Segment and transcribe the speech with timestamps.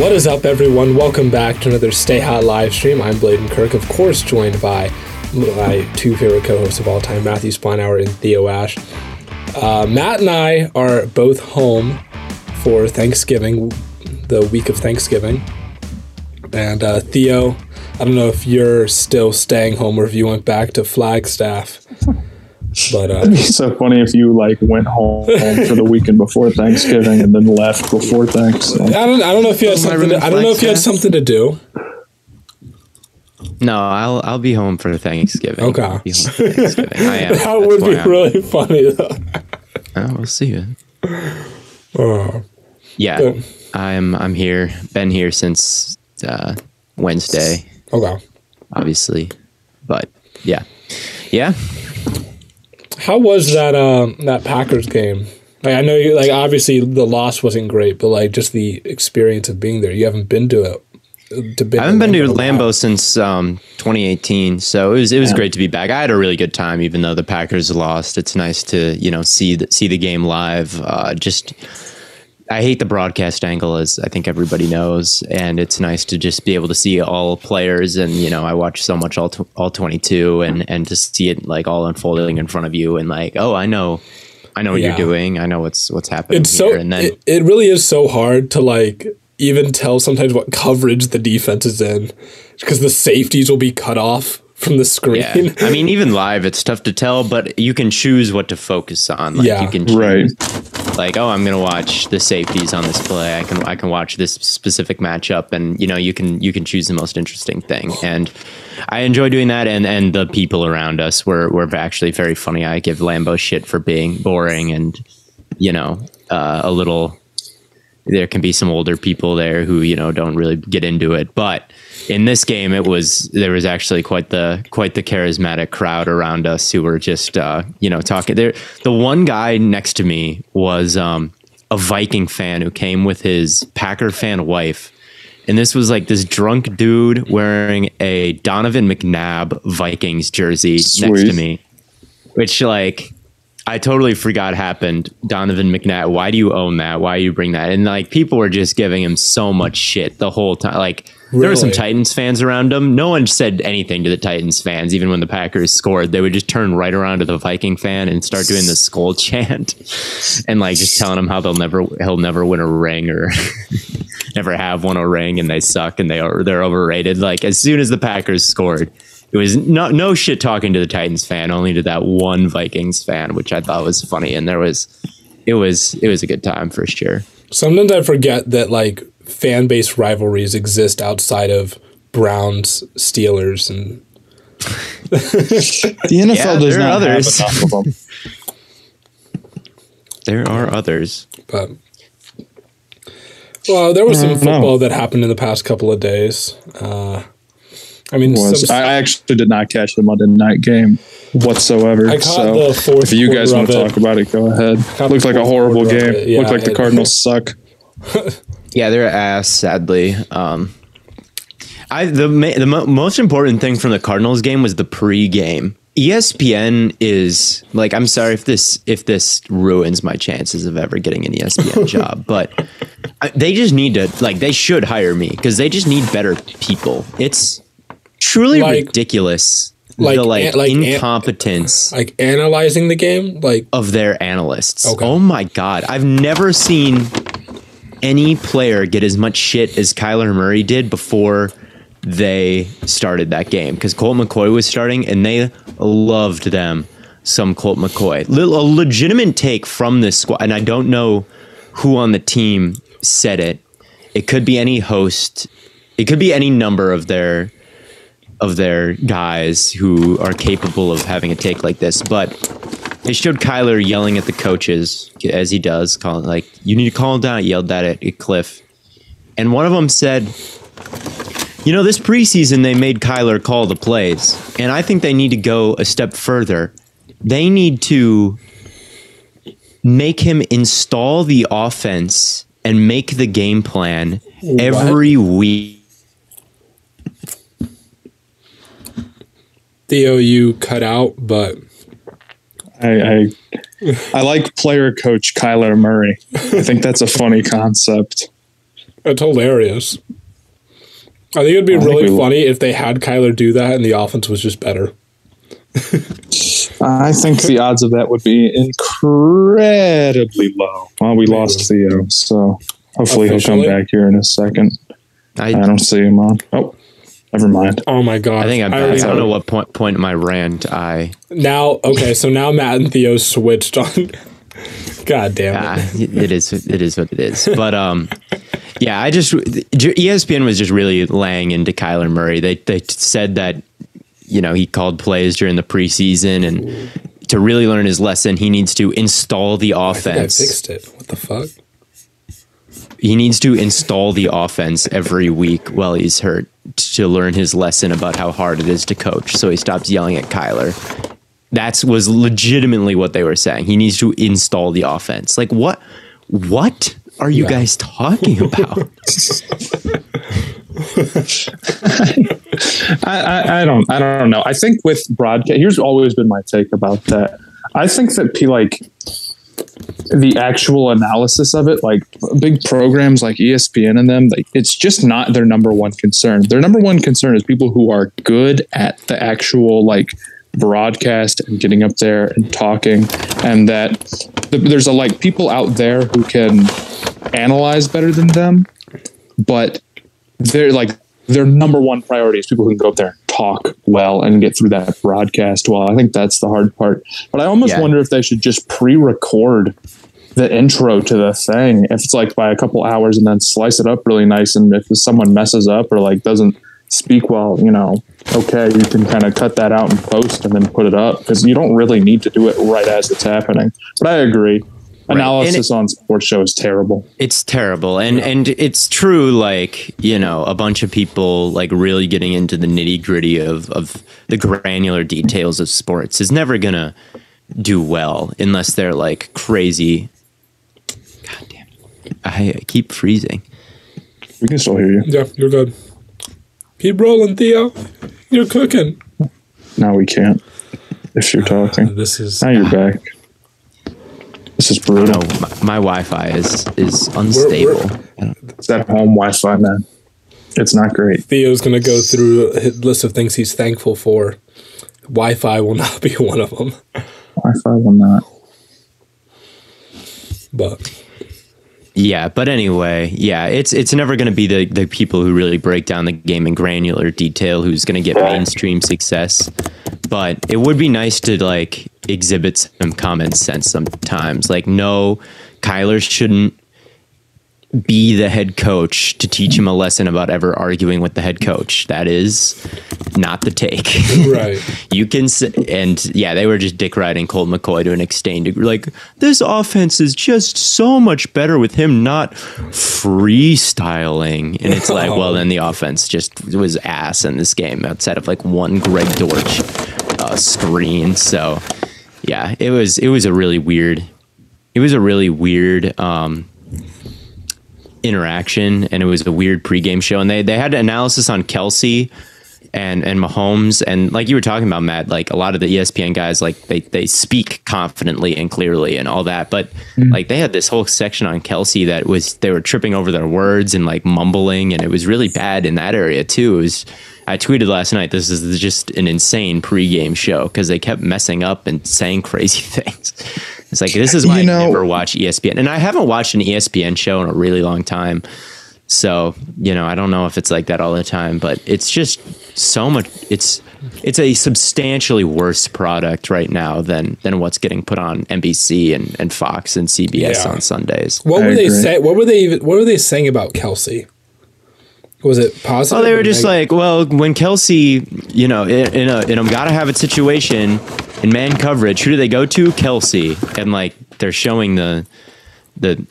[0.00, 0.96] What is up, everyone?
[0.96, 3.02] Welcome back to another Stay Hot live stream.
[3.02, 4.88] I'm Bladen Kirk, of course, joined by
[5.34, 8.78] my two favorite co-hosts of all time, Matthew Spleinauer and Theo Ash.
[9.54, 11.98] Uh, Matt and I are both home
[12.62, 13.68] for Thanksgiving,
[14.28, 15.42] the week of Thanksgiving.
[16.54, 17.54] And uh, Theo,
[17.96, 21.86] I don't know if you're still staying home or if you went back to Flagstaff.
[22.92, 26.18] But uh, It'd be so funny if you like went home, home for the weekend
[26.18, 28.94] before Thanksgiving and then left before Thanksgiving.
[28.94, 30.08] I don't, I don't know if you had something.
[30.10, 31.58] To, I don't know if you had something to do.
[33.60, 35.64] No, I'll I'll be home for Thanksgiving.
[35.64, 35.82] Okay.
[35.82, 36.98] I'll be home for Thanksgiving.
[36.98, 37.32] I am.
[37.34, 39.16] That That's would be I'm- really funny, though.
[39.96, 40.46] Oh, we'll see.
[40.46, 40.66] you.
[41.98, 42.42] Oh,
[42.96, 43.44] Yeah, Good.
[43.74, 44.70] I'm I'm here.
[44.92, 46.54] Been here since uh,
[46.96, 48.24] Wednesday, okay.
[48.72, 49.30] obviously,
[49.86, 50.08] but
[50.44, 50.62] yeah,
[51.32, 51.54] yeah.
[53.00, 55.26] How was that um that Packers game?
[55.62, 59.48] Like I know you like obviously the loss wasn't great, but like just the experience
[59.48, 59.92] of being there.
[59.92, 60.86] You haven't been to it.
[61.58, 62.38] To been I haven't been to in a while.
[62.38, 65.88] Lambeau since um, 2018, so it was it was great to be back.
[65.90, 68.18] I had a really good time, even though the Packers lost.
[68.18, 70.80] It's nice to you know see the, see the game live.
[70.80, 71.52] Uh, just
[72.50, 76.44] I hate the broadcast angle, as I think everybody knows, and it's nice to just
[76.44, 77.96] be able to see all players.
[77.96, 81.28] And you know, I watch so much all tw- all 22, and and to see
[81.28, 84.00] it like all unfolding in front of you, and like, oh, I know.
[84.56, 84.88] I know what Yeah.
[84.88, 85.38] you're doing.
[85.38, 86.72] I know what's what's happening It's here.
[86.74, 89.06] so and then it, it really is so hard to like
[89.38, 92.10] even tell sometimes what coverage the defense is in
[92.58, 95.22] because the safeties will be cut off from the screen.
[95.22, 98.56] Yeah, I mean, even live, it's tough to tell, but you can choose what to
[98.56, 99.36] focus on.
[99.36, 100.30] Like, Yeah, you can choose, right.
[101.00, 103.38] Like, oh, I'm gonna watch the safeties on this play.
[103.38, 106.66] I can I can watch this specific matchup, and you know, you can you can
[106.66, 107.90] choose the most interesting thing.
[108.02, 108.30] And
[108.90, 112.66] I enjoy doing that, and and the people around us were were actually very funny.
[112.66, 114.94] I give Lambeau shit for being boring, and
[115.56, 117.18] you know, uh, a little.
[118.06, 121.34] There can be some older people there who you know don't really get into it,
[121.34, 121.72] but
[122.08, 126.46] in this game it was there was actually quite the quite the charismatic crowd around
[126.46, 128.36] us who were just uh, you know talking.
[128.36, 128.52] There
[128.84, 131.32] the one guy next to me was um,
[131.70, 134.92] a viking fan who came with his packer fan wife.
[135.48, 141.32] And this was like this drunk dude wearing a donovan mcnabb vikings jersey next to
[141.32, 141.60] me
[142.34, 143.12] which like
[143.66, 145.14] I totally forgot happened.
[145.26, 147.00] Donovan McNabb, why do you own that?
[147.00, 147.70] Why do you bring that?
[147.70, 150.76] And like people were just giving him so much shit the whole time.
[150.76, 152.94] Like there were some Titans fans around him.
[152.96, 156.10] No one said anything to the Titans fans, even when the Packers scored.
[156.10, 159.14] They would just turn right around to the Viking fan and start doing the skull
[159.14, 159.74] chant
[160.48, 163.30] and like just telling him how they'll never he'll never win a ring or
[164.34, 167.18] never have won a ring and they suck and they are they're overrated.
[167.18, 168.90] Like as soon as the Packers scored,
[169.32, 173.02] it was no no shit talking to the Titans fan, only to that one Vikings
[173.04, 174.34] fan, which I thought was funny.
[174.34, 174.86] And there was
[175.46, 177.22] it was it was a good time for sure.
[177.52, 181.78] Sometimes I forget that like fan base rivalries exist outside of
[182.12, 184.04] Browns, Steelers, and
[185.10, 187.38] The NFL Yeah, does there are not others.
[187.38, 187.94] have enough of them.
[190.26, 191.26] There are others.
[191.48, 191.70] but
[193.68, 194.52] Well, there was some I don't know.
[194.52, 196.54] football that happened in the past couple of days.
[196.80, 197.22] Uh,
[198.12, 200.98] I mean, Was some, I actually did not catch the Monday night game
[201.32, 202.08] whatsoever.
[202.08, 204.78] I caught so the fourth if you guys want to talk about it, go ahead.
[204.96, 206.14] Caught Looked like a horrible game.
[206.14, 206.28] it.
[206.28, 207.54] Yeah, Looked like the it- Cardinals suck.
[208.72, 209.48] Yeah, they're ass.
[209.48, 210.72] Sadly, um,
[211.90, 215.76] I the ma- the mo- most important thing from the Cardinals game was the pre-game.
[215.96, 221.26] ESPN is like I'm sorry if this if this ruins my chances of ever getting
[221.26, 222.52] an ESPN job, but
[223.22, 226.36] I, they just need to like they should hire me because they just need better
[226.36, 227.04] people.
[227.18, 227.60] It's
[228.20, 233.66] truly Like- ridiculous like the like, an- like an- incompetence like analyzing the game, like
[233.72, 234.86] of their analysts.
[234.86, 235.04] Okay.
[235.04, 237.06] Oh my god, I've never seen
[238.02, 241.50] any player get as much shit as Kyler Murray did before
[242.02, 246.86] they started that game because Colt McCoy was starting and they loved them
[247.24, 248.26] some Colt McCoy.
[248.26, 251.26] A legitimate take from this squad, and I don't know
[251.72, 253.58] who on the team said it.
[254.14, 255.46] It could be any host.
[255.98, 257.52] It could be any number of their
[258.40, 262.30] of their guys who are capable of having a take like this, but
[263.02, 266.96] they showed Kyler yelling at the coaches as he does, calling like, "You need to
[266.96, 268.62] calm down." Yelled that at, at Cliff,
[269.36, 270.28] and one of them said,
[271.64, 275.30] "You know, this preseason they made Kyler call the plays, and I think they need
[275.30, 276.72] to go a step further.
[277.22, 278.38] They need to
[279.82, 284.20] make him install the offense and make the game plan
[284.58, 285.79] every week."
[289.90, 291.56] Theo, you cut out, but
[292.80, 293.26] I, I
[294.14, 296.16] I like player coach Kyler Murray.
[296.32, 298.30] I think that's a funny concept.
[299.04, 299.98] it's hilarious.
[301.34, 303.84] I think it'd be I really we- funny if they had Kyler do that and
[303.84, 304.92] the offense was just better.
[306.80, 310.86] I think the odds of that would be incredibly low.
[311.00, 312.60] Well, we lost Theo, so
[312.94, 314.78] hopefully he'll come back here in a second.
[315.36, 316.38] I I, don't see him on.
[316.52, 316.76] Oh,
[317.32, 317.82] never mind.
[317.86, 318.44] Oh my god!
[318.46, 319.00] I think I'm back.
[319.00, 322.80] I don't know what point point in my rant I Now, okay, so now Matt
[322.80, 324.10] and Theo switched on.
[325.06, 325.60] God damn it!
[325.62, 327.48] Ah, it is it is what it is.
[327.56, 328.08] But um,
[328.80, 332.40] yeah, I just ESPN was just really laying into Kyler Murray.
[332.40, 333.62] They they said that
[334.22, 336.90] you know he called plays during the preseason and
[337.28, 340.38] to really learn his lesson, he needs to install the I think I offense.
[340.38, 340.84] fixed it.
[340.96, 341.48] What the fuck?
[343.00, 347.92] He needs to install the offense every week while he's hurt to learn his lesson
[347.92, 349.34] about how hard it is to coach.
[349.36, 350.74] So he stops yelling at Kyler.
[351.52, 353.64] That was legitimately what they were saying.
[353.64, 355.38] He needs to install the offense.
[355.38, 355.80] Like what?
[356.28, 357.50] What are you Yeah.
[357.50, 358.78] guys talking about?
[363.04, 364.42] I, I, I don't I don't know.
[364.46, 367.38] I think with broadcast, here's always been my take about that.
[367.74, 368.80] I think that P like
[370.10, 372.02] the actual analysis of it, like
[372.38, 376.42] big programs like ESPN and them, like it's just not their number one concern.
[376.42, 380.08] Their number one concern is people who are good at the actual like
[380.52, 383.06] broadcast and getting up there and talking,
[383.44, 384.00] and that
[384.50, 386.66] th- there's a like people out there who can
[387.32, 388.66] analyze better than them,
[389.38, 389.80] but
[390.38, 390.90] they're like
[391.30, 394.40] their number one priority is people who can go up there and talk well and
[394.40, 395.90] get through that broadcast well.
[395.90, 397.02] I think that's the hard part.
[397.32, 397.80] But I almost Yeah.
[397.80, 399.74] wonder if they should just pre-record
[400.34, 403.80] the intro to the thing if it's like by a couple hours and then slice
[403.80, 406.56] it up really nice and if someone messes up or like doesn't
[406.88, 408.00] speak well you know
[408.34, 411.18] okay you can kind of cut that out and post and then put it up
[411.18, 414.62] because you don't really need to do it right as it's happening but i agree
[415.10, 419.32] analysis on sports show is terrible It's terrible, and and it's true.
[419.32, 423.70] Like you know, a bunch of people like really getting into the nitty gritty of
[423.70, 426.94] of the granular details of sports is never gonna
[427.60, 430.08] do well unless they're like crazy.
[430.86, 431.66] God damn
[432.04, 432.16] it!
[432.24, 433.42] I, I keep freezing.
[434.40, 435.74] we can still hear you Yeah, you're good.
[436.78, 437.72] Keep rolling, Theo.
[438.30, 439.02] You're cooking.
[439.76, 440.42] now we can't
[441.14, 443.00] if you're ah, talking This is now you're back
[444.60, 445.06] this is brutal.
[445.06, 447.80] No, my, my Wi-Fi is is unstable.
[448.20, 449.86] I don't- it's that home wi-fi man.
[450.56, 451.24] It's not great.
[451.24, 454.36] Theo's gonna go through a list of things he's thankful for.
[455.04, 456.74] Wi-Fi will not be one of them,
[457.36, 458.22] wi-fi will not.
[460.52, 461.04] But
[461.94, 465.56] Yeah, but anyway, yeah, it's it's never going to be the the people who really
[465.56, 469.50] break down the game in granular detail who's going to get mainstream success.
[470.10, 474.48] But it would be nice to like exhibit some common sense sometimes.
[474.50, 475.18] Like, no,
[475.60, 476.54] Kyler shouldn't
[477.86, 481.40] be the head coach to teach him a lesson about ever arguing with the head
[481.40, 481.86] coach.
[481.86, 482.56] That is
[483.16, 483.86] not the take.
[484.26, 484.58] Right.
[484.92, 488.44] you can s- and yeah, they were just dick riding Colt McCoy to an extent.
[488.46, 488.64] degree.
[488.64, 488.88] Like
[489.18, 492.32] this offense is just so much better with him not
[492.72, 498.18] freestyling, and it's like, well, then the offense just was ass in this game outside
[498.18, 499.60] of like one Greg Dortch
[500.20, 501.14] uh, screen.
[501.14, 501.60] So
[502.22, 504.04] yeah, it was it was a really weird.
[504.74, 505.98] It was a really weird.
[505.98, 506.48] Um,
[508.02, 512.10] interaction and it was a weird pregame show and they they had analysis on Kelce
[512.72, 515.76] and and Mahomes and like you were talking about Matt like a lot of the
[515.76, 520.10] ESPN guys like they they speak confidently and clearly and all that but mm.
[520.12, 523.26] like they had this whole section on Kelce that was they were tripping over their
[523.26, 526.58] words and like mumbling and it was really bad in that area too.
[526.58, 526.86] It was
[527.26, 531.42] I tweeted last night this is just an insane pregame show because they kept messing
[531.42, 533.14] up and saying crazy things.
[533.70, 536.34] It's like this is why You know- I never watch ESPN and I haven't watched
[536.34, 538.22] an ESPN show in a really long time
[538.92, 541.88] so, you know, I don't know if it's like that all the time, but it's
[541.90, 542.20] just
[542.58, 543.62] so much it's
[544.02, 549.14] it's a substantially worse product right now than than what's getting put on NBC and,
[549.20, 550.50] and Fox and CBS Yeah.
[550.50, 551.20] on Sundays.
[551.24, 551.82] What I were they agree.
[551.82, 551.98] say?
[551.98, 552.58] What were they even?
[552.66, 554.06] What were they saying about Kelce?
[555.22, 555.96] Was it positive?
[555.96, 556.72] Well, they were just negative?
[556.72, 560.80] like, well, when Kelce, you know, in, in a in a gotta have it situation
[561.22, 562.68] in man coverage, who do they go to?
[562.72, 565.06] Kelce, and like they're showing the
[565.76, 566.04] the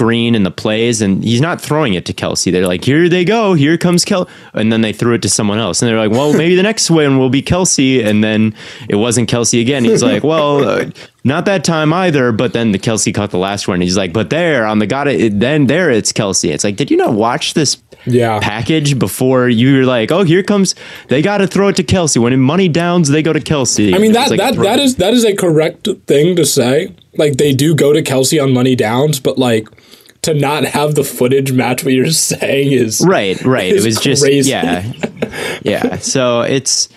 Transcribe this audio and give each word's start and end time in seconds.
screen 0.00 0.34
and 0.34 0.46
the 0.46 0.50
plays, 0.50 1.02
and 1.02 1.22
he's 1.22 1.42
not 1.42 1.60
throwing 1.60 1.92
it 1.92 2.06
to 2.06 2.14
Kelce. 2.14 2.50
They're 2.50 2.66
like, 2.66 2.82
here 2.82 3.06
they 3.06 3.22
go, 3.22 3.52
here 3.52 3.76
comes 3.76 4.02
Kel, 4.02 4.26
and 4.54 4.72
then 4.72 4.80
they 4.80 4.94
threw 4.94 5.12
it 5.12 5.20
to 5.22 5.28
someone 5.28 5.58
else, 5.58 5.82
and 5.82 5.90
they're 5.90 5.98
like, 5.98 6.10
well, 6.10 6.32
maybe 6.32 6.54
the 6.56 6.62
next 6.62 6.90
one 6.90 7.18
will 7.18 7.28
be 7.28 7.42
Kelce, 7.42 8.02
and 8.02 8.24
then 8.24 8.54
it 8.88 8.96
wasn't 8.96 9.28
Kelce 9.28 9.60
again. 9.60 9.84
He's 9.84 10.02
like, 10.02 10.24
well. 10.24 10.64
Uh, 10.64 10.90
not 11.22 11.44
that 11.44 11.64
time 11.64 11.92
either, 11.92 12.32
but 12.32 12.54
then 12.54 12.72
the 12.72 12.78
Kelce 12.78 13.14
caught 13.14 13.30
the 13.30 13.36
last 13.36 13.68
one. 13.68 13.82
He's 13.82 13.94
like, 13.94 14.14
but 14.14 14.30
there 14.30 14.64
on 14.64 14.78
the 14.78 14.86
gotta, 14.86 15.28
then 15.28 15.66
there 15.66 15.90
it's 15.90 16.14
Kelce. 16.14 16.50
It's 16.50 16.64
like, 16.64 16.76
did 16.76 16.90
you 16.90 16.96
not 16.96 17.12
watch 17.12 17.52
this 17.52 17.76
Yeah. 18.06 18.38
package 18.40 18.98
before 18.98 19.46
you 19.50 19.76
were 19.76 19.84
like, 19.84 20.10
oh, 20.10 20.22
here 20.22 20.42
comes 20.42 20.74
they 21.08 21.20
got 21.20 21.38
to 21.38 21.46
throw 21.46 21.68
it 21.68 21.76
to 21.76 21.84
Kelce. 21.84 22.16
When 22.16 22.32
in 22.32 22.40
money 22.40 22.68
downs, 22.68 23.10
they 23.10 23.22
go 23.22 23.34
to 23.34 23.40
Kelce. 23.40 23.94
I 23.94 23.98
mean 23.98 24.12
that 24.12 24.30
like 24.30 24.38
that 24.40 24.56
that 24.56 24.78
is 24.80 24.96
that 24.96 25.12
is 25.12 25.26
a 25.26 25.34
correct 25.36 25.86
thing 26.06 26.36
to 26.36 26.46
say. 26.46 26.94
Like 27.18 27.34
they 27.36 27.52
do 27.52 27.74
go 27.74 27.92
to 27.92 28.00
Kelce 28.00 28.42
on 28.42 28.54
money 28.54 28.74
downs, 28.74 29.20
but 29.20 29.36
like 29.36 29.68
to 30.22 30.34
not 30.34 30.64
have 30.64 30.94
the 30.94 31.04
footage 31.04 31.52
match 31.52 31.84
what 31.84 31.94
you're 31.94 32.10
saying 32.10 32.72
is 32.72 33.04
right, 33.06 33.40
right. 33.42 33.72
It 33.72 33.84
was 33.84 33.98
just 33.98 34.26
yeah, 34.28 34.92
yeah. 35.62 35.96
So 35.96 36.42
it's 36.42 36.88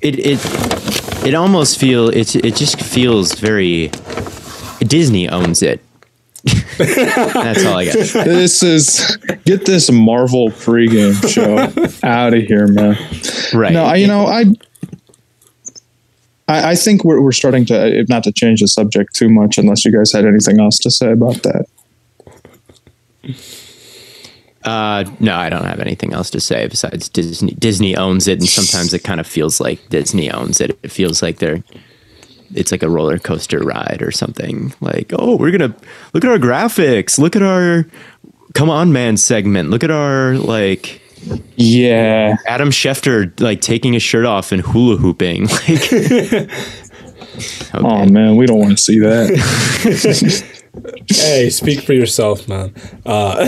it 0.00 0.18
it 0.18 1.26
it 1.26 1.34
almost 1.34 1.78
feel 1.78 2.08
it 2.08 2.36
it 2.36 2.54
just 2.54 2.80
feels 2.80 3.34
very 3.34 3.90
Disney 4.80 5.28
owns 5.28 5.62
it. 5.62 5.82
That's 6.78 7.64
all 7.66 7.78
I 7.78 7.86
got. 7.86 7.94
This 7.94 8.62
is 8.62 9.16
get 9.44 9.66
this 9.66 9.90
Marvel 9.90 10.50
pregame 10.50 11.14
show 11.28 11.58
out 12.06 12.34
of 12.34 12.42
here, 12.44 12.68
man. 12.68 12.96
Right. 13.52 13.72
No, 13.72 13.84
I, 13.84 13.96
you 13.96 14.06
know, 14.06 14.26
I, 14.26 14.44
I, 16.46 16.70
I 16.70 16.74
think 16.76 17.04
we're, 17.04 17.20
we're 17.20 17.32
starting 17.32 17.64
to, 17.66 17.98
if 17.98 18.08
not 18.08 18.22
to 18.24 18.32
change 18.32 18.60
the 18.60 18.68
subject 18.68 19.14
too 19.14 19.28
much, 19.28 19.58
unless 19.58 19.84
you 19.84 19.92
guys 19.92 20.12
had 20.12 20.24
anything 20.24 20.60
else 20.60 20.78
to 20.78 20.90
say 20.90 21.10
about 21.10 21.42
that. 21.42 21.66
Uh, 24.64 25.04
no, 25.20 25.34
I 25.36 25.48
don't 25.48 25.64
have 25.64 25.80
anything 25.80 26.12
else 26.12 26.30
to 26.30 26.40
say 26.40 26.66
besides 26.66 27.08
Disney. 27.08 27.52
Disney 27.52 27.96
owns 27.96 28.26
it, 28.28 28.40
and 28.40 28.48
sometimes 28.48 28.92
it 28.92 29.04
kind 29.04 29.20
of 29.20 29.26
feels 29.26 29.60
like 29.60 29.88
Disney 29.88 30.30
owns 30.30 30.60
it. 30.60 30.78
It 30.82 30.90
feels 30.90 31.22
like 31.22 31.38
they're, 31.38 31.62
it's 32.54 32.72
like 32.72 32.82
a 32.82 32.88
roller 32.90 33.18
coaster 33.18 33.60
ride 33.60 34.02
or 34.02 34.10
something. 34.10 34.74
Like, 34.80 35.12
oh, 35.16 35.36
we're 35.36 35.52
gonna 35.52 35.74
look 36.12 36.24
at 36.24 36.30
our 36.30 36.38
graphics, 36.38 37.18
look 37.18 37.36
at 37.36 37.42
our 37.42 37.86
come 38.54 38.68
on 38.68 38.92
man 38.92 39.16
segment, 39.16 39.70
look 39.70 39.84
at 39.84 39.90
our 39.90 40.34
like 40.34 41.00
Yeah. 41.56 42.36
Adam 42.46 42.70
Schefter 42.70 43.38
like 43.40 43.60
taking 43.60 43.92
his 43.92 44.02
shirt 44.02 44.24
off 44.26 44.50
and 44.52 44.60
hula 44.62 44.96
hooping. 44.96 45.46
Like, 45.68 46.50
Oh 47.84 48.04
man, 48.06 48.34
we 48.36 48.46
don't 48.46 48.58
want 48.58 48.76
to 48.76 48.82
see 48.82 48.98
that. 48.98 50.52
Hey, 51.08 51.50
speak 51.50 51.80
for 51.80 51.92
yourself, 51.92 52.48
man. 52.48 52.74
Uh, 53.04 53.36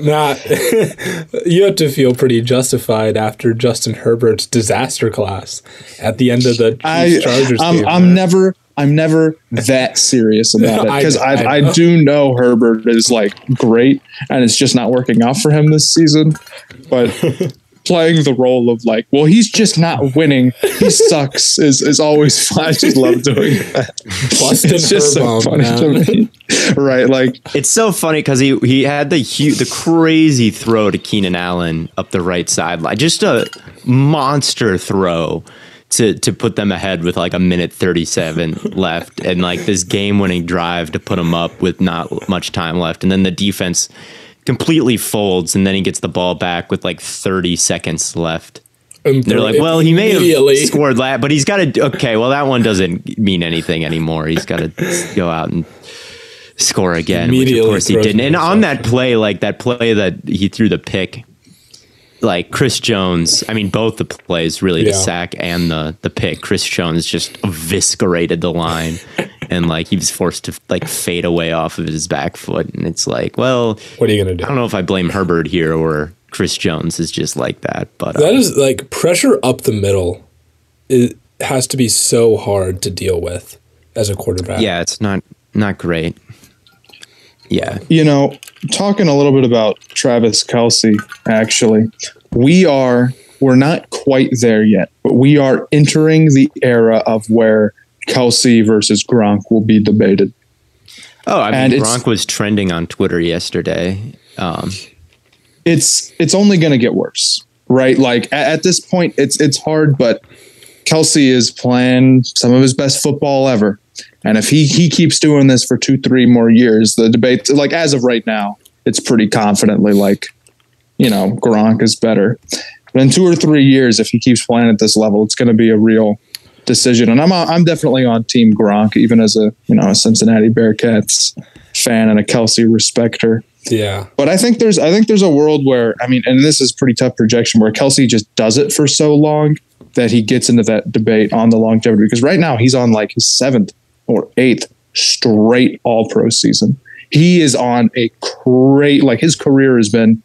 Matt, 0.00 0.44
you 1.46 1.64
have 1.64 1.76
to 1.76 1.90
feel 1.90 2.14
pretty 2.14 2.40
justified 2.40 3.16
after 3.16 3.54
Justin 3.54 3.94
Herbert's 3.94 4.46
disaster 4.46 5.10
class 5.10 5.62
at 6.00 6.18
the 6.18 6.30
end 6.30 6.46
of 6.46 6.56
the 6.56 6.72
Chiefs 6.72 7.24
Chargers 7.24 7.60
I'm, 7.60 7.76
game. 7.76 7.88
I'm 7.88 8.14
never, 8.14 8.54
I'm 8.76 8.94
never 8.94 9.36
that 9.50 9.98
serious 9.98 10.54
about 10.54 10.80
it 10.86 10.92
because 10.92 11.16
know, 11.16 11.22
I, 11.22 11.34
I 11.34 11.56
I, 11.56 11.72
do 11.72 12.02
know 12.02 12.34
Herbert 12.36 12.86
is 12.86 13.10
like 13.10 13.34
great, 13.54 14.02
and 14.28 14.42
it's 14.42 14.56
just 14.56 14.74
not 14.74 14.90
working 14.90 15.22
out 15.22 15.36
for 15.36 15.50
him 15.50 15.70
this 15.70 15.92
season. 15.92 16.32
But 16.88 17.10
playing 17.84 18.22
the 18.24 18.34
role 18.34 18.70
of 18.70 18.84
like, 18.84 19.06
well, 19.10 19.24
he's 19.24 19.50
just 19.50 19.78
not 19.78 20.14
winning. 20.14 20.52
He 20.78 20.90
sucks. 21.08 21.58
is 21.58 21.82
is 21.82 21.98
always 22.00 22.46
fun. 22.48 22.64
I 22.66 22.72
just 22.72 22.96
love 22.96 23.22
doing 23.22 23.54
that. 23.72 24.00
Busting 24.40 24.74
it's 24.74 24.88
just 24.88 25.14
so 25.14 25.22
Herbone, 25.40 25.44
funny 25.44 25.62
man. 25.62 25.78
to 26.04 26.12
me, 26.12 26.28
right? 26.76 27.08
Like, 27.08 27.40
It's 27.54 27.70
so 27.70 27.92
funny 27.92 28.18
because 28.18 28.38
he 28.38 28.58
he 28.60 28.84
had 28.84 29.10
the 29.10 29.18
hu- 29.18 29.54
the 29.54 29.68
crazy 29.70 30.50
throw 30.50 30.90
to 30.90 30.98
Keenan 30.98 31.34
Allen 31.34 31.88
up 31.96 32.10
the 32.10 32.20
right 32.22 32.48
sideline, 32.48 32.96
just 32.98 33.22
a 33.22 33.46
monster 33.84 34.78
throw 34.78 35.42
to 35.90 36.14
to 36.14 36.32
put 36.32 36.54
them 36.56 36.70
ahead 36.70 37.02
with 37.02 37.16
like 37.16 37.34
a 37.34 37.38
minute 37.40 37.72
thirty 37.72 38.04
seven 38.04 38.52
left, 38.72 39.20
and 39.20 39.42
like 39.42 39.60
this 39.66 39.82
game 39.84 40.18
winning 40.20 40.46
drive 40.46 40.92
to 40.92 41.00
put 41.00 41.16
them 41.16 41.34
up 41.34 41.60
with 41.60 41.80
not 41.80 42.28
much 42.28 42.52
time 42.52 42.78
left, 42.78 43.02
and 43.02 43.10
then 43.10 43.24
the 43.24 43.30
defense 43.30 43.88
completely 44.44 44.96
folds, 44.96 45.54
and 45.54 45.66
then 45.66 45.74
he 45.74 45.80
gets 45.80 46.00
the 46.00 46.08
ball 46.08 46.34
back 46.34 46.70
with 46.70 46.84
like 46.84 47.00
thirty 47.00 47.56
seconds 47.56 48.16
left. 48.16 48.60
And 49.04 49.24
They're 49.24 49.40
like, 49.40 49.58
well, 49.58 49.78
he 49.78 49.94
may 49.94 50.10
have 50.10 50.58
scored 50.66 50.98
that, 50.98 51.20
but 51.20 51.30
he's 51.30 51.44
got 51.44 51.56
to. 51.56 51.86
Okay, 51.86 52.16
well, 52.16 52.30
that 52.30 52.46
one 52.46 52.62
doesn't 52.62 53.18
mean 53.18 53.42
anything 53.42 53.84
anymore. 53.84 54.26
He's 54.26 54.44
got 54.44 54.58
to 54.58 55.12
go 55.16 55.30
out 55.30 55.50
and 55.50 55.64
score 56.56 56.92
again, 56.94 57.30
which 57.30 57.50
of 57.52 57.64
course 57.64 57.86
he 57.86 57.96
didn't. 57.96 58.20
And 58.20 58.36
on 58.36 58.60
that 58.60 58.84
play, 58.84 59.16
like 59.16 59.40
that 59.40 59.58
play 59.58 59.94
that 59.94 60.16
he 60.26 60.48
threw 60.48 60.68
the 60.68 60.78
pick, 60.78 61.24
like 62.20 62.50
Chris 62.50 62.78
Jones. 62.78 63.42
I 63.48 63.54
mean, 63.54 63.70
both 63.70 63.96
the 63.96 64.04
plays, 64.04 64.60
really, 64.60 64.84
the 64.84 64.92
sack 64.92 65.34
and 65.38 65.70
the 65.70 65.96
the 66.02 66.10
pick. 66.10 66.42
Chris 66.42 66.64
Jones 66.64 67.06
just 67.06 67.38
eviscerated 67.42 68.42
the 68.42 68.52
line, 68.52 68.96
and 69.50 69.66
like 69.68 69.88
he 69.88 69.96
was 69.96 70.10
forced 70.10 70.44
to 70.44 70.58
like 70.70 70.86
fade 70.88 71.24
away 71.24 71.52
off 71.52 71.78
of 71.78 71.86
his 71.86 72.08
back 72.08 72.36
foot. 72.36 72.72
And 72.74 72.86
it's 72.86 73.06
like, 73.06 73.36
well, 73.36 73.78
What 73.98 74.08
are 74.08 74.12
you 74.12 74.22
gonna 74.24 74.36
do? 74.36 74.44
I 74.44 74.46
don't 74.46 74.56
know 74.56 74.64
if 74.64 74.74
I 74.74 74.80
blame 74.82 75.10
Herbert 75.10 75.48
here 75.48 75.74
or 75.74 76.12
Chris 76.30 76.56
Jones 76.56 77.00
is 77.00 77.10
just 77.10 77.36
like 77.36 77.60
that, 77.62 77.88
but 77.98 78.16
uh, 78.16 78.20
That 78.20 78.34
is 78.34 78.56
like 78.56 78.88
pressure 78.90 79.38
up 79.42 79.62
the 79.62 79.72
middle. 79.72 80.26
It 80.88 81.18
has 81.40 81.66
to 81.68 81.76
be 81.76 81.88
so 81.88 82.36
hard 82.36 82.80
to 82.82 82.90
deal 82.90 83.20
with 83.20 83.58
as 83.96 84.08
a 84.08 84.14
quarterback. 84.14 84.60
yeah, 84.60 84.80
it's 84.80 85.00
not 85.00 85.22
not 85.52 85.76
great. 85.78 86.16
Yeah, 87.48 87.78
you 87.88 88.04
know, 88.04 88.36
talking 88.70 89.08
a 89.08 89.16
little 89.16 89.32
bit 89.32 89.44
about 89.44 89.80
Travis 89.80 90.44
Kelce, 90.44 90.94
actually, 91.28 91.90
we 92.30 92.64
are 92.64 93.12
we're 93.40 93.56
not 93.56 93.90
quite 93.90 94.30
there 94.40 94.62
yet, 94.62 94.92
but 95.02 95.14
we 95.14 95.36
are 95.36 95.66
entering 95.72 96.32
the 96.32 96.48
era 96.62 96.98
of 97.06 97.28
where 97.28 97.74
Kelce 98.10 98.64
versus 98.66 99.04
Gronk 99.04 99.42
will 99.50 99.60
be 99.60 99.78
debated. 99.82 100.32
Oh, 101.26 101.40
I 101.40 101.50
And 101.50 101.72
mean, 101.72 101.80
it's- 101.80 101.98
Gronk 101.98 102.06
was 102.06 102.24
trending 102.26 102.72
on 102.72 102.86
Twitter 102.86 103.20
yesterday. 103.20 103.98
Um, 104.38 104.70
It's 105.64 106.12
it's 106.18 106.34
only 106.34 106.56
going 106.56 106.72
to 106.72 106.78
get 106.78 106.94
worse, 106.94 107.44
right? 107.68 107.98
Like 107.98 108.24
at, 108.32 108.48
at 108.54 108.62
this 108.62 108.80
point, 108.80 109.14
it's 109.18 109.38
it's 109.40 109.58
hard, 109.58 109.98
but 109.98 110.22
Kelce 110.86 111.28
is 111.28 111.50
playing 111.50 112.24
some 112.24 112.52
of 112.52 112.62
his 112.62 112.72
best 112.74 113.02
football 113.02 113.46
ever, 113.48 113.78
And 114.24 114.38
if 114.38 114.48
he 114.48 114.66
he 114.66 114.88
keeps 114.88 115.18
doing 115.18 115.46
this 115.48 115.64
for 115.64 115.76
two, 115.76 115.98
three 115.98 116.24
more 116.26 116.48
years, 116.50 116.94
the 116.94 117.08
debate, 117.10 117.48
like 117.50 117.72
as 117.72 117.92
of 117.92 118.02
right 118.04 118.26
now, 118.26 118.56
it's 118.86 118.98
pretty 118.98 119.28
confidently 119.28 119.92
like, 119.92 120.26
you 120.98 121.10
know, 121.10 121.36
Gronk 121.42 121.82
is 121.82 121.94
better. 121.94 122.38
But 122.92 123.02
in 123.02 123.10
two 123.10 123.24
or 123.26 123.36
three 123.36 123.64
years, 123.64 124.00
if 124.00 124.08
he 124.08 124.18
keeps 124.18 124.44
playing 124.44 124.68
at 124.70 124.78
this 124.78 124.96
level, 124.96 125.22
it's 125.22 125.34
going 125.36 125.48
to 125.48 125.54
be 125.54 125.68
a 125.70 125.76
real 125.76 126.18
decision. 126.66 127.08
And 127.08 127.20
I'm 127.20 127.32
I'm 127.32 127.64
definitely 127.64 128.04
on 128.04 128.24
Team 128.24 128.52
Gronk, 128.54 128.96
even 128.96 129.20
as 129.20 129.36
a 129.36 129.52
you 129.66 129.74
know 129.74 129.88
a 129.88 129.94
Cincinnati 129.94 130.48
Bearcats 130.48 131.36
fan 131.74 132.08
and 132.08 132.18
a 132.18 132.24
Kelce 132.24 132.72
respecter. 132.72 133.42
Yeah. 133.70 134.06
But 134.16 134.28
I 134.28 134.36
think 134.36 134.58
there's 134.58 134.78
I 134.78 134.90
think 134.90 135.06
there's 135.06 135.22
a 135.22 135.30
world 135.30 135.66
where 135.66 135.94
I 136.00 136.06
mean, 136.06 136.22
and 136.26 136.44
this 136.44 136.60
is 136.60 136.72
pretty 136.72 136.94
tough 136.94 137.16
projection 137.16 137.60
where 137.60 137.72
Kelce 137.72 138.08
just 138.08 138.32
does 138.34 138.56
it 138.56 138.72
for 138.72 138.86
so 138.86 139.14
long 139.14 139.56
that 139.94 140.10
he 140.10 140.22
gets 140.22 140.48
into 140.48 140.62
that 140.64 140.90
debate 140.90 141.32
on 141.32 141.50
the 141.50 141.56
longevity 141.56 142.04
because 142.04 142.22
right 142.22 142.38
now 142.38 142.56
he's 142.56 142.74
on 142.74 142.92
like 142.92 143.12
his 143.12 143.26
seventh 143.26 143.72
or 144.06 144.30
eighth 144.36 144.72
straight 144.94 145.80
all 145.84 146.08
pro 146.08 146.28
season. 146.28 146.78
He 147.10 147.40
is 147.40 147.54
on 147.54 147.90
a 147.96 148.10
great 148.44 149.02
like 149.02 149.20
his 149.20 149.34
career 149.34 149.76
has 149.76 149.88
been 149.88 150.22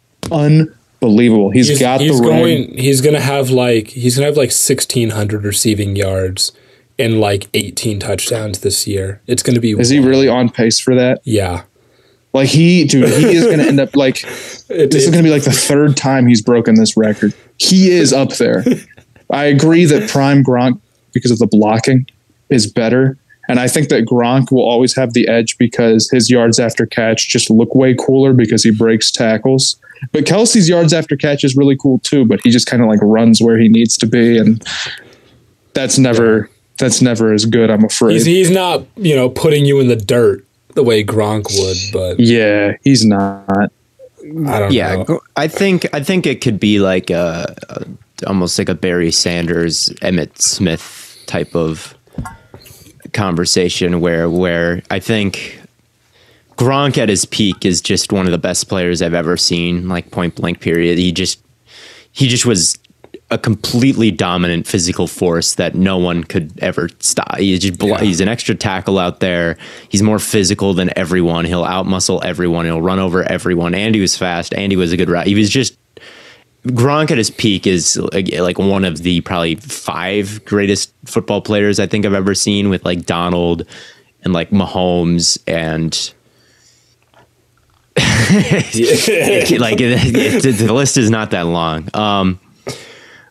unbelievable. 1.06 1.50
he's 1.50 1.78
got 1.78 2.00
he's 2.00 2.18
the 2.18 2.24
going 2.26 2.44
ring. 2.70 2.78
he's 2.78 3.00
gonna 3.00 3.20
have 3.20 3.50
like 3.50 3.88
he's 3.88 4.16
gonna 4.16 4.26
have 4.26 4.36
like 4.36 4.52
sixteen 4.52 5.10
hundred 5.10 5.44
receiving 5.44 5.96
yards 5.96 6.52
and 6.98 7.20
like 7.20 7.48
eighteen 7.54 7.98
touchdowns 8.00 8.60
this 8.60 8.86
year. 8.86 9.20
It's 9.26 9.42
gonna 9.42 9.60
be 9.60 9.72
Is 9.72 9.88
he 9.90 10.00
really 10.00 10.28
on 10.28 10.48
pace 10.50 10.80
for 10.80 10.94
that? 10.94 11.20
Yeah. 11.24 11.64
Like 12.32 12.48
he, 12.50 12.84
dude, 12.84 13.08
he 13.08 13.34
is 13.34 13.46
going 13.46 13.60
to 13.60 13.66
end 13.66 13.80
up 13.80 13.96
like 13.96 14.22
It- 14.68 14.90
this 14.90 15.04
is 15.04 15.10
going 15.10 15.24
to 15.24 15.26
be 15.26 15.30
like 15.32 15.44
the 15.44 15.52
third 15.52 15.96
time 15.96 16.26
he's 16.26 16.42
broken 16.42 16.74
this 16.74 16.94
record. 16.94 17.32
He 17.56 17.90
is 17.90 18.12
up 18.12 18.32
there. 18.34 18.62
I 19.30 19.44
agree 19.46 19.86
that 19.86 20.10
prime 20.10 20.44
Gronk 20.44 20.78
because 21.14 21.30
of 21.30 21.38
the 21.38 21.46
blocking 21.46 22.06
is 22.50 22.70
better, 22.70 23.16
and 23.48 23.58
I 23.58 23.68
think 23.68 23.88
that 23.88 24.04
Gronk 24.04 24.52
will 24.52 24.68
always 24.68 24.94
have 24.96 25.14
the 25.14 25.26
edge 25.28 25.56
because 25.56 26.10
his 26.10 26.28
yards 26.30 26.60
after 26.60 26.84
catch 26.84 27.26
just 27.28 27.48
look 27.48 27.74
way 27.74 27.94
cooler 27.94 28.34
because 28.34 28.62
he 28.62 28.70
breaks 28.70 29.10
tackles. 29.10 29.76
But 30.12 30.24
Kelce's 30.24 30.68
yards 30.68 30.92
after 30.92 31.16
catch 31.16 31.44
is 31.44 31.56
really 31.56 31.76
cool 31.76 31.98
too, 32.00 32.24
but 32.24 32.40
he 32.42 32.50
just 32.50 32.66
kind 32.66 32.82
of 32.82 32.88
like 32.88 33.00
runs 33.02 33.40
where 33.40 33.58
he 33.58 33.68
needs 33.68 33.96
to 33.98 34.06
be, 34.06 34.38
and 34.38 34.62
that's 35.74 35.98
never 35.98 36.50
that's 36.78 37.00
never 37.00 37.32
as 37.32 37.44
good. 37.46 37.70
I'm 37.70 37.84
afraid. 37.84 38.14
He's 38.14 38.26
he's 38.26 38.50
not, 38.50 38.86
you 38.96 39.14
know, 39.14 39.28
putting 39.28 39.64
you 39.64 39.80
in 39.80 39.88
the 39.88 39.96
dirt 39.96 40.44
the 40.74 40.82
way 40.82 41.02
Gronk 41.02 41.46
would, 41.58 41.92
but 41.92 42.20
yeah, 42.20 42.74
he's 42.84 43.04
not. 43.04 43.72
I 44.46 44.58
don't 44.58 44.72
yeah, 44.72 44.96
know. 44.96 45.20
I 45.36 45.48
think 45.48 45.86
I 45.94 46.02
think 46.02 46.26
it 46.26 46.40
could 46.40 46.58
be 46.58 46.80
like 46.80 47.10
a, 47.10 47.54
a 47.68 47.84
almost 48.26 48.58
like 48.58 48.68
a 48.68 48.74
Barry 48.74 49.12
Sanders, 49.12 49.88
Emmitt 50.02 50.40
Smith 50.40 51.22
type 51.26 51.54
of 51.54 51.96
conversation 53.12 54.00
where 54.00 54.28
where 54.28 54.82
I 54.90 54.98
think 54.98 55.60
Gronk 56.56 56.96
at 56.98 57.08
his 57.08 57.24
peak 57.24 57.64
is 57.64 57.80
just 57.80 58.12
one 58.12 58.26
of 58.26 58.32
the 58.32 58.38
best 58.38 58.68
players 58.68 59.02
I've 59.02 59.14
ever 59.14 59.36
seen, 59.36 59.88
like 59.88 60.10
point 60.10 60.34
blank 60.34 60.60
period. 60.60 60.98
He 60.98 61.12
just 61.12 61.40
he 62.12 62.28
just 62.28 62.46
was 62.46 62.78
a 63.30 63.36
completely 63.36 64.10
dominant 64.10 64.66
physical 64.66 65.06
force 65.06 65.56
that 65.56 65.74
no 65.74 65.98
one 65.98 66.22
could 66.22 66.56
ever 66.60 66.88
stop. 67.00 67.38
He's 67.38 67.58
just 67.58 67.82
Yeah. 67.82 68.00
he's 68.00 68.20
an 68.20 68.28
extra 68.28 68.54
tackle 68.54 68.98
out 68.98 69.20
there. 69.20 69.58
He's 69.88 70.02
more 70.02 70.18
physical 70.20 70.74
than 70.74 70.96
everyone. 70.96 71.44
He'll 71.44 71.64
outmuscle 71.64 72.24
everyone. 72.24 72.66
He'll 72.66 72.80
run 72.80 73.00
over 73.00 73.24
everyone. 73.24 73.74
And 73.74 73.94
he 73.94 74.00
was 74.00 74.16
fast. 74.16 74.54
And 74.54 74.70
he 74.70 74.76
was 74.76 74.92
a 74.92 74.96
good 74.96 75.10
route. 75.10 75.26
He 75.26 75.34
was 75.34 75.50
just 75.50 75.76
Gronk 76.68 77.10
at 77.10 77.18
his 77.18 77.30
peak 77.30 77.66
is 77.66 77.96
like 77.96 78.58
one 78.58 78.84
of 78.84 79.02
the 79.02 79.20
probably 79.22 79.56
five 79.56 80.44
greatest 80.44 80.92
football 81.04 81.40
players 81.40 81.78
I 81.78 81.86
think 81.86 82.04
I've 82.04 82.14
ever 82.14 82.34
seen 82.34 82.70
with 82.70 82.84
like 82.84 83.06
Donald 83.06 83.64
and 84.22 84.32
like 84.32 84.50
Mahomes 84.50 85.38
and 85.46 86.12
like 89.60 89.80
it, 89.80 90.44
it- 90.44 90.58
the 90.58 90.72
list 90.72 90.96
is 90.96 91.10
not 91.10 91.30
that 91.30 91.42
long. 91.46 91.88
Um, 91.94 92.38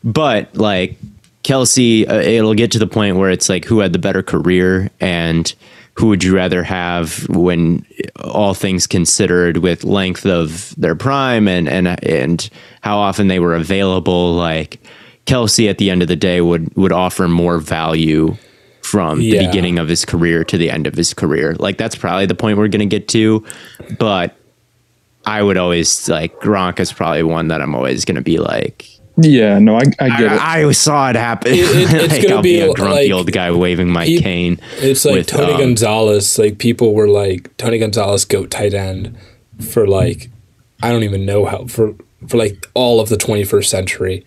but 0.03 0.55
like 0.55 0.97
Kelce, 1.43 2.09
uh, 2.09 2.15
it'll 2.15 2.53
get 2.53 2.71
to 2.71 2.79
the 2.79 2.87
point 2.87 3.17
where 3.17 3.29
it's 3.29 3.49
like 3.49 3.65
who 3.65 3.79
had 3.79 3.93
the 3.93 3.99
better 3.99 4.23
career 4.23 4.89
and 4.99 5.53
who 5.93 6.07
would 6.07 6.23
you 6.23 6.35
rather 6.35 6.61
have 6.63 7.27
when 7.29 7.85
all 8.23 8.53
things 8.53 8.85
considered 8.87 9.57
with 9.57 9.83
length 9.83 10.25
of 10.25 10.73
their 10.77 10.95
prime 10.95 11.47
and 11.47 11.69
and 11.69 11.87
and 12.03 12.49
how 12.81 12.97
often 12.97 13.27
they 13.27 13.39
were 13.39 13.55
available 13.55 14.33
like 14.33 14.79
Kelce 15.25 15.69
at 15.69 15.77
the 15.77 15.89
end 15.89 16.01
of 16.01 16.07
the 16.07 16.15
day 16.15 16.41
would 16.41 16.75
would 16.75 16.91
offer 16.91 17.27
more 17.27 17.59
value 17.59 18.35
from 18.81 19.19
the 19.19 19.47
beginning 19.47 19.79
of 19.79 19.87
his 19.87 20.05
career 20.05 20.43
to 20.43 20.57
the 20.59 20.69
end 20.69 20.85
of 20.85 20.93
his 20.95 21.13
career. 21.13 21.55
Like 21.55 21.77
that's 21.77 21.95
probably 21.95 22.25
the 22.27 22.35
point 22.35 22.57
we're 22.57 22.67
going 22.67 22.87
to 22.87 22.99
get 22.99 23.07
to, 23.09 23.43
but 23.97 24.35
I 25.25 25.41
would 25.43 25.57
always 25.57 26.07
like 26.09 26.39
Gronk 26.39 26.79
is 26.79 26.91
probably 26.93 27.23
one 27.23 27.47
that 27.49 27.61
I'm 27.61 27.73
always 27.75 28.05
going 28.05 28.15
to 28.15 28.21
be 28.21 28.37
like 28.37 28.87
Yeah, 29.17 29.59
no, 29.59 29.75
I, 29.77 29.83
I 29.99 30.09
get 30.09 30.21
it. 30.33 30.41
I, 30.41 30.65
I 30.67 30.71
saw 30.71 31.09
it 31.09 31.15
happen. 31.15 31.53
It- 31.53 31.59
it- 31.59 31.93
it's 32.03 32.13
like, 32.13 32.21
gonna 32.23 32.35
I'll 32.35 32.41
be 32.41 32.55
be, 32.57 32.59
a 32.61 32.73
grumpy 32.73 33.03
like- 33.03 33.11
old 33.11 33.31
guy 33.31 33.51
waving 33.51 33.89
my 33.89 34.05
he- 34.05 34.19
cane. 34.21 34.59
It's 34.77 35.05
like 35.05 35.15
with, 35.15 35.27
Tony 35.27 35.53
um, 35.53 35.59
Gonzalez. 35.59 36.37
Like 36.37 36.57
people 36.57 36.93
were 36.93 37.07
like 37.07 37.55
Tony 37.57 37.77
Gonzalez 37.79 38.25
goat 38.25 38.51
tight 38.51 38.73
end 38.73 39.17
for 39.71 39.87
like 39.87 40.29
I 40.83 40.91
don't 40.91 41.03
even 41.03 41.25
know 41.25 41.45
how 41.45 41.65
for 41.67 41.95
for 42.27 42.37
like 42.37 42.67
all 42.73 42.99
of 42.99 43.09
the 43.09 43.15
21st 43.17 43.65
century 43.65 44.25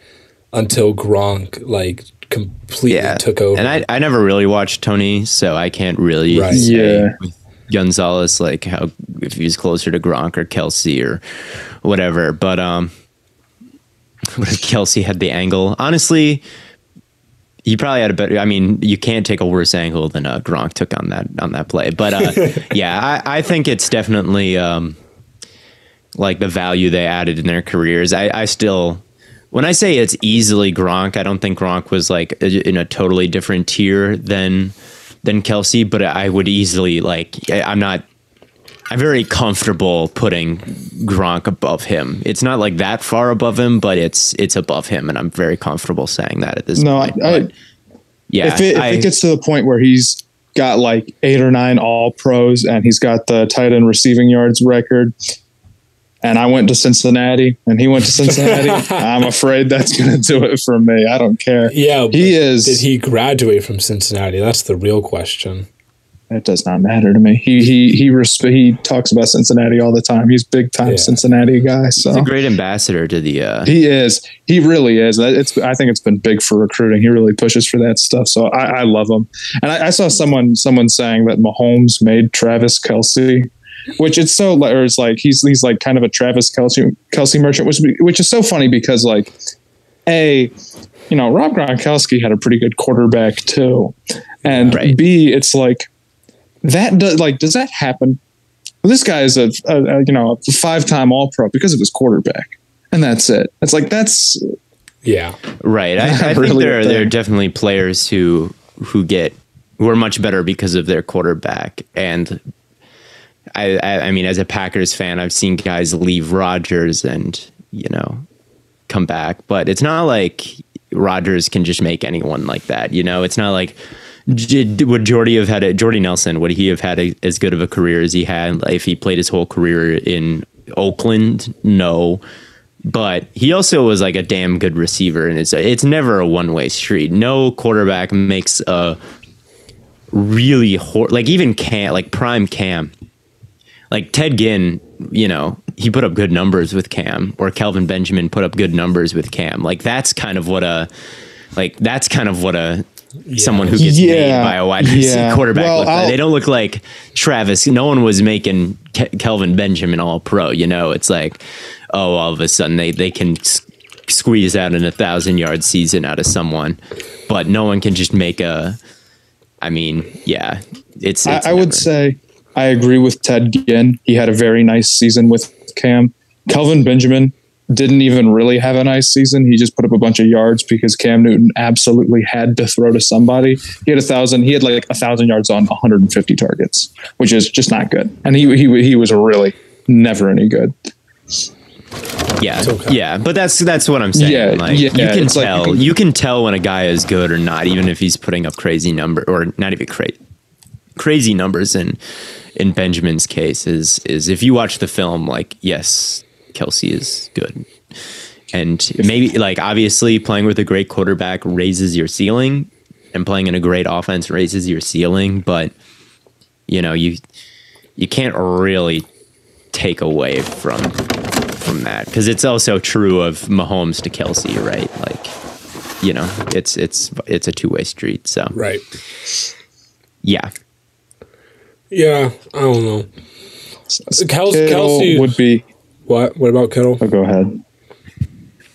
until 0.52 0.94
Gronk 0.94 1.62
like 1.68 2.04
completely 2.30 2.94
Yeah, 2.94 3.16
took 3.16 3.40
over. 3.40 3.58
And 3.58 3.68
I, 3.68 3.84
I 3.88 3.98
never 3.98 4.22
really 4.22 4.46
watched 4.46 4.82
Tony, 4.82 5.24
so 5.24 5.54
I 5.56 5.68
can't 5.70 5.98
really 5.98 6.38
Right. 6.38 6.54
say 6.54 6.72
Yeah. 7.02 7.16
with 7.20 7.37
Gonzalez 7.72 8.40
like 8.40 8.64
how 8.64 8.90
if 9.20 9.34
he 9.34 9.44
was 9.44 9.56
closer 9.56 9.90
to 9.90 10.00
Gronk 10.00 10.36
or 10.36 10.44
Kelce 10.44 11.04
or 11.04 11.20
whatever. 11.82 12.32
But 12.32 12.58
um, 12.58 12.90
what 14.36 14.48
if 14.48 14.62
Kelce 14.62 15.02
had 15.02 15.20
the 15.20 15.30
angle? 15.30 15.76
Honestly, 15.78 16.42
he 17.64 17.76
probably 17.76 18.00
had 18.00 18.10
a 18.10 18.14
better. 18.14 18.38
I 18.38 18.44
mean, 18.44 18.80
you 18.82 18.96
can't 18.96 19.26
take 19.26 19.40
a 19.40 19.46
worse 19.46 19.74
angle 19.74 20.08
than 20.08 20.26
uh, 20.26 20.40
Gronk 20.40 20.72
took 20.72 20.96
on 20.98 21.10
that 21.10 21.26
on 21.40 21.52
that 21.52 21.68
play. 21.68 21.90
But 21.90 22.14
uh, 22.14 22.32
yeah, 22.74 23.22
I, 23.26 23.38
I 23.38 23.42
think 23.42 23.68
it's 23.68 23.88
definitely 23.88 24.56
um, 24.56 24.96
like 26.16 26.38
the 26.38 26.48
value 26.48 26.90
they 26.90 27.06
added 27.06 27.38
in 27.38 27.46
their 27.46 27.62
careers. 27.62 28.12
I, 28.12 28.30
I 28.32 28.44
still, 28.46 29.02
when 29.50 29.64
I 29.64 29.72
say 29.72 29.98
it's 29.98 30.16
easily 30.22 30.72
Gronk, 30.72 31.16
I 31.16 31.22
don't 31.22 31.40
think 31.40 31.58
Gronk 31.58 31.90
was 31.90 32.08
like 32.08 32.32
in 32.42 32.76
a 32.76 32.84
totally 32.84 33.28
different 33.28 33.68
tier 33.68 34.16
than 34.16 34.72
than 35.28 35.42
Kelce, 35.42 35.88
but 35.88 36.02
I 36.02 36.28
would 36.30 36.48
easily 36.48 37.00
like. 37.00 37.36
I- 37.50 37.62
I'm 37.62 37.78
not. 37.78 38.02
I'm 38.90 38.98
very 38.98 39.22
comfortable 39.22 40.08
putting 40.08 40.56
Gronk 41.04 41.46
above 41.46 41.84
him. 41.84 42.22
It's 42.24 42.42
not 42.42 42.58
like 42.58 42.78
that 42.78 43.02
far 43.02 43.30
above 43.30 43.58
him, 43.58 43.80
but 43.80 43.98
it's 43.98 44.34
it's 44.38 44.56
above 44.56 44.86
him, 44.88 45.10
and 45.10 45.18
I'm 45.18 45.30
very 45.30 45.58
comfortable 45.58 46.06
saying 46.06 46.40
that 46.40 46.56
at 46.58 46.66
this 46.66 46.78
No, 46.78 46.96
I, 46.96 47.10
point. 47.10 47.22
I, 47.24 47.40
But, 47.40 47.52
yeah, 48.30 48.46
if 48.46 48.60
it, 48.60 48.76
if 48.76 48.82
I- 48.82 48.88
it 48.88 49.02
gets 49.02 49.20
to 49.20 49.26
the 49.28 49.36
point 49.38 49.66
where 49.66 49.78
he's 49.78 50.22
got 50.56 50.78
like 50.78 51.14
eight 51.22 51.40
or 51.40 51.50
nine 51.50 51.78
all 51.78 52.10
pros 52.12 52.64
and 52.64 52.82
he's 52.82 52.98
got 52.98 53.26
the 53.26 53.44
tight 53.46 53.72
end 53.72 53.86
receiving 53.86 54.30
yards 54.30 54.62
record, 54.62 55.12
and 56.22 56.38
I 56.38 56.46
went 56.46 56.68
to 56.68 56.74
Cincinnati 56.74 57.56
and 57.66 57.80
he 57.80 57.86
went 57.88 58.04
to 58.04 58.10
Cincinnati, 58.10 58.70
I'm 58.94 59.24
afraid 59.24 59.68
that's 59.68 59.96
going 59.96 60.10
to 60.10 60.18
do 60.18 60.44
it 60.44 60.58
for 60.60 60.78
me. 60.78 61.06
I 61.06 61.18
don't 61.18 61.38
care. 61.38 61.70
yeah, 61.72 62.06
He 62.10 62.34
is. 62.34 62.64
Did 62.64 62.80
he 62.80 62.98
graduate 62.98 63.64
from 63.64 63.80
Cincinnati? 63.80 64.38
That's 64.40 64.62
the 64.62 64.76
real 64.76 65.00
question. 65.02 65.68
It 66.30 66.44
does 66.44 66.66
not 66.66 66.82
matter 66.82 67.14
to 67.14 67.18
me. 67.18 67.36
He 67.36 67.64
he 67.64 67.92
he 67.96 68.10
resp- 68.10 68.50
he 68.52 68.72
talks 68.82 69.10
about 69.12 69.28
Cincinnati 69.28 69.80
all 69.80 69.94
the 69.94 70.02
time. 70.02 70.28
He's 70.28 70.44
big 70.44 70.72
time 70.72 70.90
Yeah. 70.90 70.96
Cincinnati 70.96 71.58
guy. 71.58 71.88
So 71.88 72.10
he's 72.10 72.18
a 72.18 72.22
great 72.22 72.44
ambassador 72.44 73.08
to 73.08 73.18
the. 73.18 73.42
Uh, 73.42 73.64
He 73.64 73.86
is. 73.86 74.20
He 74.46 74.60
really 74.60 74.98
is. 74.98 75.18
It's. 75.18 75.56
I 75.56 75.72
think 75.72 75.88
it's 75.90 76.00
been 76.00 76.18
big 76.18 76.42
for 76.42 76.58
recruiting. 76.58 77.00
He 77.00 77.08
really 77.08 77.32
pushes 77.32 77.66
for 77.66 77.78
that 77.78 77.98
stuff. 77.98 78.28
So 78.28 78.48
I, 78.48 78.80
I 78.80 78.82
love 78.82 79.08
him. 79.08 79.26
And 79.62 79.72
I, 79.72 79.86
I 79.86 79.90
saw 79.90 80.08
someone 80.08 80.54
someone 80.54 80.90
saying 80.90 81.24
that 81.24 81.38
Mahomes 81.38 82.02
made 82.02 82.34
Travis 82.34 82.78
Kelce, 82.78 83.50
which 83.98 84.18
it's 84.18 84.32
so 84.34 84.62
or 84.62 84.84
it's 84.84 84.98
like 84.98 85.18
he's 85.18 85.42
he's 85.46 85.62
like 85.62 85.80
kind 85.80 85.96
of 85.98 86.04
a 86.04 86.08
Travis 86.08 86.54
Kelce 86.54 86.94
Kelce 87.12 87.40
merchant, 87.40 87.66
which 87.66 87.80
which 88.00 88.20
is 88.20 88.28
so 88.28 88.42
funny 88.42 88.68
because 88.68 89.04
like 89.04 89.32
a 90.06 90.50
you 91.10 91.16
know 91.16 91.30
Rob 91.30 91.52
Gronkowski 91.52 92.20
had 92.22 92.32
a 92.32 92.36
pretty 92.36 92.58
good 92.58 92.76
quarterback 92.76 93.36
too, 93.36 93.94
and 94.44 94.74
Right. 94.74 94.96
b 94.96 95.32
it's 95.32 95.54
like 95.54 95.88
that 96.62 96.98
does 96.98 97.18
like 97.18 97.38
does 97.38 97.52
that 97.54 97.70
happen? 97.70 98.18
This 98.82 99.02
guy 99.02 99.22
is 99.22 99.36
a, 99.36 99.50
a, 99.66 99.82
a 99.84 99.98
you 100.06 100.12
know 100.12 100.38
a 100.48 100.52
five 100.52 100.84
time 100.86 101.12
All 101.12 101.30
Pro 101.30 101.48
because 101.48 101.72
of 101.74 101.80
his 101.80 101.90
quarterback, 101.90 102.58
and 102.92 103.02
that's 103.02 103.28
it. 103.30 103.52
It's 103.62 103.72
like 103.72 103.90
that's 103.90 104.40
Yeah, 105.02 105.34
Right. 105.62 105.98
I, 105.98 106.08
I 106.08 106.16
think 106.34 106.38
Really 106.38 106.64
there 106.64 106.80
are, 106.80 106.84
there 106.84 107.02
are 107.02 107.06
definitely 107.06 107.48
players 107.48 108.08
who 108.08 108.54
who 108.84 109.04
get 109.04 109.34
who 109.78 109.88
are 109.88 109.96
much 109.96 110.20
better 110.20 110.42
because 110.42 110.74
of 110.74 110.86
their 110.86 111.02
quarterback. 111.02 111.82
And 111.94 112.40
I, 113.54 113.78
I 113.78 114.00
I 114.08 114.10
mean, 114.10 114.26
as 114.26 114.38
a 114.38 114.44
Packers 114.44 114.94
fan, 114.94 115.18
I've 115.18 115.32
seen 115.32 115.56
guys 115.56 115.94
leave 115.94 116.32
Rodgers 116.32 117.04
and 117.04 117.50
you 117.70 117.88
know 117.90 118.18
come 118.88 119.06
back, 119.06 119.46
but 119.46 119.68
it's 119.68 119.82
not 119.82 120.02
like 120.02 120.46
Rodgers 120.92 121.48
can 121.48 121.64
just 121.64 121.82
make 121.82 122.04
anyone 122.04 122.46
like 122.46 122.64
that. 122.64 122.92
You 122.92 123.02
know, 123.02 123.22
it's 123.22 123.36
not 123.36 123.52
like 123.52 123.76
would 124.28 125.06
Jordy 125.06 125.36
have 125.36 125.48
had 125.48 125.62
it? 125.62 125.76
Jordy 125.76 126.00
Nelson 126.00 126.40
would 126.40 126.50
he 126.50 126.66
have 126.68 126.80
had 126.80 126.98
a, 126.98 127.14
as 127.22 127.38
good 127.38 127.54
of 127.54 127.62
a 127.62 127.66
career 127.66 128.02
as 128.02 128.12
he 128.12 128.24
had 128.24 128.62
if 128.68 128.84
he 128.84 128.94
played 128.94 129.16
his 129.16 129.28
whole 129.28 129.46
career 129.46 129.96
in 129.96 130.44
Oakland? 130.76 131.54
No, 131.64 132.20
but 132.84 133.26
he 133.34 133.52
also 133.52 133.86
was 133.86 134.02
like 134.02 134.16
a 134.16 134.22
damn 134.22 134.58
good 134.58 134.76
receiver, 134.76 135.28
and 135.28 135.38
it's 135.38 135.52
it's 135.52 135.84
never 135.84 136.20
a 136.20 136.26
one 136.26 136.52
way 136.52 136.68
street. 136.68 137.10
No 137.10 137.52
quarterback 137.52 138.12
makes 138.12 138.60
a 138.66 138.98
really 140.12 140.76
hor- 140.76 141.08
like 141.08 141.28
even 141.28 141.54
Cam 141.54 141.92
like 141.94 142.10
prime 142.10 142.46
Cam, 142.46 142.92
like 143.90 144.12
Ted 144.12 144.36
Ginn. 144.38 144.80
You 145.12 145.28
know, 145.28 145.56
he 145.76 145.90
put 145.90 146.02
up 146.04 146.14
good 146.14 146.32
numbers 146.32 146.74
with 146.74 146.90
Cam, 146.90 147.34
or 147.38 147.50
Kelvin 147.50 147.86
Benjamin 147.86 148.28
put 148.28 148.42
up 148.44 148.56
good 148.56 148.74
numbers 148.74 149.14
with 149.14 149.30
Cam. 149.30 149.62
Like 149.62 149.82
that's 149.82 150.12
kind 150.12 150.36
of 150.38 150.48
what 150.48 150.64
a 150.64 150.88
like 151.56 151.76
that's 151.78 152.08
kind 152.08 152.28
of 152.28 152.42
what 152.42 152.56
a 152.56 152.84
someone 153.36 153.68
who 153.68 153.78
gets 153.78 153.98
Yeah. 153.98 154.14
made 154.38 154.44
by 154.44 154.54
a 154.56 154.66
wide 154.66 154.84
receiver 154.86 155.16
Yeah. 155.20 155.34
quarterback 155.34 155.64
Well, 155.64 155.78
look 155.78 155.86
like. 155.86 155.96
I'll- 156.02 156.08
They 156.08 156.16
don't 156.16 156.30
look 156.32 156.46
like 156.48 156.82
Travis. 157.14 157.66
No 157.66 157.86
one 157.86 158.02
was 158.02 158.20
making 158.20 158.76
Ke- 158.92 159.16
Kelvin 159.18 159.56
Benjamin 159.56 159.98
all 160.00 160.20
pro. 160.20 160.50
You 160.50 160.66
know, 160.66 160.90
it's 160.90 161.08
like 161.08 161.42
oh, 161.94 162.14
all 162.16 162.32
of 162.32 162.40
a 162.40 162.48
sudden 162.48 162.76
they 162.76 162.90
they 162.90 163.10
can 163.10 163.38
s- 163.38 163.62
squeeze 164.08 164.56
out 164.56 164.74
an 164.74 164.84
a 164.84 164.90
thousand 164.90 165.38
yard 165.38 165.62
season 165.64 166.04
out 166.04 166.18
of 166.18 166.26
someone, 166.26 166.78
but 167.28 167.46
no 167.46 167.64
one 167.64 167.80
can 167.80 167.94
just 167.94 168.12
make 168.12 168.40
a. 168.40 168.76
I 169.62 169.70
mean, 169.70 170.04
yeah, 170.24 170.60
it's. 171.00 171.26
I, 171.26 171.36
it's 171.36 171.46
I 171.46 171.52
would 171.52 171.72
say 171.72 172.16
I 172.58 172.64
agree 172.64 172.98
with 172.98 173.22
Ted 173.22 173.52
Ginn. 173.52 174.00
He 174.02 174.16
had 174.16 174.28
a 174.28 174.32
very 174.32 174.64
nice 174.64 174.88
season 174.88 175.28
with 175.28 175.54
Cam. 175.76 176.12
Kelvin 176.48 176.82
Benjamin 176.82 177.32
didn't 177.72 178.02
even 178.02 178.32
really 178.32 178.58
have 178.58 178.74
a 178.74 178.82
nice 178.82 179.06
season. 179.08 179.46
He 179.46 179.56
just 179.56 179.76
put 179.76 179.84
up 179.84 179.92
a 179.92 179.98
bunch 179.98 180.18
of 180.18 180.26
yards 180.26 180.64
because 180.64 180.96
Cam 180.96 181.22
Newton 181.22 181.50
absolutely 181.54 182.22
had 182.22 182.56
to 182.56 182.66
throw 182.66 182.90
to 182.90 183.00
somebody. 183.00 183.58
He 183.84 183.92
had 183.92 183.98
a 183.98 184.02
thousand. 184.02 184.42
He 184.42 184.54
had 184.54 184.64
like 184.64 184.86
a 184.90 184.94
thousand 184.94 185.28
yards 185.28 185.50
on 185.50 185.66
150 185.66 186.34
targets, 186.34 186.92
which 187.18 187.32
is 187.32 187.48
just 187.48 187.70
not 187.70 187.92
good. 187.92 188.10
And 188.24 188.34
he 188.34 188.46
he 188.56 188.82
he 188.82 188.96
was 188.96 189.12
really 189.12 189.54
never 189.86 190.28
any 190.28 190.48
good. 190.48 190.74
Yeah, 192.42 192.60
okay. 192.66 192.92
yeah, 192.92 193.18
but 193.18 193.36
that's 193.36 193.60
that's 193.60 193.88
what 193.88 194.02
I'm 194.02 194.12
saying. 194.12 194.32
Yeah, 194.32 194.60
like 194.60 194.78
yeah, 194.78 194.86
you 194.86 194.90
can 194.90 195.22
it's 195.24 195.36
like 195.36 195.46
you 195.46 195.64
tell, 195.64 195.74
you 195.76 195.94
can- 195.94 196.06
can, 196.06 196.12
tell 196.12 196.44
when 196.44 196.54
a 196.54 196.58
guy 196.58 196.86
is 196.86 197.04
good 197.04 197.30
or 197.30 197.38
not, 197.38 197.68
even 197.68 197.88
if 197.88 198.00
he's 198.00 198.16
putting 198.16 198.46
up 198.46 198.56
crazy 198.56 198.90
number 198.90 199.24
or 199.28 199.52
not 199.58 199.72
even 199.72 199.86
crazy 199.86 200.18
crazy 200.98 201.34
numbers. 201.34 201.74
In 201.74 201.96
in 202.56 202.72
Benjamin's 202.72 203.26
case, 203.26 203.66
is 203.66 203.98
is 204.00 204.28
if 204.28 204.42
you 204.42 204.52
watch 204.54 204.78
the 204.78 204.88
film, 204.88 205.26
like 205.26 205.56
yes, 205.60 206.24
Kelce 206.52 206.90
is 206.90 207.30
good, 207.34 207.64
and 208.52 208.90
maybe 208.98 209.38
like 209.38 209.58
obviously 209.58 210.18
playing 210.18 210.46
with 210.46 210.58
a 210.58 210.64
great 210.64 210.88
quarterback 210.88 211.44
raises 211.44 211.96
your 211.96 212.08
ceiling, 212.08 212.70
and 213.14 213.24
playing 213.24 213.46
in 213.46 213.54
a 213.54 213.60
great 213.60 213.86
offense 213.88 214.30
raises 214.30 214.68
your 214.68 214.80
ceiling, 214.80 215.40
but 215.40 215.72
you 216.66 216.82
know 216.82 216.92
you 216.92 217.16
you 217.96 218.06
can't 218.08 218.34
really 218.34 219.02
take 219.72 220.00
away 220.00 220.40
from 220.40 220.78
from 221.68 221.82
that 221.82 222.06
because 222.06 222.28
it's 222.28 222.44
also 222.44 222.78
true 222.78 223.20
of 223.20 223.40
Mahomes 223.42 224.00
to 224.02 224.10
Kelce, 224.10 224.56
right? 224.64 224.90
Like, 225.00 226.02
you 226.02 226.12
know, 226.12 226.28
it's 226.54 226.76
it's 226.76 227.10
it's 227.26 227.46
a 227.46 227.52
two 227.52 227.68
way 227.68 227.84
street. 227.84 228.26
So 228.26 228.48
Right. 228.54 228.80
yeah, 230.22 230.50
Yeah. 231.90 232.30
I 232.54 232.60
don't 232.60 232.84
know. 232.84 233.02
Kels- 233.88 234.28
Kittle 234.28 234.52
Kelce 234.52 235.18
would 235.18 235.36
be. 235.36 235.64
What? 236.04 236.36
What 236.36 236.50
about 236.50 236.70
Kittle? 236.70 236.98
Oh, 237.00 237.08
go 237.08 237.24
ahead. 237.24 237.64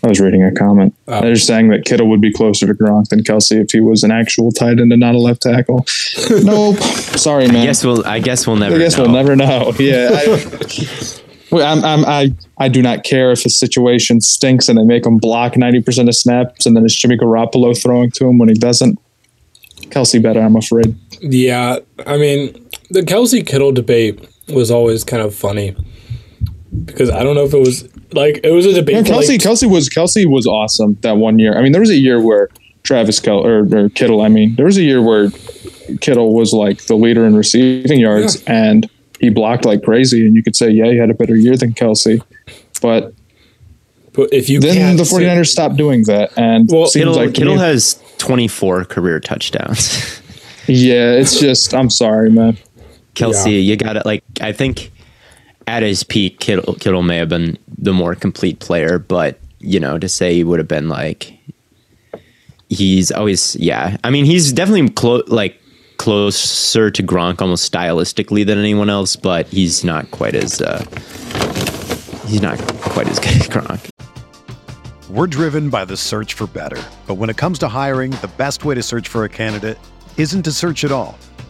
I 0.04 0.08
was 0.10 0.20
reading 0.20 0.44
a 0.44 0.52
comment. 0.52 0.94
Oh. 1.08 1.22
They're 1.22 1.36
saying 1.36 1.70
that 1.70 1.86
Kittle 1.86 2.10
would 2.10 2.20
be 2.20 2.32
closer 2.34 2.68
to 2.68 2.74
Gronk 2.74 3.08
than 3.08 3.24
Kelce 3.24 3.64
if 3.64 3.72
he 3.72 3.80
was 3.80 4.04
an 4.04 4.12
actual 4.12 4.52
tight 4.52 4.80
end 4.80 4.92
and 4.92 5.00
not 5.00 5.16
a 5.16 5.18
left 5.18 5.44
tackle. 5.44 5.86
nope. 6.44 6.78
Sorry, 6.78 7.48
man. 7.48 7.58
I 7.58 7.66
guess 7.66 7.86
we'll 7.86 8.06
I 8.06 8.20
guess 8.20 8.46
we'll 8.46 8.58
never. 8.58 8.76
I 8.76 8.80
guess 8.80 8.98
know. 8.98 9.04
we'll 9.04 9.14
never 9.14 9.36
know. 9.36 9.72
Yeah. 9.80 10.10
I, 10.12 11.20
I'm, 11.54 11.86
I'm, 11.86 12.06
I, 12.06 12.34
I 12.58 12.68
do 12.68 12.82
not 12.82 13.04
care 13.04 13.32
if 13.32 13.44
his 13.44 13.58
situation 13.58 14.22
stinks 14.22 14.68
and 14.70 14.78
they 14.78 14.84
make 14.84 15.06
him 15.06 15.20
block 15.20 15.54
90% 15.54 16.08
of 16.08 16.16
snaps 16.16 16.66
and 16.66 16.76
then 16.76 16.84
it's 16.84 16.96
Jimmy 16.96 17.16
Garoppolo 17.16 17.80
throwing 17.80 18.10
to 18.12 18.26
him 18.28 18.40
when 18.40 18.50
he 18.50 18.56
doesn't. 18.56 19.00
Kelce 19.84 20.22
better, 20.22 20.42
I'm 20.42 20.56
afraid. 20.56 20.96
Yeah. 21.22 21.78
I 22.08 22.18
mean, 22.18 22.63
the 22.94 23.02
Kelce 23.02 23.46
Kittle 23.46 23.72
debate 23.72 24.28
was 24.48 24.72
always 24.72 25.04
kind 25.04 25.22
of 25.22 25.34
funny 25.34 25.76
because 26.86 27.10
I 27.10 27.24
don't 27.24 27.36
know 27.36 27.44
if 27.44 27.54
it 27.54 27.60
was 27.60 27.88
like 28.14 28.40
it 28.44 28.52
was 28.52 28.66
a 28.66 28.74
debate. 28.74 28.96
Yeah, 28.96 29.04
for, 29.04 29.10
Kelce, 29.10 29.30
like, 29.30 29.42
Kelce 29.42 29.70
was 29.70 29.90
Kelce 29.90 30.26
was 30.26 30.48
awesome 30.48 30.98
that 31.02 31.18
one 31.18 31.40
year. 31.40 31.58
I 31.58 31.62
mean, 31.62 31.72
there 31.72 31.82
was 31.82 31.90
a 31.90 31.98
year 31.98 32.22
where 32.22 32.50
Travis 32.84 33.20
Kel 33.20 33.46
or, 33.46 33.68
or 33.76 33.90
Kittle. 33.90 34.22
I 34.22 34.30
mean, 34.30 34.56
there 34.56 34.66
was 34.66 34.78
a 34.78 34.84
year 34.84 35.02
where 35.02 35.30
Kittle 36.02 36.34
was 36.34 36.54
like 36.54 36.86
the 36.86 36.96
leader 36.96 37.26
in 37.26 37.36
receiving 37.36 38.00
yards, 38.00 38.44
and 38.44 38.90
he 39.20 39.30
blocked 39.30 39.66
like 39.66 39.84
crazy. 39.84 40.26
And 40.26 40.36
you 40.36 40.44
could 40.44 40.56
say, 40.56 40.70
yeah, 40.70 40.86
he 40.86 40.98
had 40.98 41.10
a 41.10 41.14
better 41.14 41.36
year 41.36 41.58
than 41.58 41.74
Kelce. 41.74 42.22
But 42.82 43.14
but 44.14 44.32
if 44.32 44.50
you 44.50 44.60
then 44.60 44.98
the 44.98 45.04
49ers 45.04 45.48
stopped 45.48 45.76
doing 45.76 46.04
that, 46.04 46.38
and 46.38 46.70
Well, 46.72 46.86
seems 46.86 47.06
Kittle, 47.06 47.16
like 47.16 47.34
Kittle 47.34 47.56
me- 47.56 47.62
has 47.62 48.02
24 48.20 48.86
career 48.86 49.20
touchdowns. 49.20 50.22
yeah, 50.68 51.14
it's 51.14 51.40
just 51.40 51.74
I'm 51.74 51.90
sorry, 51.90 52.30
man. 52.30 52.58
Kelce, 53.16 53.46
Yeah. 53.46 53.52
you 53.60 53.76
got 53.78 53.98
it. 53.98 54.06
Like 54.06 54.24
I 54.42 54.52
think 54.52 54.92
at 55.68 55.84
his 55.84 56.04
peak, 56.04 56.40
Kittle, 56.40 56.74
Kittle 56.76 57.04
may 57.04 57.18
have 57.18 57.30
been 57.30 57.58
the 57.78 57.94
more 57.94 58.16
complete 58.16 58.60
player, 58.60 59.00
but 59.00 59.40
you 59.60 59.80
know, 59.80 59.98
to 59.98 60.10
say 60.10 60.34
he 60.34 60.44
would 60.44 60.60
have 60.60 60.68
been 60.68 60.90
like 60.90 61.38
he's 62.70 63.12
always 63.12 63.56
yeah. 63.58 63.98
I 64.04 64.10
mean, 64.10 64.26
he's 64.26 64.52
definitely 64.52 64.90
close 64.90 65.28
like 65.28 65.60
closer 65.98 66.90
to 66.92 67.04
Gronk 67.04 67.40
almost 67.42 67.72
stylistically 67.72 68.46
than 68.46 68.58
anyone 68.58 68.90
else, 68.90 69.16
but 69.16 69.48
he's 69.48 69.84
not 69.84 70.10
quite 70.12 70.36
as 70.36 70.62
uh 70.62 70.84
he's 72.28 72.42
not 72.42 72.58
quite 72.82 73.08
as 73.08 73.20
good 73.20 73.36
as 73.36 73.48
Gronk. 73.48 73.90
We're 75.10 75.28
driven 75.28 75.70
by 75.70 75.86
the 75.86 75.96
search 75.96 76.34
for 76.34 76.48
better. 76.48 76.82
But 77.06 77.16
when 77.16 77.30
it 77.30 77.38
comes 77.38 77.60
to 77.60 77.68
hiring, 77.68 78.12
the 78.12 78.32
best 78.38 78.66
way 78.66 78.74
to 78.76 78.82
search 78.82 79.08
for 79.08 79.24
a 79.26 79.30
candidate 79.30 79.78
isn't 80.18 80.44
to 80.44 80.52
search 80.52 80.84
at 80.84 80.92
all. 80.92 81.18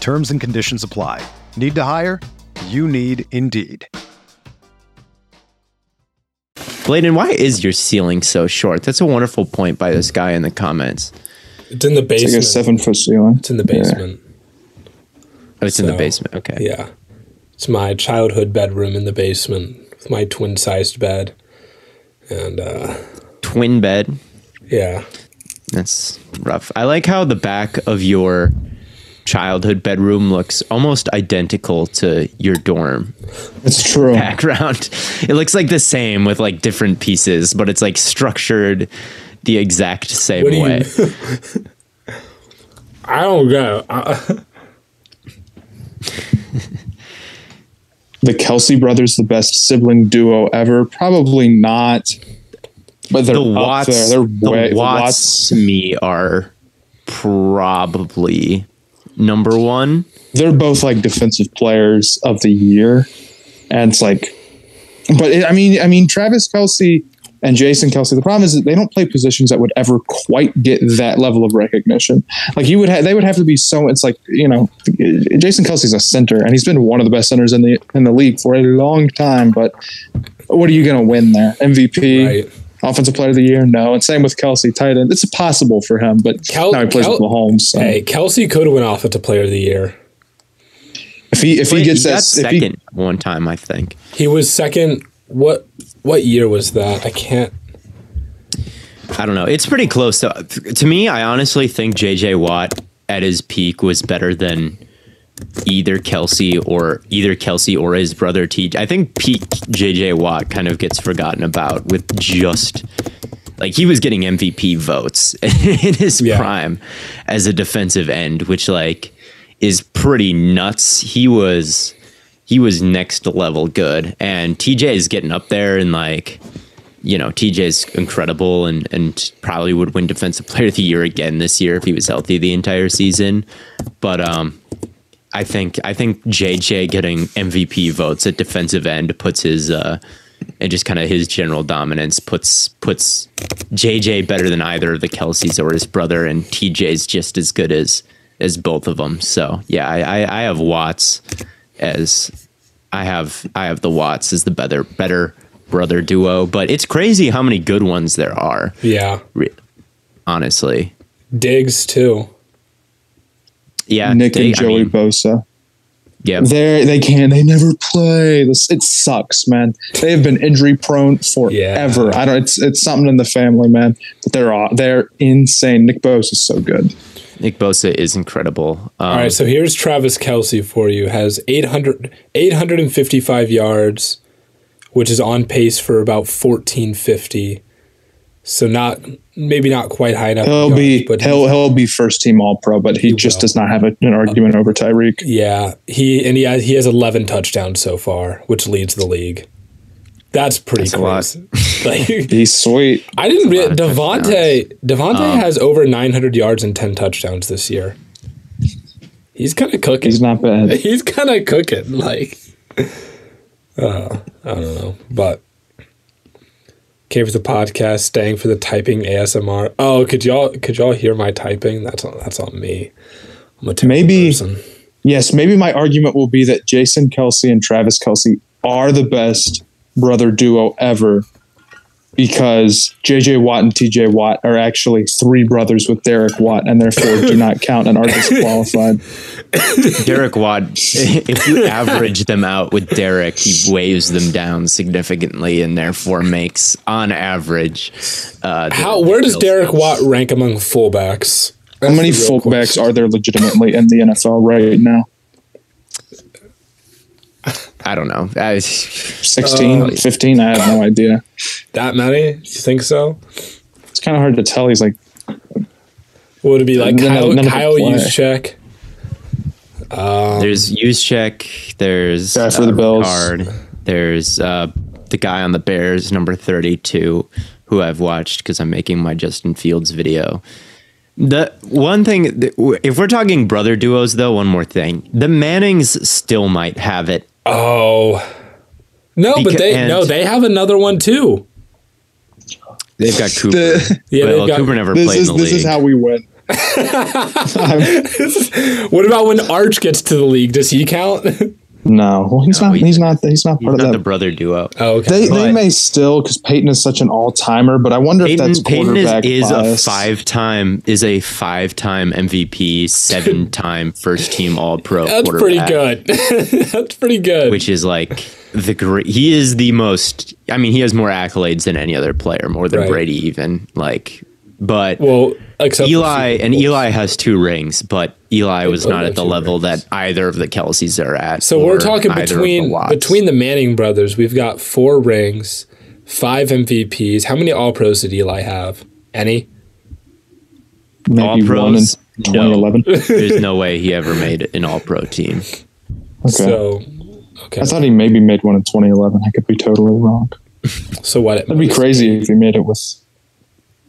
Terms 0.00 0.30
and 0.30 0.40
conditions 0.40 0.82
apply. 0.82 1.26
Need 1.56 1.74
to 1.76 1.84
hire? 1.84 2.20
You 2.66 2.88
need 2.88 3.26
Indeed. 3.30 3.86
Bladen, 6.84 7.14
why 7.14 7.30
is 7.30 7.62
your 7.62 7.72
ceiling 7.72 8.22
so 8.22 8.46
short? 8.46 8.82
That's 8.82 9.00
a 9.00 9.06
wonderful 9.06 9.44
point 9.44 9.78
by 9.78 9.92
this 9.92 10.10
guy 10.10 10.32
in 10.32 10.42
the 10.42 10.50
comments. 10.50 11.12
it's 11.70 11.84
in 11.84 11.94
the 11.94 12.00
It's 12.00 12.08
like 12.10 12.18
basement. 12.20 12.44
a 12.44 12.46
seven 12.46 12.78
foot 12.78 12.96
ceiling. 12.96 13.36
It's 13.38 13.50
in 13.50 13.58
the 13.58 13.64
basement. 13.64 14.20
Oh, 15.62 15.66
it's 15.66 15.78
in 15.78 15.86
the 15.86 15.92
basement. 15.92 16.34
Okay. 16.34 16.56
Yeah. 16.60 16.88
It's 17.52 17.68
my 17.68 17.94
childhood 17.94 18.52
bedroom 18.52 18.96
in 18.96 19.04
the 19.04 19.12
basement 19.12 19.76
with 19.90 20.10
my 20.10 20.24
twin 20.24 20.56
sized 20.56 20.98
bed. 20.98 21.34
And 22.30 22.58
uh 22.60 22.96
Twin 23.42 23.80
bed. 23.80 24.16
yeah. 24.66 25.04
That's 25.72 26.18
rough. 26.40 26.72
I 26.74 26.84
like 26.84 27.06
how 27.06 27.24
the 27.24 27.36
back 27.36 27.76
of 27.86 28.02
your 28.02 28.50
childhood 29.30 29.80
bedroom 29.82 30.32
looks 30.32 30.60
almost 30.72 31.08
identical 31.10 31.86
to 31.86 32.28
your 32.38 32.56
dorm 32.56 33.14
It's 33.62 33.92
true. 33.92 34.12
background. 34.14 34.88
It 35.22 35.34
looks 35.34 35.54
like 35.54 35.68
the 35.68 35.78
same 35.78 36.24
with 36.24 36.40
like 36.40 36.62
different 36.62 36.98
pieces, 36.98 37.54
but 37.54 37.68
it's 37.68 37.80
like 37.80 37.96
structured 37.96 38.88
the 39.44 39.58
exact 39.58 40.10
same 40.10 40.42
What 40.44 40.50
do 40.50 40.56
you- 40.56 40.62
way. 40.64 40.82
I 43.04 43.20
don't 43.22 43.48
get 43.48 43.64
it. 43.64 43.86
I, 43.88 44.14
the 48.22 48.34
Kelce 48.34 48.78
brothers 48.80 49.16
the 49.16 49.22
best 49.22 49.66
sibling 49.66 50.08
duo 50.08 50.46
ever? 50.48 50.84
Probably 50.84 51.48
not. 51.48 52.10
But 53.10 53.26
they're 53.26 53.34
The 53.36 53.42
up 53.42 53.56
Watts, 53.56 53.86
there. 53.88 54.08
They're 54.08 54.26
the 54.40 54.50
way, 54.50 54.72
Watts 54.74 55.48
to 55.48 55.54
me 55.56 55.96
are 55.96 56.52
probably 57.06 58.66
number 59.20 59.58
one. 59.58 60.04
they're 60.34 60.52
both 60.52 60.82
like 60.82 61.00
defensive 61.00 61.52
players 61.54 62.18
of 62.24 62.40
the 62.40 62.50
year, 62.50 63.06
and 63.70 63.92
it's 63.92 64.02
like, 64.02 64.34
but 65.18 65.30
it, 65.30 65.44
I 65.44 65.52
mean, 65.52 65.80
I 65.80 65.86
mean, 65.86 66.08
Travis 66.08 66.48
Kelce 66.48 67.04
and 67.42 67.56
Jason 67.56 67.90
Kelce. 67.90 68.14
The 68.14 68.22
problem 68.22 68.44
is 68.44 68.54
that 68.54 68.64
they 68.64 68.74
don't 68.74 68.92
play 68.92 69.06
positions 69.06 69.50
that 69.50 69.60
would 69.60 69.72
ever 69.76 69.98
quite 70.00 70.60
get 70.62 70.80
that 70.96 71.18
level 71.18 71.44
of 71.44 71.52
recognition. 71.54 72.22
Like 72.56 72.68
you 72.68 72.78
would, 72.78 72.88
have, 72.88 73.04
they 73.04 73.14
would 73.14 73.24
have 73.24 73.36
to 73.36 73.44
be 73.44 73.56
so. 73.56 73.88
It's 73.88 74.04
like 74.04 74.16
you 74.28 74.48
know, 74.48 74.68
Jason 75.38 75.64
Kelce's 75.64 75.92
a 75.92 76.00
center, 76.00 76.36
and 76.36 76.50
he's 76.50 76.64
been 76.64 76.82
one 76.82 77.00
of 77.00 77.04
the 77.04 77.10
best 77.10 77.28
centers 77.28 77.52
in 77.52 77.62
the 77.62 77.78
in 77.94 78.04
the 78.04 78.12
league 78.12 78.40
for 78.40 78.54
a 78.54 78.62
long 78.62 79.08
time. 79.08 79.50
But 79.50 79.72
what 80.48 80.68
are 80.68 80.72
you 80.72 80.84
going 80.84 80.98
to 80.98 81.06
win 81.06 81.32
there? 81.32 81.52
MVP. 81.60 82.26
Right. 82.26 82.59
Offensive 82.82 83.14
player 83.14 83.28
of 83.30 83.34
the 83.36 83.42
year, 83.42 83.66
no. 83.66 83.92
And 83.92 84.02
same 84.02 84.22
with 84.22 84.36
Kelce, 84.36 84.74
tight 84.74 84.96
end. 84.96 85.12
It's 85.12 85.24
possible 85.26 85.82
for 85.82 85.98
him, 85.98 86.18
but 86.18 86.46
Kel- 86.48 86.72
now 86.72 86.80
he 86.82 86.86
plays 86.88 87.04
Kel- 87.04 87.12
with 87.12 87.20
Mahomes. 87.20 87.60
So. 87.62 87.78
Hey, 87.78 88.02
Kelce 88.02 88.50
could 88.50 88.68
win 88.68 88.82
offensive 88.82 89.22
player 89.22 89.42
of 89.42 89.50
the 89.50 89.58
year. 89.60 89.94
If 91.32 91.42
he 91.42 91.60
if 91.60 91.70
he 91.70 91.82
gets 91.84 92.02
he 92.04 92.10
that 92.10 92.14
got 92.16 92.46
if 92.46 92.50
he- 92.52 92.60
second 92.60 92.80
one 92.92 93.18
time, 93.18 93.46
I 93.48 93.56
think. 93.56 93.96
He 94.14 94.26
was 94.26 94.52
second. 94.52 95.04
What 95.28 95.66
what 96.02 96.24
year 96.24 96.48
was 96.48 96.72
that? 96.72 97.04
I 97.06 97.10
can't. 97.10 97.52
I 99.18 99.26
don't 99.26 99.34
know. 99.34 99.44
It's 99.44 99.66
pretty 99.66 99.86
close 99.86 100.20
to 100.20 100.32
to 100.74 100.86
me. 100.86 101.06
I 101.08 101.22
honestly 101.22 101.68
think 101.68 101.96
JJ 101.96 102.38
Watt 102.38 102.80
at 103.08 103.22
his 103.22 103.40
peak 103.42 103.82
was 103.82 104.02
better 104.02 104.34
than 104.34 104.78
either 105.66 105.98
Kelce 105.98 106.60
or 106.66 107.02
either 107.10 107.34
Kelce 107.34 107.78
or 107.80 107.94
his 107.94 108.14
brother 108.14 108.46
TJ. 108.46 108.76
I 108.76 108.86
think 108.86 109.14
peak 109.18 109.40
JJ 109.42 110.18
Watt 110.18 110.50
kind 110.50 110.68
of 110.68 110.78
gets 110.78 110.98
forgotten 111.00 111.42
about 111.42 111.86
with 111.86 112.18
just 112.18 112.84
like 113.58 113.74
he 113.74 113.86
was 113.86 114.00
getting 114.00 114.22
MVP 114.22 114.78
votes 114.78 115.34
in 115.42 115.94
his 115.94 116.20
Yeah. 116.20 116.38
prime 116.38 116.80
as 117.26 117.46
a 117.46 117.52
defensive 117.52 118.08
end, 118.08 118.42
which 118.42 118.68
like 118.68 119.12
is 119.60 119.82
pretty 119.82 120.32
nuts. 120.32 121.00
He 121.00 121.28
was 121.28 121.94
he 122.46 122.58
was 122.58 122.82
next 122.82 123.26
level 123.26 123.68
good, 123.68 124.16
and 124.18 124.58
TJ 124.58 124.94
is 124.94 125.06
getting 125.08 125.30
up 125.30 125.48
there 125.48 125.78
and 125.78 125.92
like 125.92 126.40
you 127.02 127.16
know, 127.16 127.30
TJ's 127.30 127.84
incredible 127.94 128.66
and 128.66 128.86
and 128.92 129.32
probably 129.40 129.72
would 129.72 129.94
win 129.94 130.06
defensive 130.06 130.46
player 130.46 130.68
of 130.68 130.74
the 130.74 130.82
year 130.82 131.02
again 131.02 131.38
this 131.38 131.58
year 131.60 131.76
if 131.76 131.84
he 131.84 131.94
was 131.94 132.06
healthy 132.06 132.36
the 132.36 132.52
entire 132.52 132.88
season. 132.90 133.44
But 134.00 134.20
um 134.20 134.60
I 135.32 135.44
think 135.44 135.78
I 135.84 135.94
think 135.94 136.24
JJ 136.24 136.90
getting 136.90 137.26
MVP 137.28 137.92
votes 137.92 138.26
at 138.26 138.36
defensive 138.36 138.86
end 138.86 139.16
puts 139.18 139.42
his 139.42 139.70
uh 139.70 139.98
and 140.60 140.70
just 140.70 140.84
kind 140.84 140.98
of 140.98 141.08
his 141.08 141.28
general 141.28 141.62
dominance 141.62 142.18
puts 142.18 142.68
puts 142.68 143.28
JJ 143.72 144.26
better 144.26 144.50
than 144.50 144.62
either 144.62 144.94
of 144.94 145.00
the 145.00 145.08
Kelces 145.08 145.62
or 145.62 145.72
his 145.72 145.86
brother, 145.86 146.26
and 146.26 146.42
TJ's 146.44 147.06
just 147.06 147.38
as 147.38 147.52
good 147.52 147.72
as 147.72 148.02
as 148.40 148.56
both 148.56 148.88
of 148.88 148.96
them. 148.96 149.20
So 149.20 149.60
yeah, 149.68 149.88
I, 149.88 150.00
I, 150.22 150.40
I 150.40 150.42
have 150.42 150.58
Watts 150.58 151.22
as 151.78 152.48
I 152.92 153.04
have 153.04 153.46
I 153.54 153.66
have 153.66 153.80
the 153.80 153.90
Watts 153.90 154.32
as 154.32 154.44
the 154.44 154.50
better 154.50 154.84
better 154.84 155.34
brother 155.70 156.02
duo, 156.02 156.46
but 156.46 156.70
it's 156.70 156.84
crazy 156.84 157.30
how 157.30 157.42
many 157.42 157.58
good 157.58 157.82
ones 157.82 158.16
there 158.16 158.36
are. 158.38 158.74
Yeah, 158.82 159.20
re- 159.34 159.50
Honestly, 160.26 160.94
Diggs 161.36 161.86
too. 161.86 162.28
Yeah, 163.90 164.12
Nick 164.14 164.32
they- 164.34 164.46
and 164.46 164.56
I 164.56 164.60
Joey 164.62 164.84
mean, 164.84 164.90
Bosa. 164.90 165.44
yeah, 166.22 166.40
They 166.40 166.84
they 166.84 166.98
can't. 166.98 167.30
They 167.32 167.42
never 167.42 167.74
play. 167.74 168.44
This 168.44 168.70
it 168.70 168.82
sucks, 168.82 169.46
man. 169.48 169.74
They 170.00 170.10
have 170.12 170.22
been 170.22 170.42
injury 170.42 170.76
prone 170.76 171.18
forever. 171.18 171.54
Yeah. 172.10 172.18
I 172.20 172.24
don't. 172.24 172.36
It's 172.42 172.60
it's 172.60 172.80
something 172.82 173.08
in 173.08 173.16
the 173.16 173.24
family, 173.24 173.68
man. 173.68 173.96
But 174.22 174.32
they're 174.32 174.52
all 174.52 174.68
they're 174.74 175.08
insane. 175.18 175.86
Nick 175.86 176.02
Bosa 176.02 176.32
is 176.32 176.40
so 176.46 176.60
good. 176.60 176.94
Nick 177.40 177.58
Bosa 177.58 177.94
is 177.94 178.14
incredible. 178.14 178.92
Um, 179.00 179.06
All 179.08 179.16
right, 179.16 179.32
so 179.32 179.46
here's 179.46 179.72
Travis 179.72 180.18
Kelce 180.18 180.62
for 180.62 180.90
you. 180.90 181.08
Has 181.08 181.40
800, 181.48 182.14
855 182.34 183.50
yards, 183.50 184.20
which 184.92 185.08
is 185.10 185.20
on 185.20 185.46
pace 185.46 185.78
for 185.78 186.00
about 186.02 186.26
1450. 186.28 187.62
So 188.42 188.66
not 188.66 189.00
maybe 189.40 189.70
not 189.70 189.88
quite 189.88 190.14
high 190.14 190.30
enough. 190.30 190.46
He'll 190.46 190.68
yards, 190.68 190.76
be 190.76 191.04
but 191.06 191.20
he'll 191.22 191.48
he'll 191.48 191.72
be 191.72 191.86
first 191.86 192.20
team 192.20 192.40
All 192.40 192.58
Pro, 192.58 192.78
but 192.80 192.96
he, 192.98 193.12
just 193.12 193.36
will. 193.36 193.40
does 193.40 193.56
not 193.56 193.68
have 193.70 193.82
a, 193.82 193.96
an 194.02 194.12
argument 194.14 194.54
over 194.54 194.72
Tyreek. 194.72 195.22
yeah, 195.24 195.74
he 195.86 196.24
and 196.24 196.36
he 196.36 196.44
has, 196.44 196.62
he 196.64 196.74
has 196.74 196.86
11 196.86 197.26
touchdowns 197.26 197.80
so 197.80 197.96
far, 197.96 198.42
which 198.46 198.66
leads 198.68 198.94
the 198.94 199.06
league. 199.06 199.48
That's 200.32 200.58
pretty 200.58 200.88
That's 200.88 201.34
crazy. 201.34 201.48
Like, 201.84 202.00
He's 202.30 202.54
sweet. 202.54 203.04
I 203.16 203.28
didn't 203.30 203.48
a 203.48 203.50
realize 203.50 203.80
lot 203.80 203.90
of 203.90 203.96
Davante 203.96 204.78
Davante 204.84 205.32
Um, 205.32 205.38
has 205.40 205.56
over 205.58 205.86
900 205.86 206.36
yards 206.36 206.62
and 206.62 206.76
10 206.76 206.94
touchdowns 206.94 207.48
this 207.48 207.70
year. 207.70 207.96
He's 209.32 209.54
kind 209.54 209.72
of 209.72 209.80
cooking. 209.80 210.10
He's 210.10 210.20
not 210.20 210.42
bad. 210.42 210.70
He's 210.76 211.02
kind 211.02 211.30
of 211.30 211.46
cooking. 211.46 211.92
Like, 211.92 212.38
uh, 213.78 214.18
I 214.44 214.54
don't 214.54 214.74
know, 214.74 214.96
but 215.10 215.40
came 217.10 217.26
for 217.26 217.32
the 217.32 217.38
podcast, 217.40 218.00
staying 218.00 218.38
for 218.38 218.48
the 218.48 218.56
typing 218.56 219.02
ASMR. 219.02 219.74
Oh, 219.78 220.06
could 220.06 220.24
y'all 220.24 220.48
could 220.50 220.78
y'all 220.78 220.92
hear 220.92 221.14
my 221.14 221.30
typing? 221.30 221.84
That's 221.84 222.04
on, 222.04 222.16
that's 222.18 222.40
on 222.40 222.58
me. 222.58 222.90
I'm 223.60 223.68
a 223.68 223.74
Maybe- 223.84 224.28
person. 224.30 224.56
Yes, 225.02 225.32
maybe 225.32 225.56
my 225.56 225.72
argument 225.72 226.14
will 226.14 226.26
be 226.28 226.44
that 226.44 226.66
Jason 226.66 227.08
Kelce 227.08 227.50
and 227.50 227.62
Travis 227.62 227.98
Kelce 227.98 228.38
are 228.62 228.92
the 228.92 229.02
best 229.02 229.62
brother 229.96 230.30
duo 230.30 230.74
ever 230.78 231.22
because 232.26 232.94
JJ 233.04 233.40
Watt 233.42 233.62
and 233.62 233.74
TJ 233.74 234.12
Watt 234.12 234.40
are 234.44 234.56
actually 234.56 235.04
three 235.04 235.44
brothers 235.44 235.88
with 235.88 236.02
Derek 236.02 236.38
Watt 236.38 236.68
and 236.68 236.80
therefore 236.80 237.20
do 237.26 237.36
not 237.36 237.60
count 237.60 237.88
and 237.88 237.96
are 237.96 238.04
disqualified. 238.04 239.00
Derek 240.04 240.36
Watt, 240.36 240.62
if 240.74 241.46
you 241.48 241.64
average 241.66 242.24
them 242.26 242.44
out 242.44 242.72
with 242.72 242.88
Derek, 242.90 243.38
he 243.38 243.72
weighs 243.72 244.10
them 244.12 244.30
down 244.32 244.68
significantly 244.68 245.62
and 245.62 245.76
therefore 245.78 246.22
makes, 246.22 246.76
on 246.86 247.10
average, 247.12 247.92
uh, 248.42 248.68
the- 248.68 248.74
How 248.74 249.00
where 249.00 249.20
does 249.20 249.36
Derek 249.36 249.70
Bills- 249.70 249.80
Watt 249.80 250.00
rank 250.02 250.30
among 250.30 250.54
fullbacks? 250.54 251.52
How 251.80 251.90
many 251.90 252.10
fullbacks 252.10 252.42
question. 252.42 252.84
are 252.84 252.92
there 252.92 253.08
legitimately 253.08 253.74
in 253.74 253.88
the 253.88 254.00
NFL 254.00 254.46
right 254.46 254.78
now? 254.78 255.06
I 257.84 257.94
don't 257.94 258.08
know. 258.08 258.28
I, 258.36 258.58
16, 258.58 259.82
Uh, 259.82 259.90
15? 259.90 260.40
I 260.40 260.58
have 260.58 260.68
no 260.76 260.82
idea. 260.82 261.22
that 261.72 261.94
many? 261.96 262.32
You 262.32 262.40
think 262.42 262.82
so? 262.82 263.18
It's 263.88 264.00
kind 264.00 264.16
of 264.16 264.20
hard 264.20 264.36
to 264.36 264.42
tell. 264.42 264.68
He's 264.68 264.80
like, 264.80 264.94
what 265.26 265.64
Would 266.42 266.62
it 266.62 266.66
be 266.66 266.76
like 266.78 266.94
None 266.96 267.06
of- 267.06 267.12
Kyle, 267.12 267.28
none 267.28 267.38
of 267.38 267.44
them 267.44 267.52
Kyle 267.52 267.76
play. 267.76 267.92
Juszczyk? 267.92 268.54
there's 270.40 270.72
Juszczyk. 270.72 271.76
There's 271.78 272.34
Guy 272.34 272.50
for 272.50 272.66
the 272.66 272.72
Bills. 272.72 273.06
Ricard, 273.06 273.66
there's 273.84 274.38
uh, 274.40 274.70
the 275.10 275.16
guy 275.18 275.42
on 275.42 275.52
the 275.52 275.58
Bears, 275.58 276.12
number 276.12 276.34
32, 276.34 277.28
who 277.64 277.82
I've 277.82 278.00
watched 278.00 278.38
because 278.42 278.60
I'm 278.60 278.70
making 278.70 278.98
my 278.98 279.14
Justin 279.14 279.54
Fields 279.54 279.90
video. 279.90 280.42
The 281.16 281.52
one 281.62 282.04
thing, 282.04 282.42
if 282.82 282.98
we're 282.98 283.06
talking 283.06 283.46
brother 283.46 283.76
duos, 283.76 284.14
though, 284.14 284.32
one 284.32 284.46
more 284.46 284.64
thing. 284.64 285.08
The 285.12 285.28
Mannings 285.28 286.08
still 286.08 286.48
might 286.48 286.78
have 286.78 287.08
it 287.10 287.28
Oh. 287.46 288.36
No, 289.16 289.42
but 289.42 289.58
they 289.58 289.86
no, 289.88 290.04
they 290.04 290.24
have 290.24 290.44
another 290.44 290.78
one 290.78 290.98
too. 290.98 291.46
They've 292.96 293.16
got 293.18 293.30
Cooper. 293.34 293.56
The- 293.56 294.00
Yeah, 294.10 294.24
well, 294.26 294.46
got- 294.46 294.58
Cooper 294.58 294.74
never 294.74 294.94
played 294.94 295.20
is 295.20 295.28
in 295.28 295.36
the 295.36 295.42
this 295.42 295.52
league. 295.52 295.54
This 295.54 295.64
is 295.64 295.66
how 295.66 295.80
we 295.80 295.94
win. 295.94 296.26
What 298.90 299.06
about 299.06 299.26
when 299.26 299.40
Arch 299.50 299.80
gets 299.80 300.02
to 300.02 300.16
the 300.16 300.24
league? 300.24 300.52
Does 300.52 300.70
he 300.70 300.84
count? 300.84 301.26
No, 301.84 302.28
well, 302.30 302.40
he's 302.44 302.60
not. 302.60 302.74
he- 302.76 302.84
He's 302.84 302.98
not. 302.98 303.18
He's 303.22 303.44
not 303.44 303.58
He's 303.58 303.66
part 303.66 303.78
not 303.78 303.86
of 303.86 303.92
the 303.92 303.98
brother 303.98 304.30
duo. 304.30 304.68
oh, 304.78 304.96
okay. 304.98 305.10
They, 305.10 305.28
they 305.28 305.52
may 305.52 305.70
still 305.70 306.20
because 306.22 306.36
Peyton 306.38 306.68
is 306.68 306.82
such 306.82 307.00
an 307.00 307.08
all 307.08 307.32
timer, 307.32 307.78
but 307.78 307.92
I 307.92 307.98
wonder 307.98 308.24
if 308.26 308.32
Peyton, 308.32 308.46
that's 308.48 308.60
Peyton 308.60 308.96
is, 308.96 309.04
quarterback 309.06 309.24
is 309.24 309.50
a 309.50 309.76
five 309.76 310.24
time 310.24 310.82
is 310.86 311.02
a 311.02 311.20
five 311.20 311.74
time 311.74 312.12
MVP, 312.12 312.90
seven 312.90 313.50
time 313.50 313.92
first 314.00 314.32
team 314.32 314.58
All 314.58 314.78
Pro. 314.78 315.06
That's 315.06 315.28
pretty 315.30 315.58
good. 315.66 316.06
That's 316.06 316.94
pretty 316.96 317.18
good. 317.18 317.50
Which 317.50 317.68
is 317.68 317.84
like 317.84 318.24
the 318.52 318.74
great. 318.74 319.06
He 319.06 319.32
is 319.32 319.56
the 319.56 319.72
most. 319.72 320.34
I 320.50 320.58
mean, 320.58 320.72
he 320.72 320.80
has 320.80 320.92
more 320.92 321.08
accolades 321.08 321.64
than 321.64 321.76
any 321.76 321.94
other 321.96 322.12
player, 322.12 322.48
more 322.48 322.68
than 322.68 322.80
Right. 322.80 322.88
Brady 322.90 323.14
even. 323.26 323.68
Like, 323.74 324.22
but 324.60 325.00
well, 325.00 325.32
except 325.58 325.88
Eli 325.88 326.36
and 326.40 326.54
Eli 326.54 326.90
has 326.90 327.16
two 327.16 327.40
rings, 327.40 327.82
but 327.82 328.16
Eli 328.32 328.66
was 328.66 328.86
not 328.86 329.04
at 329.04 329.14
the 329.14 329.24
level 329.24 329.58
rings. 329.58 329.84
that 329.84 329.94
either 329.94 330.28
of 330.28 330.36
the 330.36 330.48
Kelces 330.48 331.02
are 331.04 331.16
at. 331.16 331.42
So 331.42 331.64
we're 331.64 331.78
talking 331.78 332.10
either 332.10 332.22
of 332.22 332.28
the 332.28 332.34
between 332.36 332.88
between 332.88 333.24
the 333.24 333.32
Manning 333.32 333.76
brothers. 333.76 334.16
We've 334.16 334.34
got 334.34 334.60
four 334.60 335.00
rings, 335.00 335.66
five 336.04 336.48
MVPs. 336.48 337.24
How 337.24 337.36
many 337.36 337.52
All 337.52 337.72
Pros 337.72 338.02
did 338.02 338.12
Eli 338.12 338.42
have? 338.42 338.84
Any? 339.14 339.48
maybe 341.08 341.22
All 341.22 341.28
one 341.30 341.40
in 341.40 341.46
pros? 341.46 341.96
No. 342.18 342.32
2011. 342.60 342.84
There's 343.08 343.40
no 343.40 343.56
way 343.56 343.78
he 343.78 343.94
ever 343.94 344.14
made 344.14 344.54
an 344.54 344.64
All 344.64 344.80
Pro 344.80 345.00
team. 345.02 345.38
Okay. 345.38 346.28
So, 346.28 346.82
Okay. 347.46 347.62
I 347.62 347.64
thought 347.64 347.82
he 347.82 347.90
maybe 347.90 348.20
made 348.20 348.42
one 348.44 348.54
in 348.54 348.62
2011. 348.62 349.22
I 349.26 349.30
could 349.30 349.46
be 349.46 349.56
totally 349.56 349.92
wrong. 349.92 350.30
So 351.02 351.22
what? 351.22 351.38
That'd 351.46 351.58
be 351.58 351.68
crazy 351.68 352.18
if 352.18 352.26
he 352.28 352.34
made 352.34 352.54
it 352.54 352.66
with 352.66 352.76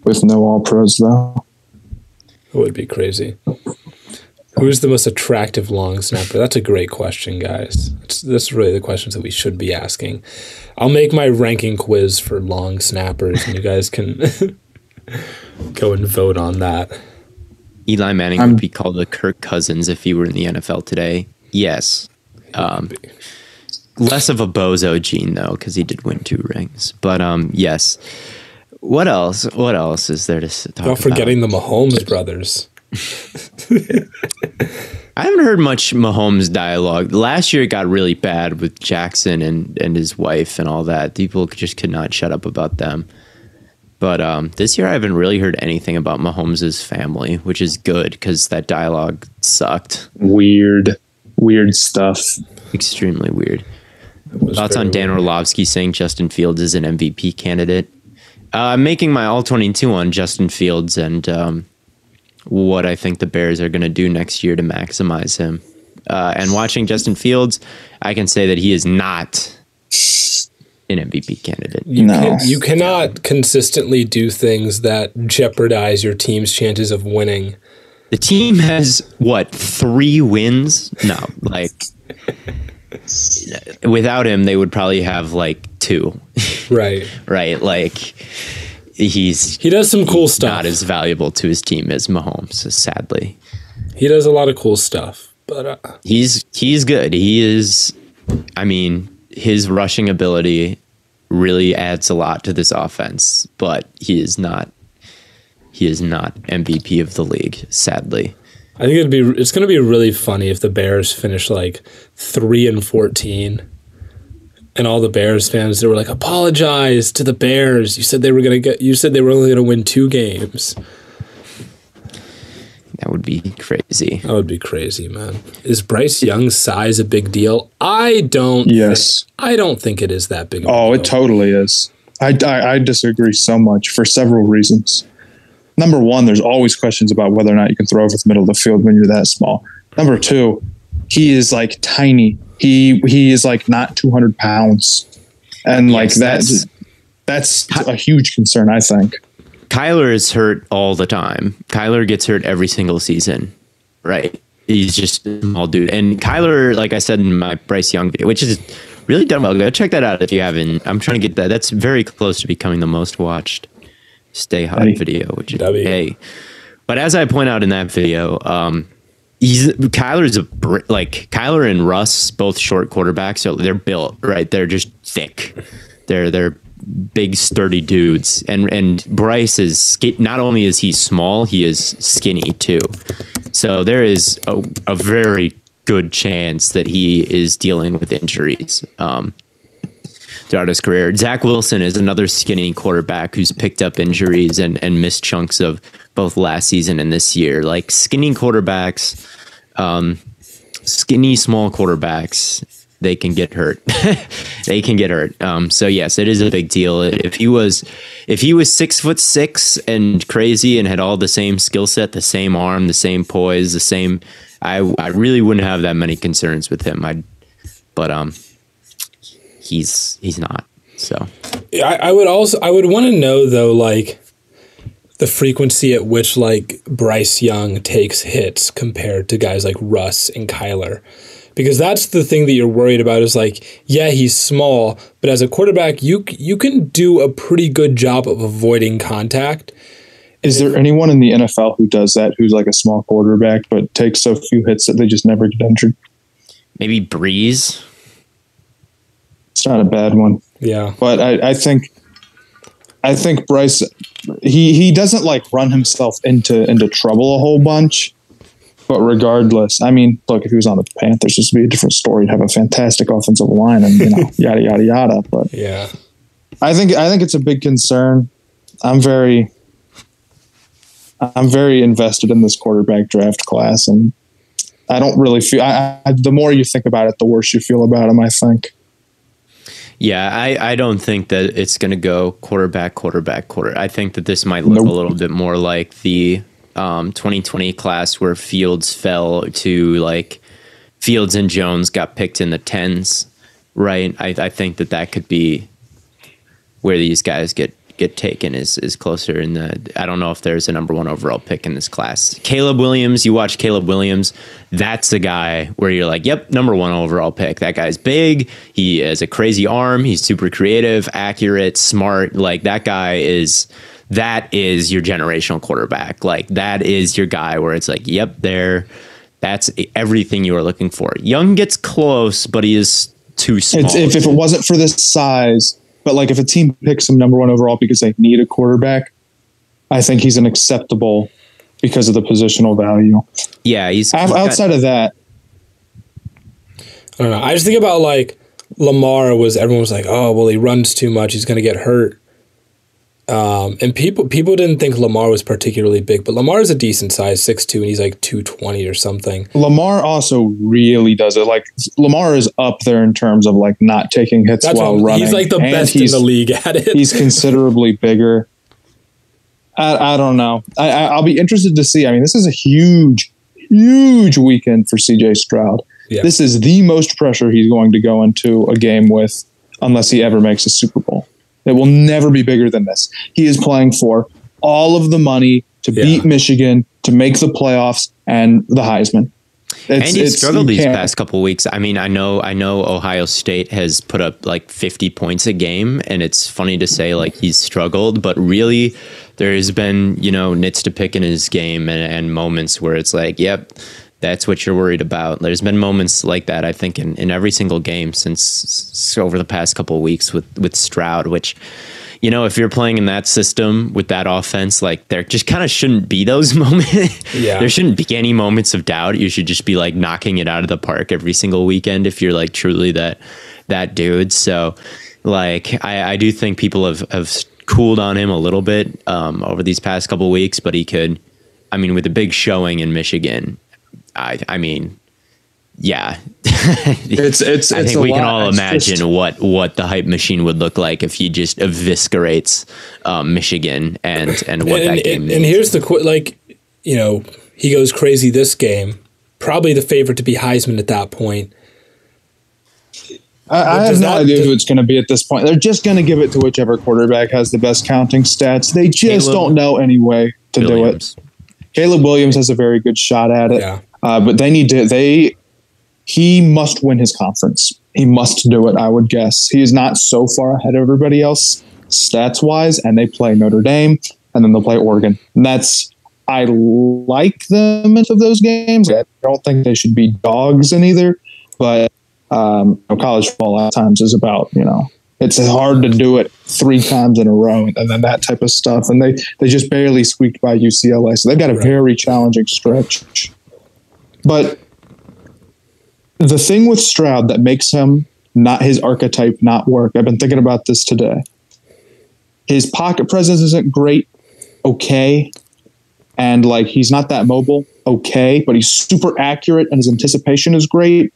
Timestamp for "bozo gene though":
24.47-25.51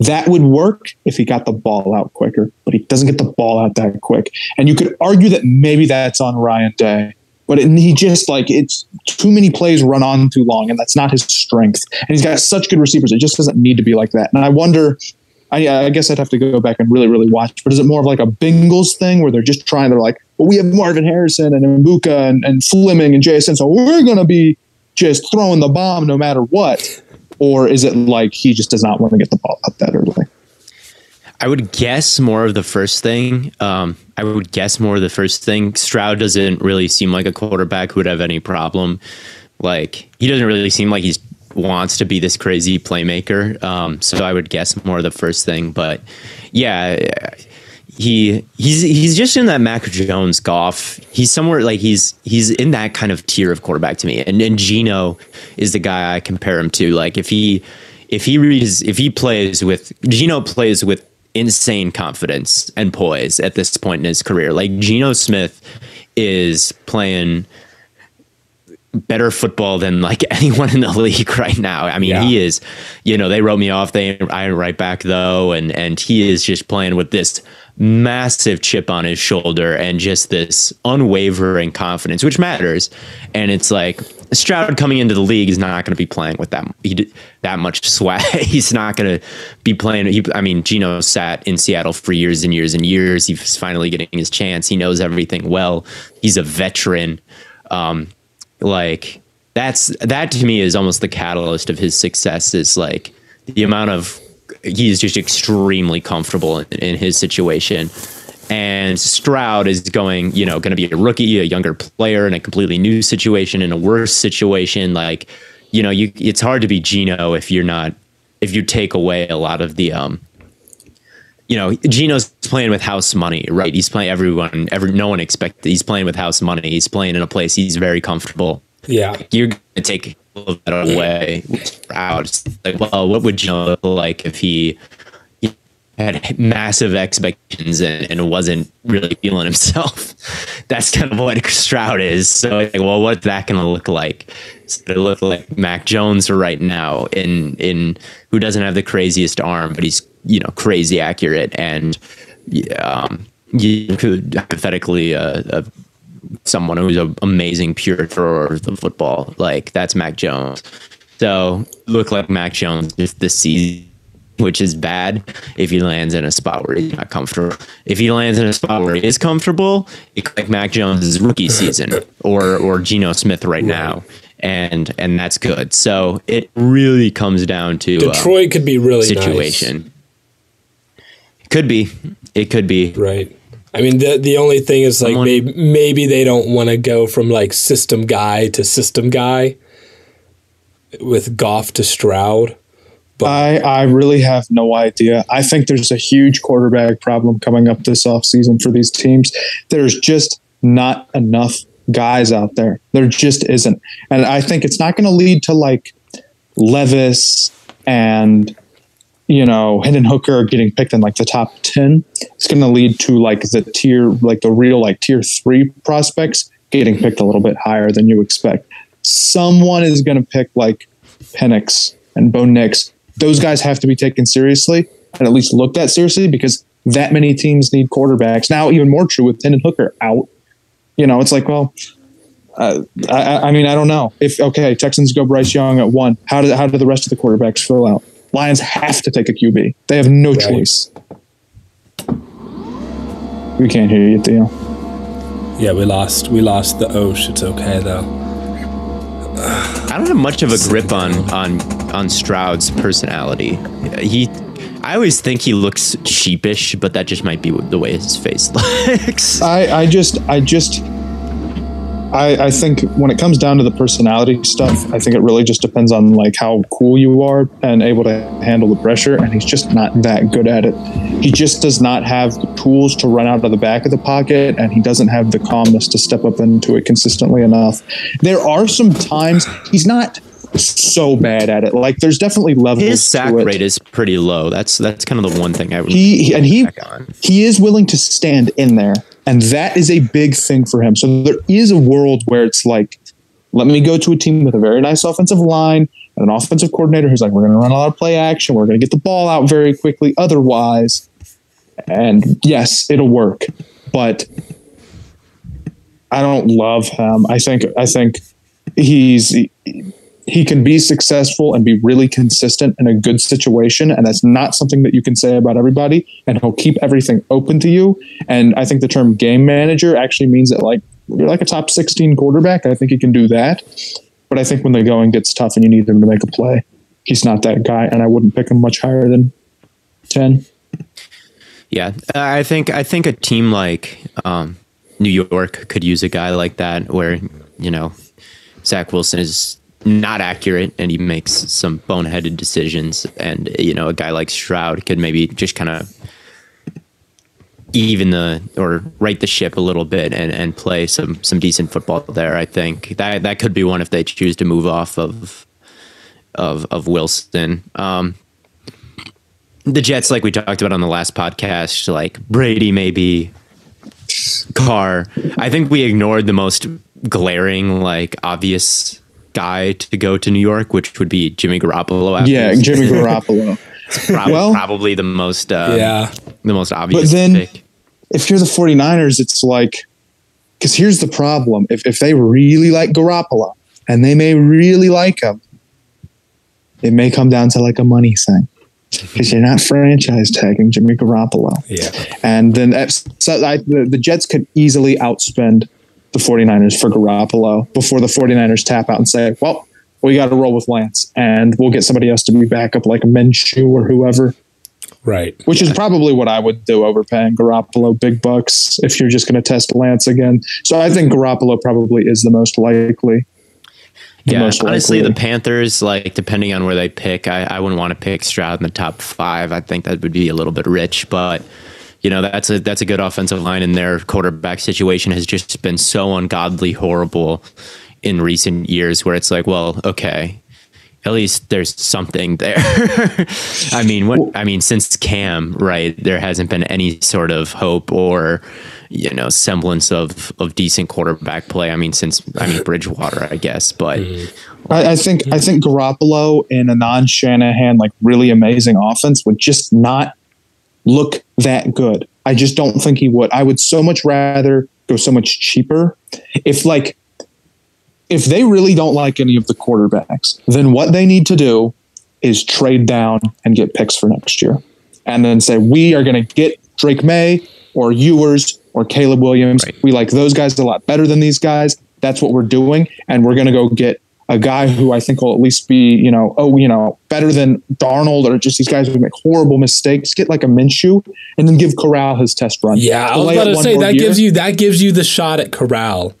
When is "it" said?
7.58-7.68, 13.12-13.18, 17.78-17.84, 27.82-27.96, 144.88-144.96, 176.26-176.50, 182.34-182.46, 263.10-263.18, 265.16-265.20, 270.66-270.74, 276.76-276.84, 281.64-281.74, 386.82-386.92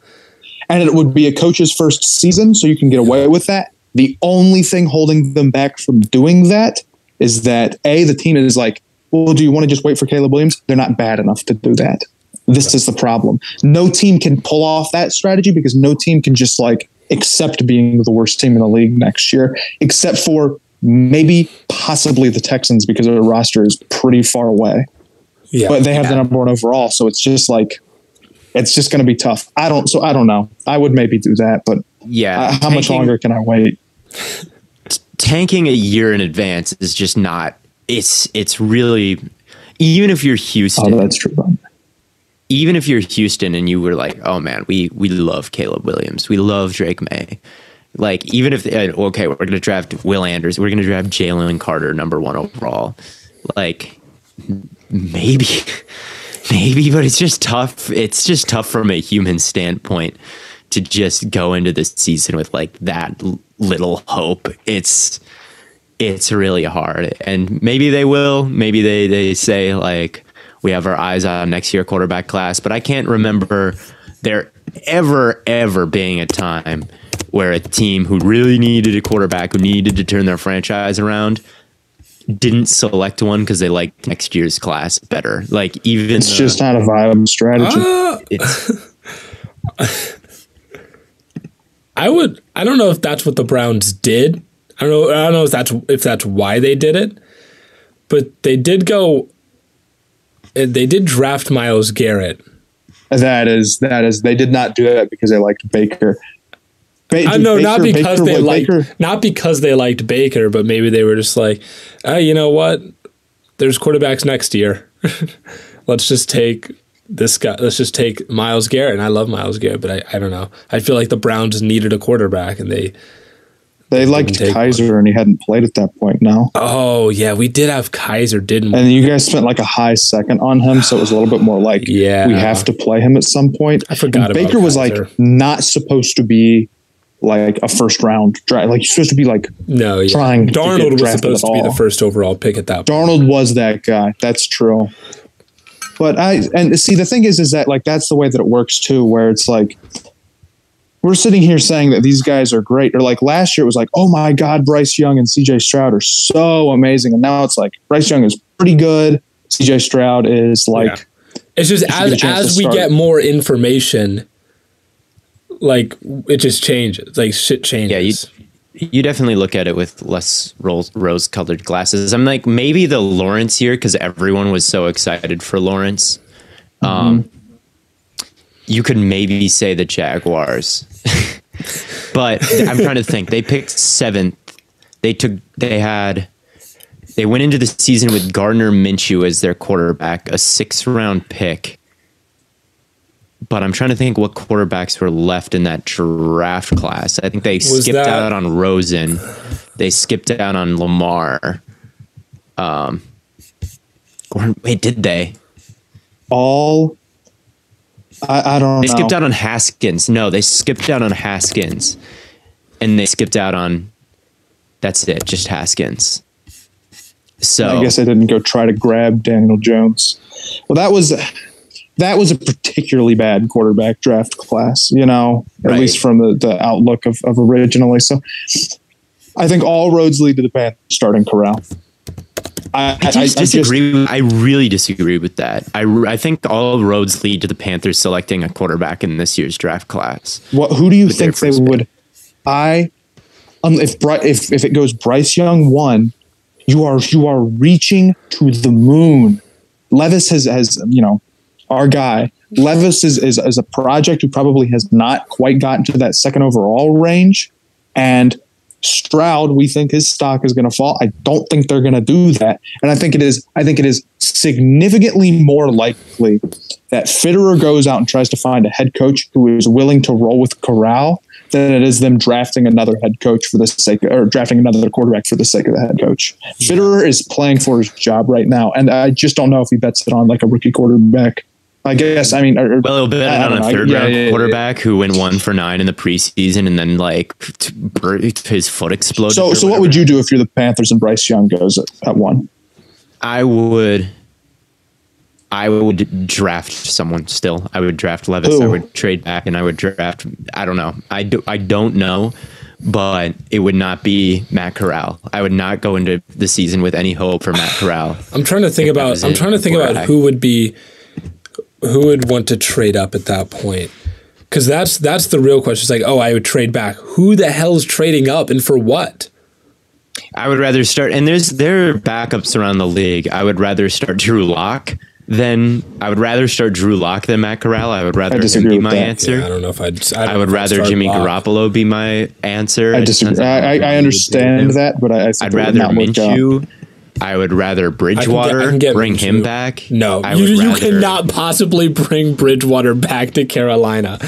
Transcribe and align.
and 0.68 0.82
it 0.82 0.94
would 0.94 1.14
be 1.14 1.26
a 1.26 1.32
coach's 1.32 1.72
first 1.72 2.04
season, 2.04 2.54
so 2.54 2.66
you 2.66 2.76
can 2.76 2.90
get 2.90 2.98
away 2.98 3.26
with 3.28 3.46
that. 3.46 3.72
The 3.94 4.16
only 4.20 4.62
thing 4.62 4.86
holding 4.86 5.32
them 5.32 5.50
back 5.50 5.78
from 5.78 6.00
doing 6.00 6.48
that 6.50 6.80
is 7.18 7.42
that 7.42 7.78
a 7.84 8.04
the 8.04 8.14
team 8.14 8.36
is 8.36 8.56
like, 8.56 8.82
well, 9.10 9.32
do 9.32 9.42
you 9.42 9.50
want 9.50 9.64
to 9.64 9.68
just 9.68 9.84
wait 9.84 9.98
for 9.98 10.06
Caleb 10.06 10.32
Williams? 10.32 10.60
They're 10.66 10.76
not 10.76 10.98
bad 10.98 11.18
enough 11.18 11.44
to 11.44 11.54
do 11.54 11.74
that. 11.76 12.02
This 12.46 12.74
is 12.74 12.84
the 12.84 12.92
problem. 12.92 13.40
No 13.62 13.88
team 13.88 14.18
can 14.18 14.40
pull 14.42 14.64
off 14.64 14.92
that 14.92 15.12
strategy 15.12 15.50
because 15.50 15.74
no 15.74 15.94
team 15.94 16.20
can 16.20 16.34
just 16.34 16.58
like 16.60 16.90
accept 17.10 17.66
being 17.66 18.02
the 18.02 18.10
worst 18.10 18.40
team 18.40 18.52
in 18.52 18.60
the 18.60 18.68
league 18.68 18.96
next 18.96 19.32
year, 19.32 19.56
except 19.80 20.18
for 20.18 20.58
maybe 20.82 21.50
possibly 21.68 22.28
the 22.28 22.40
Texans 22.40 22.84
because 22.84 23.06
their 23.06 23.22
roster 23.22 23.64
is 23.64 23.76
pretty 23.90 24.22
far 24.22 24.46
away. 24.46 24.86
Yeah, 25.50 25.68
but 25.68 25.84
they 25.84 25.94
have 25.94 26.04
yeah. 26.04 26.10
the 26.10 26.16
number 26.16 26.38
one 26.38 26.48
overall, 26.48 26.90
so 26.90 27.06
it's 27.06 27.20
just 27.20 27.48
like 27.48 27.80
it's 28.54 28.74
just 28.74 28.90
going 28.90 29.00
to 29.00 29.06
be 29.06 29.14
tough. 29.14 29.50
I 29.56 29.68
don't, 29.68 29.86
so 29.86 30.02
I 30.02 30.12
don't 30.12 30.26
know. 30.26 30.48
I 30.66 30.78
would 30.78 30.92
maybe 30.92 31.18
do 31.18 31.34
that, 31.36 31.62
but 31.66 31.78
yeah, 32.00 32.40
uh, 32.40 32.52
how 32.52 32.58
tanking, 32.58 32.74
much 32.74 32.90
longer 32.90 33.18
can 33.18 33.32
I 33.32 33.40
wait? 33.40 33.78
Tanking 35.18 35.68
a 35.68 35.72
year 35.72 36.12
in 36.12 36.20
advance 36.20 36.72
is 36.74 36.94
just 36.94 37.16
not. 37.16 37.58
It's 37.86 38.28
it's 38.32 38.60
really 38.60 39.20
even 39.78 40.10
if 40.10 40.24
you're 40.24 40.36
Houston. 40.36 40.94
Oh, 40.94 40.98
that's 40.98 41.16
true. 41.16 41.34
Even 42.52 42.76
if 42.76 42.86
you're 42.86 43.00
Houston 43.00 43.54
and 43.54 43.66
you 43.66 43.80
were 43.80 43.94
like, 43.94 44.18
oh 44.24 44.38
man, 44.38 44.66
we 44.68 44.90
we 44.94 45.08
love 45.08 45.52
Caleb 45.52 45.86
Williams, 45.86 46.28
we 46.28 46.36
love 46.36 46.74
Drake 46.74 47.00
Maye. 47.10 47.40
Like 47.96 48.26
even 48.34 48.52
if 48.52 48.66
okay, 48.66 49.26
we're 49.26 49.36
going 49.36 49.50
to 49.50 49.60
draft 49.60 50.04
Will 50.04 50.24
Anderson, 50.24 50.62
we're 50.62 50.68
going 50.68 50.78
to 50.78 50.84
draft 50.84 51.08
Jalen 51.08 51.58
Carter 51.58 51.94
number 51.94 52.20
one 52.20 52.36
overall. 52.36 52.94
Like 53.56 53.98
maybe 54.90 55.46
maybe, 56.50 56.90
but 56.90 57.06
it's 57.06 57.18
just 57.18 57.40
tough. 57.40 57.90
It's 57.90 58.24
just 58.24 58.48
tough 58.48 58.68
from 58.68 58.90
a 58.90 59.00
human 59.00 59.38
standpoint 59.38 60.16
to 60.70 60.80
just 60.80 61.30
go 61.30 61.54
into 61.54 61.72
this 61.72 61.94
season 61.96 62.36
with 62.36 62.52
like 62.52 62.78
that 62.80 63.22
little 63.58 64.02
hope. 64.08 64.48
It's 64.66 65.20
it's 65.98 66.32
really 66.32 66.64
hard, 66.64 67.14
and 67.22 67.62
maybe 67.62 67.88
they 67.88 68.04
will. 68.04 68.44
Maybe 68.44 68.82
they 68.82 69.06
they 69.06 69.34
say 69.34 69.74
like 69.74 70.24
we 70.62 70.70
have 70.70 70.86
our 70.86 70.96
eyes 70.96 71.24
on 71.24 71.50
next 71.50 71.74
year 71.74 71.84
quarterback 71.84 72.28
class, 72.28 72.60
but 72.60 72.72
I 72.72 72.80
can't 72.80 73.08
remember 73.08 73.74
there 74.22 74.50
ever 74.86 75.42
ever 75.46 75.86
being 75.86 76.20
a 76.20 76.26
time 76.26 76.84
where 77.30 77.52
a 77.52 77.60
team 77.60 78.04
who 78.04 78.18
really 78.20 78.58
needed 78.58 78.94
a 78.96 79.00
quarterback 79.00 79.52
who 79.52 79.58
needed 79.58 79.96
to 79.96 80.04
turn 80.04 80.26
their 80.26 80.38
franchise 80.38 80.98
around 80.98 81.40
didn't 82.38 82.66
select 82.66 83.22
one 83.22 83.40
because 83.40 83.58
they 83.58 83.68
liked 83.68 84.06
next 84.06 84.34
year's 84.34 84.58
class 84.58 84.98
better. 84.98 85.44
Like 85.48 85.84
even 85.84 86.16
it's 86.16 86.30
the, 86.30 86.36
just 86.36 86.60
not 86.60 86.76
a 86.76 86.84
viable 86.84 87.26
strategy. 87.26 87.80
Uh, 87.80 88.18
I 91.96 92.08
would. 92.08 92.42
I 92.56 92.64
don't 92.64 92.78
know 92.78 92.90
if 92.90 93.00
that's 93.00 93.26
what 93.26 93.36
the 93.36 93.44
Browns 93.44 93.92
did. 93.92 94.42
I 94.78 94.86
don't 94.86 94.90
know. 94.90 95.10
I 95.10 95.24
don't 95.24 95.32
know 95.32 95.44
if 95.44 95.50
that's 95.50 95.72
if 95.88 96.02
that's 96.02 96.24
why 96.24 96.58
they 96.58 96.74
did 96.74 96.96
it, 96.96 97.18
but 98.08 98.42
they 98.42 98.56
did 98.56 98.86
go. 98.86 99.28
Uh, 100.56 100.66
they 100.68 100.86
did 100.86 101.04
draft 101.04 101.50
Myles 101.50 101.90
Garrett. 101.90 102.40
That 103.10 103.48
is 103.48 103.78
that 103.80 104.04
is. 104.04 104.22
They 104.22 104.34
did 104.34 104.50
not 104.50 104.74
do 104.74 104.84
that 104.84 105.10
because 105.10 105.30
they 105.30 105.38
liked 105.38 105.68
Baker. 105.70 106.18
Ba- 107.08 107.26
I 107.26 107.36
know, 107.36 107.56
Baker, 107.56 107.62
not 107.62 107.82
because 107.82 108.20
Baker, 108.20 108.24
they 108.24 108.38
liked, 108.38 108.70
Baker? 108.70 108.96
not 108.98 109.20
because 109.20 109.60
they 109.60 109.74
liked 109.74 110.06
Baker, 110.06 110.48
but 110.48 110.64
maybe 110.64 110.88
they 110.88 111.04
were 111.04 111.14
just 111.14 111.36
like, 111.36 111.62
oh, 112.06 112.16
you 112.16 112.32
know 112.32 112.48
what? 112.48 112.80
There's 113.58 113.78
quarterbacks 113.78 114.24
next 114.24 114.54
year. 114.54 114.90
let's 115.86 116.08
just 116.08 116.30
take 116.30 116.70
this 117.08 117.36
guy. 117.36 117.54
Let's 117.58 117.76
just 117.76 117.94
take 117.94 118.28
Myles 118.30 118.66
Garrett. 118.66 118.94
And 118.94 119.02
I 119.02 119.08
love 119.08 119.28
Myles 119.28 119.58
Garrett, 119.58 119.82
but 119.82 119.90
I, 119.90 120.16
I 120.16 120.18
don't 120.18 120.30
know. 120.30 120.50
I 120.70 120.80
feel 120.80 120.96
like 120.96 121.10
the 121.10 121.16
Browns 121.18 121.60
needed 121.60 121.92
a 121.92 121.98
quarterback, 121.98 122.58
and 122.58 122.72
they 122.72 122.94
they 123.92 124.06
liked 124.06 124.32
Kizer 124.32 124.88
one. 124.88 124.98
and 124.98 125.06
he 125.08 125.12
hadn't 125.12 125.40
played 125.40 125.64
at 125.64 125.74
that 125.74 125.94
point. 125.98 126.22
Now, 126.22 126.50
oh 126.54 127.10
yeah, 127.10 127.34
we 127.34 127.48
did 127.48 127.68
have 127.68 127.92
Kizer, 127.92 128.44
didn't 128.44 128.72
we? 128.72 128.78
And 128.78 128.92
you 128.92 129.06
guys 129.06 129.26
spent 129.26 129.44
like 129.44 129.58
a 129.58 129.64
high 129.64 129.94
second 129.94 130.40
on 130.40 130.60
him, 130.60 130.82
so 130.82 130.96
it 130.96 131.00
was 131.00 131.10
a 131.10 131.14
little 131.18 131.30
bit 131.30 131.42
more 131.42 131.60
like, 131.60 131.86
yeah, 131.86 132.26
we 132.26 132.34
have 132.34 132.64
to 132.64 132.72
play 132.72 133.00
him 133.00 133.16
at 133.16 133.24
some 133.24 133.52
point. 133.52 133.84
I 133.88 133.94
forgot. 133.94 134.30
And 134.30 134.34
Baker 134.34 134.58
was 134.58 134.76
like 134.76 134.96
not 135.18 135.62
supposed 135.64 136.16
to 136.16 136.22
be 136.22 136.68
like 137.20 137.58
a 137.62 137.68
first 137.68 138.02
round 138.02 138.44
draft. 138.46 138.68
Like 138.68 138.80
you're 138.80 138.86
supposed 138.86 139.10
to 139.10 139.16
be 139.16 139.24
like 139.24 139.48
no 139.66 140.00
yeah. 140.00 140.12
trying. 140.12 140.48
Darnold 140.48 141.00
was 141.00 141.12
supposed 141.12 141.44
to 141.44 141.52
be 141.52 141.62
the 141.62 141.72
first 141.72 142.02
overall 142.02 142.36
pick 142.36 142.56
at 142.56 142.66
that. 142.66 142.86
Point. 142.86 142.88
Darnold 142.88 143.28
was 143.28 143.54
that 143.54 143.82
guy. 143.84 144.14
That's 144.20 144.46
true. 144.46 144.88
But 145.98 146.18
I 146.18 146.42
and 146.54 146.78
see 146.78 146.94
the 146.94 147.04
thing 147.04 147.24
is 147.24 147.38
is 147.38 147.52
that 147.52 147.68
like 147.68 147.84
that's 147.84 148.08
the 148.08 148.16
way 148.16 148.28
that 148.28 148.40
it 148.40 148.46
works 148.46 148.78
too, 148.78 149.04
where 149.04 149.30
it's 149.30 149.48
like 149.48 149.78
we're 151.02 151.14
sitting 151.14 151.42
here 151.42 151.58
saying 151.58 151.90
that 151.90 152.02
these 152.02 152.22
guys 152.22 152.52
are 152.52 152.62
great, 152.62 152.94
or 152.94 153.00
like 153.00 153.22
last 153.22 153.58
year 153.58 153.64
it 153.64 153.66
was 153.66 153.76
like, 153.76 153.88
oh 153.94 154.08
my 154.08 154.32
god, 154.32 154.64
Bryce 154.64 154.98
Young 154.98 155.18
and 155.18 155.28
C.J. 155.28 155.58
Stroud 155.58 155.92
are 155.92 156.00
so 156.00 156.70
amazing, 156.70 157.12
and 157.12 157.22
now 157.22 157.44
it's 157.44 157.58
like 157.58 157.72
Bryce 157.88 158.08
Young 158.08 158.24
is 158.24 158.40
pretty 158.56 158.76
good, 158.76 159.22
C.J. 159.48 159.80
Stroud 159.80 160.26
is 160.26 160.66
like. 160.68 160.88
Yeah. 160.88 161.04
It's 161.54 161.68
just 161.68 161.84
as 161.90 162.24
as 162.24 162.56
we 162.56 162.66
get 162.68 162.90
more 162.90 163.20
information, 163.20 164.26
like 165.60 165.94
it 166.28 166.38
just 166.38 166.62
changes. 166.62 167.16
Like 167.16 167.34
shit 167.34 167.62
changes. 167.62 168.30
Yeah, 168.34 168.44
you, 168.74 168.88
you 168.90 169.02
definitely 169.02 169.36
look 169.36 169.54
at 169.54 169.68
it 169.68 169.76
with 169.76 170.02
less 170.02 170.54
rose 170.58 171.28
colored 171.28 171.64
glasses. 171.64 172.12
I'm 172.12 172.24
like 172.24 172.46
maybe 172.46 172.86
the 172.86 173.00
Lawrence 173.00 173.60
year 173.60 173.74
because 173.74 173.94
everyone 173.96 174.50
was 174.50 174.64
so 174.64 174.86
excited 174.86 175.42
for 175.42 175.60
Lawrence. 175.60 176.18
Mm-hmm. 176.82 176.86
Um, 176.86 177.30
you 178.66 178.82
could 178.82 178.96
maybe 178.96 179.48
say 179.48 179.74
the 179.74 179.84
Jaguars, 179.84 180.84
but 182.14 182.42
I'm 182.68 182.78
trying 182.78 182.96
to 182.96 183.04
think. 183.04 183.30
They 183.30 183.42
picked 183.42 183.70
seventh. 183.70 184.36
They 185.02 185.12
took. 185.14 185.32
They 185.58 185.78
had. 185.78 186.28
They 187.16 187.26
went 187.26 187.42
into 187.42 187.58
the 187.58 187.66
season 187.66 188.12
with 188.12 188.32
Gardner 188.32 188.70
Minshew 188.70 189.26
as 189.26 189.40
their 189.42 189.54
quarterback, 189.54 190.30
a 190.30 190.38
six 190.38 190.86
round 190.86 191.28
pick 191.28 191.78
but 193.48 193.62
I'm 193.62 193.72
trying 193.72 193.90
to 193.90 193.96
think 193.96 194.16
what 194.16 194.34
quarterbacks 194.34 195.00
were 195.00 195.10
left 195.10 195.52
in 195.54 195.64
that 195.64 195.84
draft 195.84 196.74
class. 196.76 197.18
I 197.18 197.28
think 197.28 197.42
they 197.42 197.56
Was 197.56 197.82
skipped 197.82 197.96
that- 197.96 198.08
out 198.08 198.32
on 198.32 198.54
Rosen. 198.56 199.18
They 199.76 199.90
skipped 199.90 200.30
out 200.30 200.54
on 200.54 200.76
Lamar. 200.76 201.60
Um, 202.56 203.02
wait, 204.62 204.80
did 204.80 205.02
they? 205.02 205.34
All 206.30 206.96
I, 208.28 208.56
I 208.56 208.58
don't 208.58 208.76
know. 208.76 208.80
They 208.80 208.88
know. 208.88 208.94
skipped 208.98 209.12
out 209.12 209.22
on 209.22 209.32
Haskins. 209.32 210.08
No, 210.08 210.30
they 210.30 210.40
skipped 210.40 210.88
out 210.90 211.02
on 211.02 211.10
Haskins, 211.10 211.96
and 212.80 212.98
they 212.98 213.06
skipped 213.06 213.36
out 213.36 213.54
on. 213.54 213.90
That's 214.80 215.06
it, 215.08 215.24
just 215.24 215.48
Haskins. 215.48 216.22
So 217.38 217.78
I 217.78 217.82
guess 217.82 217.98
I 217.98 218.04
didn't 218.04 218.26
go 218.26 218.38
try 218.38 218.66
to 218.66 218.72
grab 218.72 219.22
Daniel 219.22 219.56
Jones. 219.56 220.18
Well, 220.68 220.76
that 220.76 220.92
was 220.92 221.12
that 221.98 222.18
was 222.18 222.30
a 222.30 222.36
particularly 222.38 223.14
bad 223.14 223.48
quarterback 223.48 224.00
draft 224.00 224.36
class, 224.38 224.90
you 224.92 225.04
know, 225.06 225.44
at 225.64 225.70
Right. 225.72 225.80
least 225.80 225.98
from 225.98 226.18
the, 226.18 226.34
the 226.34 226.60
outlook 226.64 227.04
of, 227.06 227.18
of 227.24 227.38
originally. 227.38 228.00
So 228.00 228.20
I 229.36 229.46
think 229.48 229.62
all 229.62 229.94
roads 229.94 230.20
lead 230.20 230.36
to 230.36 230.42
the 230.42 230.48
Panthers 230.48 230.78
starting 230.90 231.24
Corral. 231.24 231.60
I, 232.74 232.96
I 233.02 233.10
just 233.10 233.36
disagree. 233.36 234.06
I 234.06 234.18
really 234.18 234.68
disagree 234.68 235.18
with 235.18 235.36
that. 235.36 235.64
I, 235.74 235.82
I 236.06 236.16
think 236.16 236.48
all 236.48 236.82
roads 236.82 237.22
lead 237.22 237.42
to 237.42 237.46
the 237.46 237.54
Panthers 237.54 237.98
selecting 237.98 238.42
a 238.42 238.48
quarterback 238.48 239.04
in 239.04 239.18
this 239.18 239.36
year's 239.36 239.58
draft 239.58 239.88
class. 239.88 240.40
what, 240.52 240.72
who 240.72 240.88
do 240.88 240.96
you 240.96 241.10
think 241.10 241.36
they 241.38 241.50
pick. 241.50 241.60
would? 241.60 241.88
I 242.46 242.90
um, 243.64 243.74
if 243.74 243.96
if 244.02 244.52
if 244.52 244.64
it 244.64 244.70
goes 244.70 244.92
Bryce 244.92 245.36
Young 245.36 245.70
one, 245.70 246.12
you 246.66 246.84
are 246.84 246.98
you 246.98 247.26
are 247.26 247.42
reaching 247.42 248.16
to 248.30 248.50
the 248.50 248.72
moon. 248.72 249.40
Levis 249.90 250.30
has 250.30 250.46
has 250.46 250.82
you 250.88 251.02
know 251.02 251.20
our 251.70 251.88
guy. 251.88 252.32
Levis 252.56 253.04
is, 253.04 253.18
is 253.18 253.38
is 253.38 253.58
a 253.58 253.62
project 253.62 254.22
who 254.22 254.28
probably 254.28 254.68
has 254.68 254.90
not 254.92 255.28
quite 255.28 255.58
gotten 255.58 255.84
to 255.86 255.98
that 255.98 256.14
second 256.14 256.42
overall 256.42 256.98
range, 256.98 257.50
and 257.94 258.40
Stroud, 258.82 259.52
we 259.52 259.68
think 259.68 259.90
his 259.90 260.10
stock 260.10 260.44
is 260.44 260.52
going 260.52 260.68
to 260.68 260.74
fall. 260.74 260.98
I 261.00 261.06
don't 261.22 261.46
think 261.48 261.68
they're 261.68 261.80
going 261.80 261.94
to 261.94 262.00
do 262.00 262.32
that, 262.32 262.60
and 262.82 262.90
I 262.90 262.94
think 262.94 263.14
it 263.14 263.22
is. 263.22 263.46
I 263.56 263.64
think 263.64 263.78
it 263.78 263.86
is 263.86 264.04
significantly 264.18 265.30
more 265.42 265.70
likely 265.70 266.40
that 266.90 267.06
Fitterer 267.06 267.60
goes 267.60 267.86
out 267.86 267.98
and 267.98 268.08
tries 268.08 268.28
to 268.30 268.36
find 268.36 268.66
a 268.66 268.70
head 268.70 268.94
coach 268.94 269.28
who 269.34 269.56
is 269.56 269.68
willing 269.68 270.02
to 270.02 270.12
roll 270.12 270.38
with 270.38 270.60
Corral 270.60 271.22
than 271.50 271.72
it 271.72 271.82
is 271.82 272.00
them 272.00 272.18
drafting 272.18 272.66
another 272.66 272.94
head 273.02 273.20
coach 273.20 273.46
for 273.46 273.58
the 273.58 273.66
sake 273.66 274.02
or 274.04 274.24
drafting 274.24 274.58
another 274.58 274.90
quarterback 274.90 275.26
for 275.26 275.36
the 275.36 275.44
sake 275.44 275.68
of 275.68 275.74
the 275.74 275.80
head 275.80 275.98
coach. 276.00 276.34
Fitterer 276.60 277.06
is 277.06 277.22
playing 277.22 277.60
for 277.60 277.78
his 277.78 277.90
job 277.90 278.28
right 278.28 278.48
now, 278.48 278.72
and 278.72 278.90
I 278.90 279.10
just 279.10 279.36
don't 279.36 279.50
know 279.50 279.60
if 279.60 279.68
he 279.70 279.76
bets 279.76 280.06
it 280.06 280.12
on 280.12 280.26
like 280.26 280.42
a 280.42 280.46
rookie 280.46 280.72
quarterback. 280.72 281.44
I 281.84 281.94
guess. 281.94 282.32
I 282.32 282.42
mean, 282.42 282.58
or, 282.58 282.80
Well, 282.80 282.96
he'll 282.96 283.08
bet 283.08 283.28
I- 283.28 283.34
I 283.34 283.36
it 283.36 283.44
on 283.44 283.50
don't 283.50 283.68
a 283.68 283.72
third 283.72 283.90
Yeah, 283.90 283.98
round 283.98 284.12
yeah, 284.12 284.18
yeah, 284.18 284.24
yeah. 284.26 284.30
quarterback 284.30 284.78
who 284.78 284.98
went 284.98 285.16
one 285.16 285.38
for 285.40 285.52
nine 285.52 285.80
in 285.80 285.86
the 285.86 285.92
preseason 285.92 286.66
and 286.66 286.78
then 286.78 286.96
like 286.96 287.36
t- 287.58 287.72
bur- 287.74 288.18
his 288.18 288.68
foot 288.68 288.92
exploded. 288.92 289.34
So, 289.34 289.46
or 289.48 289.54
so 289.56 289.66
what 289.66 289.80
would 289.80 289.94
you 289.94 290.04
do 290.04 290.18
if 290.20 290.30
you're 290.30 290.38
the 290.38 290.46
Panthers 290.46 290.90
and 290.92 291.00
Bryce 291.00 291.28
Young 291.28 291.48
goes 291.48 291.78
at, 291.78 291.86
at 292.06 292.16
one? 292.16 292.48
I 293.20 293.42
would. 293.44 294.08
I 295.50 295.68
would 295.68 296.26
draft 296.26 296.72
someone 296.72 297.26
still. 297.26 297.68
I 297.74 297.80
would 297.80 297.96
draft 297.98 298.26
Levis. 298.26 298.58
I 298.60 298.66
would 298.66 298.94
trade 298.94 299.22
back, 299.22 299.46
and 299.46 299.54
I 299.56 299.62
would 299.62 299.76
draft. 299.76 300.24
I 300.54 300.64
don't 300.64 300.76
know. 300.76 300.94
I 301.10 301.24
do. 301.24 301.42
I 301.46 301.58
don't 301.58 301.94
know, 301.94 302.32
but 302.80 303.34
it 303.50 303.58
would 303.58 303.74
not 303.74 304.02
be 304.02 304.44
Matt 304.50 304.74
Corral. 304.76 305.20
I 305.32 305.42
would 305.42 305.52
not 305.52 305.82
go 305.82 305.94
into 305.96 306.22
the 306.36 306.48
season 306.48 306.80
with 306.80 306.94
any 306.94 307.12
hope 307.12 307.42
for 307.42 307.52
Matt 307.52 307.70
Corral. 307.72 308.16
I'm 308.32 308.44
trying 308.44 308.62
to 308.62 308.70
think 308.70 308.88
about. 308.88 309.22
I'm 309.22 309.34
trying 309.34 309.50
to 309.52 309.58
think 309.58 309.76
about 309.76 310.06
who 310.06 310.20
would 310.22 310.40
be, 310.40 310.74
who 311.82 312.06
would 312.06 312.30
want 312.30 312.48
to 312.48 312.56
trade 312.56 312.96
up 312.96 313.14
at 313.14 313.26
that 313.26 313.50
point. 313.50 313.90
Because 314.40 314.66
that's 314.66 314.98
that's 314.98 315.28
the 315.28 315.40
real 315.40 315.62
question. 315.62 315.82
It's 315.84 315.90
like, 315.90 316.08
oh, 316.08 316.18
I 316.18 316.32
would 316.32 316.44
trade 316.44 316.72
back. 316.72 316.96
Who 316.96 317.36
the 317.36 317.50
hell's 317.50 317.84
trading 317.84 318.28
up 318.28 318.50
and 318.50 318.62
for 318.62 318.78
what? 318.78 319.30
I 320.34 320.48
would 320.48 320.58
rather 320.58 320.84
start, 320.84 321.12
and 321.12 321.26
there's 321.26 321.50
there 321.50 321.90
are 321.90 321.94
backups 321.94 322.54
around 322.58 322.78
the 322.78 322.86
league. 322.86 323.28
I 323.28 323.44
would 323.44 323.58
rather 323.58 323.88
start 323.88 324.18
Drew 324.18 324.44
Lock 324.44 324.94
than 325.26 325.82
I 326.00 326.10
would 326.10 326.18
rather 326.18 326.48
start 326.48 326.74
Drew 326.74 326.96
Lock 326.96 327.26
than 327.26 327.40
Matt 327.40 327.60
Corral. 327.60 327.90
I 327.90 328.04
would 328.04 328.16
rather 328.16 328.36
him 328.36 328.42
disagree 328.42 328.70
be 328.70 328.76
with 328.76 328.84
my 328.84 328.90
that. 328.90 329.08
answer. 329.08 329.38
Yeah, 329.38 329.46
I 329.46 329.48
don't 329.48 329.62
know 329.62 329.70
if 329.70 329.80
I'd. 329.80 330.12
I, 330.14 330.34
I 330.34 330.36
would 330.36 330.50
rather 330.50 330.84
Jimmy 330.84 331.06
Locke. 331.08 331.44
Garoppolo 331.44 331.72
be 331.72 331.84
my 331.84 332.30
answer. 332.42 332.94
I 332.94 333.00
disagree. 333.00 333.42
I, 333.42 333.76
I, 333.76 333.94
I 333.94 333.96
understand 333.96 334.72
that, 334.72 335.00
but 335.00 335.12
I, 335.12 335.28
I 335.28 335.32
I'd 335.40 335.54
rather 335.54 335.78
not 335.78 335.94
work. 335.94 336.08
Minshew. 336.08 336.68
I 337.20 337.36
would 337.36 337.52
rather 337.52 337.90
Bridgewater 337.90 338.60
I 338.62 338.66
can 338.70 338.78
get 338.78 338.94
bring 338.94 339.14
him 339.16 339.40
Minshew. 339.40 339.44
back. 339.44 339.84
No, 339.90 340.22
I 340.22 340.34
you, 340.34 340.46
you 340.46 340.74
cannot 340.74 341.28
possibly 341.28 341.88
bring 341.88 342.34
Bridgewater 342.34 342.94
back 342.94 343.32
to 343.32 343.44
Carolina. 343.44 344.18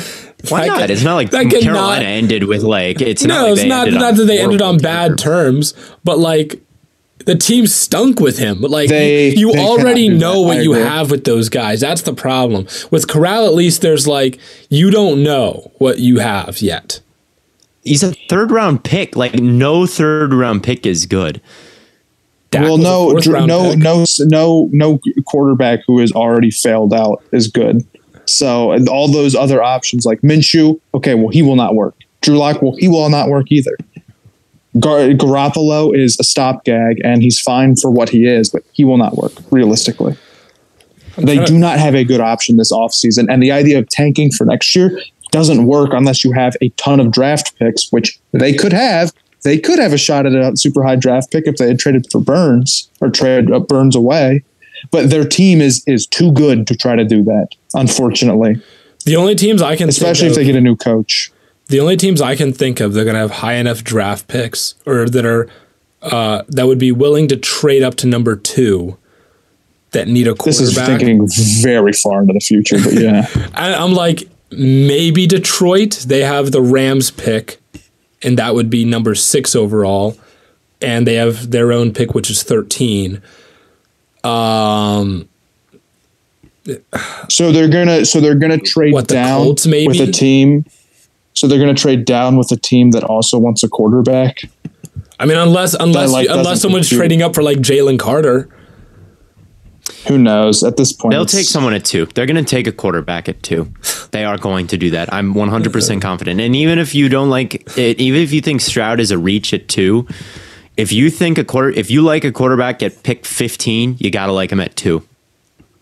Why 0.50 0.62
That 0.62 0.66
not? 0.66 0.80
can- 0.80 0.90
It's 0.90 1.02
not 1.02 1.14
like 1.14 1.30
that 1.30 1.44
cannot- 1.50 1.62
Carolina 1.62 2.04
ended 2.04 2.44
with 2.44 2.62
like 2.62 3.00
it's 3.00 3.24
not 3.24 3.34
no, 3.34 3.42
like 3.44 3.52
it's 3.52 3.62
they 3.62 3.68
not 3.68 3.86
ended 3.86 4.00
not 4.00 4.16
that 4.16 4.24
they 4.24 4.38
ended 4.40 4.60
on 4.62 4.76
bad 4.78 5.16
terms, 5.18 5.72
but 6.04 6.18
like 6.18 6.60
the 7.24 7.34
team 7.34 7.66
stunk 7.66 8.20
with 8.20 8.38
him. 8.38 8.60
Like 8.60 8.90
They- 8.90 9.30
you, 9.30 9.48
you 9.48 9.52
they 9.54 9.58
already 9.64 10.10
know 10.10 10.42
what 10.42 10.62
you 10.62 10.72
have 10.72 11.10
with 11.10 11.24
those 11.24 11.48
guys. 11.48 11.80
That's 11.80 12.02
the 12.02 12.12
problem. 12.12 12.66
With 12.90 13.08
Corral, 13.08 13.46
at 13.46 13.54
least 13.54 13.80
there's 13.80 14.06
like 14.06 14.38
you 14.68 14.90
don't 14.90 15.22
know 15.22 15.72
what 15.78 15.98
you 16.00 16.18
have 16.18 16.60
yet. 16.60 17.00
He's 17.82 18.02
a 18.02 18.12
third 18.28 18.50
round 18.50 18.84
pick. 18.84 19.16
Like 19.16 19.34
no 19.34 19.86
third 19.86 20.34
round 20.34 20.62
pick 20.62 20.84
is 20.86 21.06
good. 21.06 21.40
Well, 22.62 22.78
no, 22.78 23.12
round 23.26 23.46
no, 23.46 23.70
pick. 23.70 23.78
no, 23.78 24.04
no, 24.20 24.68
no 24.72 25.00
quarterback 25.24 25.80
who 25.86 25.98
has 26.00 26.12
already 26.12 26.50
failed 26.50 26.92
out 26.94 27.22
is 27.32 27.48
good. 27.48 27.86
So, 28.26 28.72
and 28.72 28.88
all 28.88 29.08
those 29.08 29.34
other 29.34 29.62
options 29.62 30.06
like 30.06 30.20
Minshew, 30.22 30.80
okay, 30.94 31.14
well, 31.14 31.28
he 31.28 31.42
will 31.42 31.56
not 31.56 31.74
work. 31.74 31.94
Drew 32.22 32.38
Lock, 32.38 32.62
well, 32.62 32.74
he 32.78 32.88
will 32.88 33.10
not 33.10 33.28
work 33.28 33.52
either. 33.52 33.76
Gar- 34.80 35.08
Garoppolo 35.10 35.96
is 35.96 36.18
a 36.18 36.24
stopgag, 36.24 37.00
and 37.04 37.22
he's 37.22 37.38
fine 37.40 37.76
for 37.76 37.90
what 37.90 38.08
he 38.08 38.26
is, 38.26 38.50
but 38.50 38.62
he 38.72 38.84
will 38.84 38.96
not 38.96 39.16
work 39.16 39.32
realistically. 39.50 40.16
They 41.16 41.36
trying 41.36 41.46
to- 41.46 41.52
do 41.52 41.58
not 41.58 41.78
have 41.78 41.94
a 41.94 42.02
good 42.02 42.20
option 42.20 42.56
this 42.56 42.72
offseason, 42.72 43.26
and 43.28 43.42
the 43.42 43.52
idea 43.52 43.78
of 43.78 43.88
tanking 43.88 44.32
for 44.32 44.44
next 44.44 44.74
year 44.74 45.00
doesn't 45.30 45.66
work 45.66 45.90
unless 45.92 46.24
you 46.24 46.32
have 46.32 46.56
a 46.60 46.70
ton 46.70 47.00
of 47.00 47.10
draft 47.10 47.56
picks, 47.58 47.92
which 47.92 48.18
they 48.32 48.52
could 48.52 48.72
have. 48.72 49.12
They 49.44 49.58
could 49.58 49.78
have 49.78 49.92
a 49.92 49.98
shot 49.98 50.26
at 50.26 50.32
a 50.34 50.56
super 50.56 50.82
high 50.82 50.96
draft 50.96 51.30
pick 51.30 51.46
if 51.46 51.56
they 51.56 51.68
had 51.68 51.78
traded 51.78 52.10
for 52.10 52.20
Burns 52.20 52.90
or 53.00 53.10
traded 53.10 53.52
uh, 53.52 53.60
Burns 53.60 53.94
away, 53.94 54.42
but 54.90 55.10
their 55.10 55.24
team 55.24 55.60
is 55.60 55.84
is 55.86 56.06
too 56.06 56.32
good 56.32 56.66
to 56.66 56.74
try 56.76 56.96
to 56.96 57.04
do 57.04 57.22
that. 57.24 57.48
Unfortunately, 57.74 58.60
The 59.04 59.16
only 59.16 59.34
teams 59.34 59.60
I 59.62 59.76
can 59.76 59.88
especially 59.88 60.28
if 60.28 60.34
they 60.34 60.44
get 60.44 60.56
a 60.56 60.60
new 60.60 60.76
coach. 60.76 61.30
the 61.68 61.78
only 61.80 61.96
teams 61.96 62.20
I 62.20 62.36
can 62.36 62.52
think 62.52 62.80
of 62.80 62.94
they're 62.94 63.04
going 63.04 63.14
to 63.14 63.20
have 63.20 63.30
high 63.42 63.54
enough 63.54 63.84
draft 63.84 64.28
picks 64.28 64.74
or 64.86 65.08
that 65.08 65.24
are 65.26 65.48
uh, 66.02 66.42
that 66.48 66.66
would 66.66 66.78
be 66.78 66.92
willing 66.92 67.28
to 67.28 67.36
trade 67.36 67.82
up 67.82 67.94
to 67.96 68.06
number 68.06 68.36
two 68.36 68.96
that 69.92 70.08
need 70.08 70.26
a 70.26 70.34
quarterback. 70.34 70.58
This 70.58 70.78
is 70.78 70.86
thinking 70.86 71.28
very 71.62 71.92
far 71.92 72.20
into 72.20 72.32
the 72.32 72.40
future, 72.40 72.76
but 72.82 72.94
yeah. 72.94 73.26
I, 73.54 73.74
I'm 73.74 73.92
like 73.92 74.28
maybe 74.50 75.26
Detroit. 75.26 76.04
They 76.06 76.20
have 76.22 76.50
the 76.52 76.60
Rams 76.62 77.10
pick, 77.10 77.58
and 78.24 78.38
that 78.38 78.54
would 78.54 78.70
be 78.70 78.84
number 78.84 79.14
six 79.14 79.54
overall, 79.54 80.16
and 80.80 81.06
they 81.06 81.14
have 81.14 81.50
their 81.50 81.72
own 81.72 81.92
pick, 81.92 82.14
which 82.14 82.30
is 82.30 82.42
13. 82.42 83.22
Um, 84.24 85.28
So 87.28 87.52
they're 87.52 87.68
gonna 87.68 88.04
so 88.06 88.20
they're 88.20 88.34
gonna 88.34 88.58
trade 88.58 88.94
What, 88.94 89.06
down 89.06 89.42
Colts, 89.44 89.66
with 89.66 90.00
a 90.00 90.10
team. 90.10 90.64
So 91.34 91.46
they're 91.46 91.58
gonna 91.58 91.74
trade 91.74 92.04
down 92.06 92.36
with 92.36 92.50
a 92.52 92.56
team 92.56 92.92
that 92.92 93.04
also 93.04 93.38
wants 93.38 93.62
a 93.62 93.68
quarterback. 93.68 94.38
I 95.20 95.26
mean, 95.26 95.36
unless 95.36 95.74
unless 95.74 96.10
like, 96.10 96.28
unless 96.30 96.62
someone's 96.62 96.88
compute. 96.88 97.00
trading 97.00 97.22
up 97.22 97.34
for 97.34 97.42
like 97.42 97.58
Jalen 97.58 97.98
Carter. 97.98 98.48
Who 100.08 100.18
knows? 100.18 100.62
At 100.62 100.76
this 100.76 100.92
point, 100.92 101.12
They'll 101.12 101.24
take 101.26 101.46
someone 101.46 101.72
at 101.74 101.84
two. 101.84 102.06
They're 102.06 102.26
going 102.26 102.42
to 102.42 102.48
take 102.48 102.66
a 102.66 102.72
quarterback 102.72 103.28
at 103.28 103.42
two. 103.42 103.72
They 104.10 104.24
are 104.24 104.38
going 104.38 104.66
to 104.68 104.76
do 104.76 104.90
that. 104.90 105.12
I'm 105.12 105.34
100% 105.34 106.00
confident. 106.02 106.40
And 106.40 106.54
even 106.54 106.78
if 106.78 106.94
you 106.94 107.08
don't 107.08 107.30
like 107.30 107.76
it, 107.78 108.00
even 108.00 108.20
if 108.20 108.32
you 108.32 108.40
think 108.40 108.60
Stroud 108.60 109.00
is 109.00 109.10
a 109.10 109.18
reach 109.18 109.54
at 109.54 109.68
two, 109.68 110.06
if 110.76 110.92
you 110.92 111.10
think 111.10 111.38
a 111.38 111.44
quarter, 111.44 111.70
if 111.70 111.90
you 111.90 112.02
like 112.02 112.24
a 112.24 112.32
quarterback 112.32 112.82
at 112.82 113.02
pick 113.02 113.24
15, 113.24 113.96
you 113.98 114.10
got 114.10 114.26
to 114.26 114.32
like 114.32 114.52
him 114.52 114.60
at 114.60 114.76
two. 114.76 115.06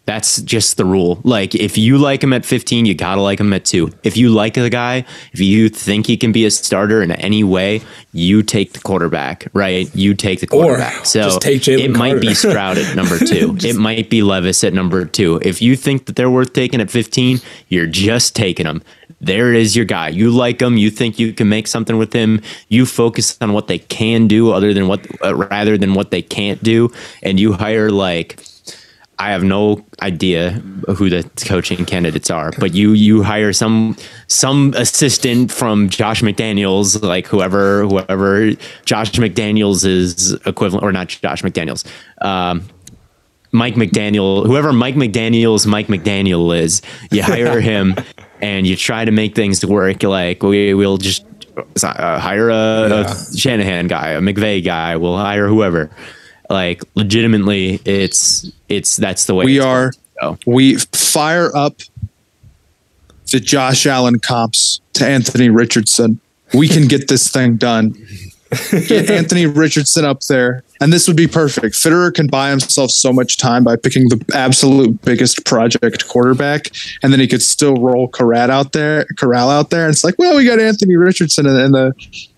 That's 0.04 0.42
just 0.42 0.76
the 0.76 0.84
rule. 0.84 1.20
Like, 1.22 1.54
if 1.54 1.78
you 1.78 1.96
like 1.96 2.24
him 2.24 2.32
at 2.32 2.44
15, 2.44 2.86
you 2.86 2.94
got 2.94 3.14
to 3.14 3.20
like 3.22 3.38
him 3.38 3.52
at 3.52 3.64
two. 3.64 3.92
If 4.02 4.16
you 4.16 4.30
like 4.30 4.54
the 4.54 4.68
guy, 4.68 5.04
if 5.32 5.40
you 5.40 5.68
think 5.68 6.06
he 6.06 6.16
can 6.16 6.32
be 6.32 6.44
a 6.44 6.50
starter 6.50 7.02
in 7.02 7.12
any 7.12 7.44
way, 7.44 7.82
you 8.12 8.42
take 8.42 8.72
the 8.72 8.80
quarterback, 8.80 9.46
right? 9.52 9.94
You 9.94 10.14
take 10.14 10.40
the 10.40 10.48
quarterback. 10.48 11.06
so 11.06 11.22
just 11.22 11.40
take 11.40 11.62
Jalen 11.62 11.84
it 11.84 11.90
might 11.92 12.20
be. 12.20 12.34
Stroud 12.34 12.78
at 12.78 12.96
number 12.96 13.18
two. 13.18 13.56
it 13.60 13.76
might 13.76 14.10
be 14.10 14.22
Levis 14.22 14.64
at 14.64 14.72
number 14.72 15.04
two. 15.04 15.38
If 15.42 15.62
you 15.62 15.76
think 15.76 16.06
that 16.06 16.16
they're 16.16 16.30
worth 16.30 16.52
taking 16.52 16.80
at 16.80 16.90
15, 16.90 17.38
you're 17.68 17.86
just 17.86 18.34
taking 18.34 18.64
them. 18.66 18.82
There 19.20 19.54
is 19.54 19.76
your 19.76 19.84
guy. 19.84 20.08
You 20.08 20.30
like 20.30 20.60
him. 20.60 20.76
You 20.76 20.90
think 20.90 21.20
you 21.20 21.32
can 21.32 21.48
make 21.48 21.68
something 21.68 21.96
with 21.96 22.12
him. 22.12 22.40
You 22.68 22.86
focus 22.86 23.38
on 23.40 23.52
what 23.52 23.68
they 23.68 23.78
can 23.78 24.26
do, 24.26 24.50
other 24.50 24.74
than 24.74 24.88
what, 24.88 25.06
uh, 25.24 25.32
rather 25.34 25.78
than 25.78 25.94
what 25.94 26.10
they 26.10 26.22
can't 26.22 26.60
do, 26.64 26.90
and 27.22 27.38
you 27.38 27.52
hire 27.52 27.90
like 27.90 28.42
I 29.22 29.30
have 29.30 29.44
no 29.44 29.84
idea 30.00 30.50
who 30.96 31.08
the 31.08 31.22
coaching 31.46 31.84
candidates 31.84 32.28
are, 32.28 32.50
but 32.58 32.74
you 32.74 32.92
you 32.92 33.22
hire 33.22 33.52
some 33.52 33.96
some 34.26 34.74
assistant 34.76 35.52
from 35.52 35.88
Josh 35.88 36.22
McDaniels, 36.22 37.00
like 37.02 37.28
whoever 37.28 37.82
whoever 37.86 38.50
Josh 38.84 39.12
McDaniels 39.12 39.86
is 39.86 40.32
equivalent, 40.44 40.82
or 40.84 40.90
not 40.90 41.06
Josh 41.08 41.42
McDaniels, 41.42 41.84
um, 42.20 42.62
Mike 43.52 43.74
McDaniel, 43.76 44.44
whoever 44.44 44.72
Mike 44.72 44.96
McDaniel's 44.96 45.66
Mike 45.68 45.86
McDaniel 45.86 46.58
is, 46.58 46.82
you 47.12 47.22
hire 47.32 47.60
him 47.60 47.94
and 48.40 48.66
you 48.66 48.74
try 48.76 49.04
to 49.04 49.12
make 49.12 49.36
things 49.36 49.64
work. 49.64 50.02
Like 50.02 50.42
we 50.42 50.74
will 50.74 50.96
just 50.98 51.24
uh, 51.84 52.18
hire 52.18 52.50
a, 52.50 52.88
Yeah. 52.88 53.12
a 53.12 53.36
Shanahan 53.36 53.86
guy, 53.86 54.08
a 54.10 54.20
McVay 54.20 54.64
guy. 54.64 54.96
We'll 54.96 55.16
hire 55.16 55.46
whoever. 55.46 55.90
Like 56.52 56.82
legitimately, 56.94 57.80
it's 57.86 58.52
it's 58.68 58.98
that's 58.98 59.24
the 59.24 59.34
way 59.34 59.46
We 59.46 59.58
are 59.58 59.92
going 60.20 60.36
to 60.36 60.42
go. 60.44 60.52
we 60.52 60.76
fire 60.76 61.50
up 61.56 61.80
the 63.30 63.40
Josh 63.40 63.86
Allen 63.86 64.18
comps 64.18 64.82
to 64.92 65.06
Anthony 65.06 65.48
Richardson. 65.48 66.20
We 66.52 66.68
can 66.68 66.88
get 66.88 67.08
this 67.08 67.30
thing 67.30 67.56
done. 67.56 67.94
Get 68.86 69.08
Anthony 69.10 69.46
Richardson 69.46 70.04
up 70.04 70.20
there, 70.24 70.62
and 70.78 70.92
this 70.92 71.08
would 71.08 71.16
be 71.16 71.26
perfect. 71.26 71.74
Fitterer 71.74 72.12
can 72.12 72.26
buy 72.26 72.50
himself 72.50 72.90
so 72.90 73.10
much 73.14 73.38
time 73.38 73.64
by 73.64 73.76
picking 73.76 74.10
the 74.10 74.22
absolute 74.34 75.00
biggest 75.00 75.46
project 75.46 76.06
quarterback, 76.06 76.66
and 77.02 77.14
then 77.14 77.20
he 77.20 77.26
could 77.26 77.40
still 77.40 77.76
roll 77.76 78.08
Corral 78.08 78.50
out 78.50 78.72
there. 78.72 79.06
Corral 79.16 79.48
out 79.48 79.70
there, 79.70 79.86
and 79.86 79.94
it's 79.94 80.04
like, 80.04 80.16
well, 80.18 80.36
we 80.36 80.44
got 80.44 80.60
Anthony 80.60 80.96
Richardson 80.96 81.46
in, 81.46 81.58
in 81.58 81.72
the 81.72 81.94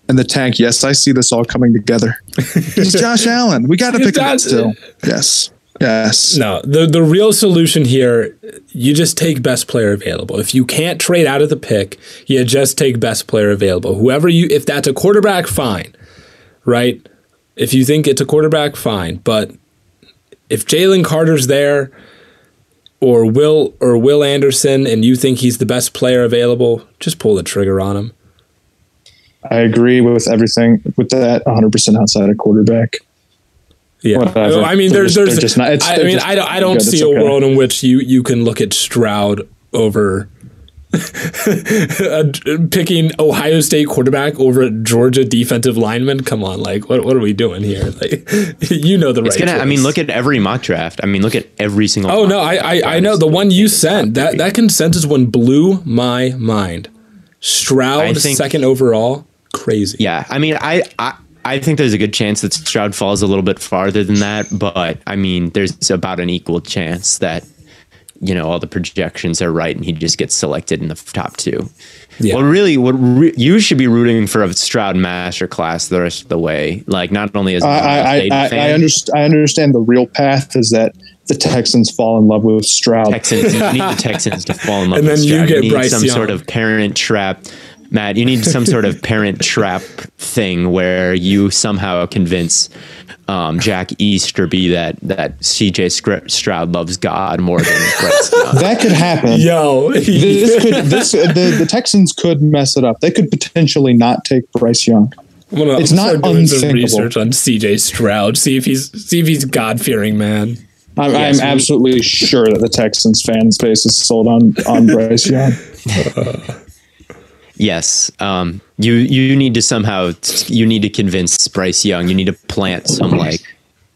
in 0.09 0.15
the 0.15 0.23
tank. 0.23 0.59
Yes, 0.59 0.83
I 0.83 0.91
see 0.91 1.11
this 1.11 1.31
all 1.31 1.45
coming 1.45 1.73
together. 1.73 2.17
It's 2.77 2.99
Josh 2.99 3.25
Allen. 3.25 3.67
We 3.67 3.77
got 3.77 3.91
to 3.91 3.99
pick 3.99 4.17
him 4.17 4.23
up 4.23 4.39
still. 4.39 4.73
Yes, 5.03 5.51
yes. 5.79 6.37
No, 6.37 6.61
the 6.63 6.85
the 6.85 7.01
real 7.01 7.33
solution 7.33 7.85
here, 7.85 8.37
you 8.69 8.93
just 8.93 9.17
take 9.17 9.41
best 9.41 9.67
player 9.67 9.93
available. 9.93 10.39
If 10.39 10.53
you 10.53 10.65
can't 10.65 10.99
trade 10.99 11.25
out 11.25 11.41
of 11.41 11.49
the 11.49 11.57
pick, 11.57 11.97
you 12.27 12.43
just 12.43 12.77
take 12.77 12.99
best 12.99 13.27
player 13.27 13.51
available. 13.51 13.95
Whoever 13.95 14.27
you, 14.27 14.47
if 14.49 14.65
that's 14.65 14.87
a 14.87 14.93
quarterback, 14.93 15.47
fine, 15.47 15.95
right? 16.65 17.07
If 17.55 17.73
you 17.73 17.85
think 17.85 18.07
it's 18.07 18.21
a 18.21 18.25
quarterback, 18.25 18.75
fine. 18.75 19.17
But 19.17 19.51
if 20.49 20.65
Jalen 20.65 21.05
Carter's 21.05 21.47
there, 21.47 21.91
or 22.99 23.25
Will 23.29 23.73
or 23.79 23.97
Will 23.97 24.23
Anderson, 24.23 24.85
and 24.85 25.05
you 25.05 25.15
think 25.15 25.39
he's 25.39 25.57
the 25.57 25.65
best 25.65 25.93
player 25.93 26.23
available, 26.23 26.87
just 26.99 27.19
pull 27.19 27.35
the 27.35 27.43
trigger 27.43 27.79
on 27.79 27.95
him. 27.95 28.13
I 29.51 29.57
agree 29.59 30.01
with 30.01 30.27
everything 30.27 30.81
with 30.97 31.09
that 31.09 31.43
100% 31.45 31.99
outside 31.99 32.29
of 32.29 32.37
quarterback. 32.37 32.97
Yeah, 34.01 34.19
Whatever. 34.19 34.61
I 34.61 34.75
mean, 34.75 34.91
there's, 34.93 35.15
there's, 35.15 35.37
just 35.39 35.57
not- 35.57 35.71
it's- 35.73 35.89
I 35.89 36.03
mean, 36.03 36.13
just 36.15 36.25
I 36.27 36.35
don't, 36.35 36.49
I 36.49 36.59
don't 36.59 36.79
see 36.79 36.97
It's 36.97 37.01
a 37.03 37.07
okay. 37.07 37.23
world 37.23 37.43
in 37.43 37.55
which 37.57 37.81
you 37.83 37.99
you 37.99 38.21
can 38.23 38.43
look 38.43 38.61
at 38.61 38.71
Stroud 38.73 39.47
over 39.73 40.29
uh, 40.93 42.23
picking 42.71 43.11
Ohio 43.19 43.59
State 43.61 43.87
quarterback 43.87 44.39
over 44.39 44.69
Georgia 44.69 45.25
defensive 45.25 45.75
lineman. 45.75 46.23
Come 46.23 46.43
on, 46.43 46.61
like 46.61 46.87
what 46.87 47.03
what 47.03 47.15
are 47.17 47.19
we 47.19 47.33
doing 47.33 47.63
here? 47.63 47.85
Like, 48.01 48.29
you 48.69 48.97
know 48.97 49.11
the 49.11 49.23
right. 49.23 49.37
Gonna. 49.37 49.53
I 49.53 49.65
mean, 49.65 49.83
look 49.83 49.97
at 49.97 50.09
every 50.09 50.39
mock 50.39 50.61
draft. 50.61 50.99
I 51.03 51.07
mean, 51.07 51.21
look 51.21 51.35
at 51.35 51.47
every 51.57 51.87
single. 51.87 52.11
Oh 52.11 52.25
no, 52.25 52.39
I. 52.39 52.55
I, 52.55 52.95
I 52.95 52.99
know 52.99 53.17
the 53.17 53.27
one 53.27 53.51
you 53.51 53.67
sent. 53.67 54.13
That 54.13 54.37
that 54.37 54.53
consensus 54.53 55.05
one 55.05 55.25
blew 55.25 55.81
my 55.83 56.29
mind. 56.37 56.89
Stroud 57.41 58.17
think- 58.17 58.37
second 58.37 58.63
overall, 58.63 59.25
crazy. 59.65 59.97
Yeah, 59.99 60.25
I 60.29 60.37
mean, 60.39 60.57
I, 60.61 60.83
I 60.99 61.17
I 61.43 61.59
think 61.59 61.77
there's 61.77 61.93
a 61.93 61.97
good 61.97 62.13
chance 62.13 62.41
that 62.41 62.53
Stroud 62.53 62.95
falls 62.95 63.21
a 63.21 63.27
little 63.27 63.43
bit 63.43 63.59
farther 63.59 64.03
than 64.03 64.19
that, 64.19 64.47
but 64.51 64.99
I 65.05 65.15
mean, 65.15 65.49
there's 65.49 65.91
about 65.91 66.19
an 66.19 66.29
equal 66.29 66.61
chance 66.61 67.17
that 67.19 67.45
you 68.21 68.33
know 68.33 68.47
all 68.49 68.59
the 68.59 68.67
projections 68.67 69.41
are 69.41 69.51
right 69.51 69.75
and 69.75 69.83
he 69.83 69.91
just 69.91 70.17
gets 70.17 70.33
selected 70.33 70.81
in 70.81 70.87
the 70.87 70.95
top 70.95 71.35
two. 71.37 71.69
Yeah. 72.19 72.35
Well, 72.35 72.45
really, 72.45 72.77
what 72.77 72.93
re- 72.93 73.33
you 73.35 73.59
should 73.59 73.77
be 73.77 73.87
rooting 73.87 74.25
for 74.27 74.41
a 74.43 74.53
Stroud 74.53 74.95
masterclass 74.95 75.89
the 75.89 75.99
rest 76.01 76.21
of 76.23 76.29
the 76.29 76.39
way. 76.39 76.83
Like, 76.87 77.11
not 77.11 77.35
only 77.35 77.55
as 77.55 77.63
a 77.63 77.67
I, 77.67 77.77
Ohio 77.77 78.03
I, 78.03 78.19
State 78.19 78.31
I, 78.31 78.45
I, 78.45 78.49
fan, 78.49 78.59
I 79.17 79.23
understand 79.23 79.75
the 79.75 79.79
real 79.79 80.07
path 80.07 80.55
is 80.55 80.69
that 80.71 80.95
the 81.27 81.35
Texans 81.35 81.91
fall 81.91 82.17
in 82.19 82.27
love 82.27 82.43
with 82.43 82.65
Stroud. 82.65 83.09
Texans. 83.09 83.53
You 83.53 83.59
need 83.73 83.81
the 83.81 83.95
Texans 83.99 84.45
to 84.45 84.53
fall 84.53 84.83
in 84.83 84.91
love 84.91 84.99
And 84.99 85.07
with 85.07 85.17
then 85.19 85.27
you 85.27 85.33
Stroud. 85.35 85.47
get 85.49 85.61
need 85.61 85.71
Bryce 85.71 85.91
some 85.91 86.03
Young. 86.05 86.15
sort 86.15 86.29
of 86.29 86.45
parent 86.47 86.95
trap. 86.95 87.43
Matt, 87.95 88.17
you 88.17 88.25
need 88.25 88.43
some 88.43 88.65
sort 88.65 88.83
of 88.83 89.01
parent 89.01 89.41
trap 89.41 89.81
thing 89.81 90.71
where 90.71 91.13
you 91.13 91.49
somehow 91.49 92.05
convince 92.05 92.69
um, 93.29 93.57
Jack 93.57 93.89
Easterby 93.97 94.69
that 94.71 94.99
that 94.99 95.39
CJ 95.39 95.91
Scr- 95.91 96.27
Stroud 96.27 96.73
loves 96.73 96.97
God 96.97 97.39
more 97.39 97.59
than 97.59 97.81
Bryce 98.01 98.33
Young. 98.33 98.55
That 98.55 98.79
could 98.81 98.91
happen. 98.91 99.39
Yo, 99.39 99.93
This 99.93 100.61
could 100.61 100.85
this 100.85 101.13
the, 101.13 101.55
the 101.57 101.65
Texans 101.65 102.11
could 102.11 102.41
mess 102.41 102.75
it 102.75 102.83
up. 102.83 102.99
They 102.99 103.11
could 103.11 103.31
potentially 103.31 103.93
not 103.93 104.25
take 104.25 104.51
Bryce 104.51 104.85
Young. 104.85 105.13
I'm 105.53 105.57
gonna, 105.57 105.79
It's 105.79 105.91
I'm 105.91 105.95
not 105.95 106.09
start 106.09 106.23
doing 106.23 106.47
some 106.47 106.69
research 106.71 107.15
on 107.15 107.29
CJ 107.29 107.79
Stroud. 107.79 108.37
See 108.37 108.57
if 108.57 108.65
he's 108.65 108.91
see 109.07 109.21
if 109.21 109.27
he's 109.27 109.45
God 109.45 109.79
fearing 109.79 110.17
man. 110.17 110.57
I'm, 110.97 111.11
Yes, 111.11 111.39
I'm 111.39 111.47
absolutely 111.47 112.01
sure 112.01 112.45
that 112.45 112.59
the 112.59 112.69
Texans 112.69 113.21
fan 113.21 113.49
base 113.61 113.85
is 113.85 113.97
sold 113.97 114.27
on 114.27 114.53
on 114.67 114.87
Bryce 114.87 115.29
Young. 115.29 115.53
yes, 117.57 118.11
um, 118.19 118.61
you 118.77 118.93
you 118.93 119.35
need 119.35 119.53
to 119.55 119.61
somehow 119.61 120.11
you 120.47 120.65
need 120.65 120.81
to 120.83 120.89
convince 120.89 121.47
Bryce 121.47 121.85
Young. 121.85 122.07
You 122.07 122.15
need 122.15 122.25
to 122.27 122.33
plant 122.33 122.87
some 122.87 123.11
like 123.11 123.41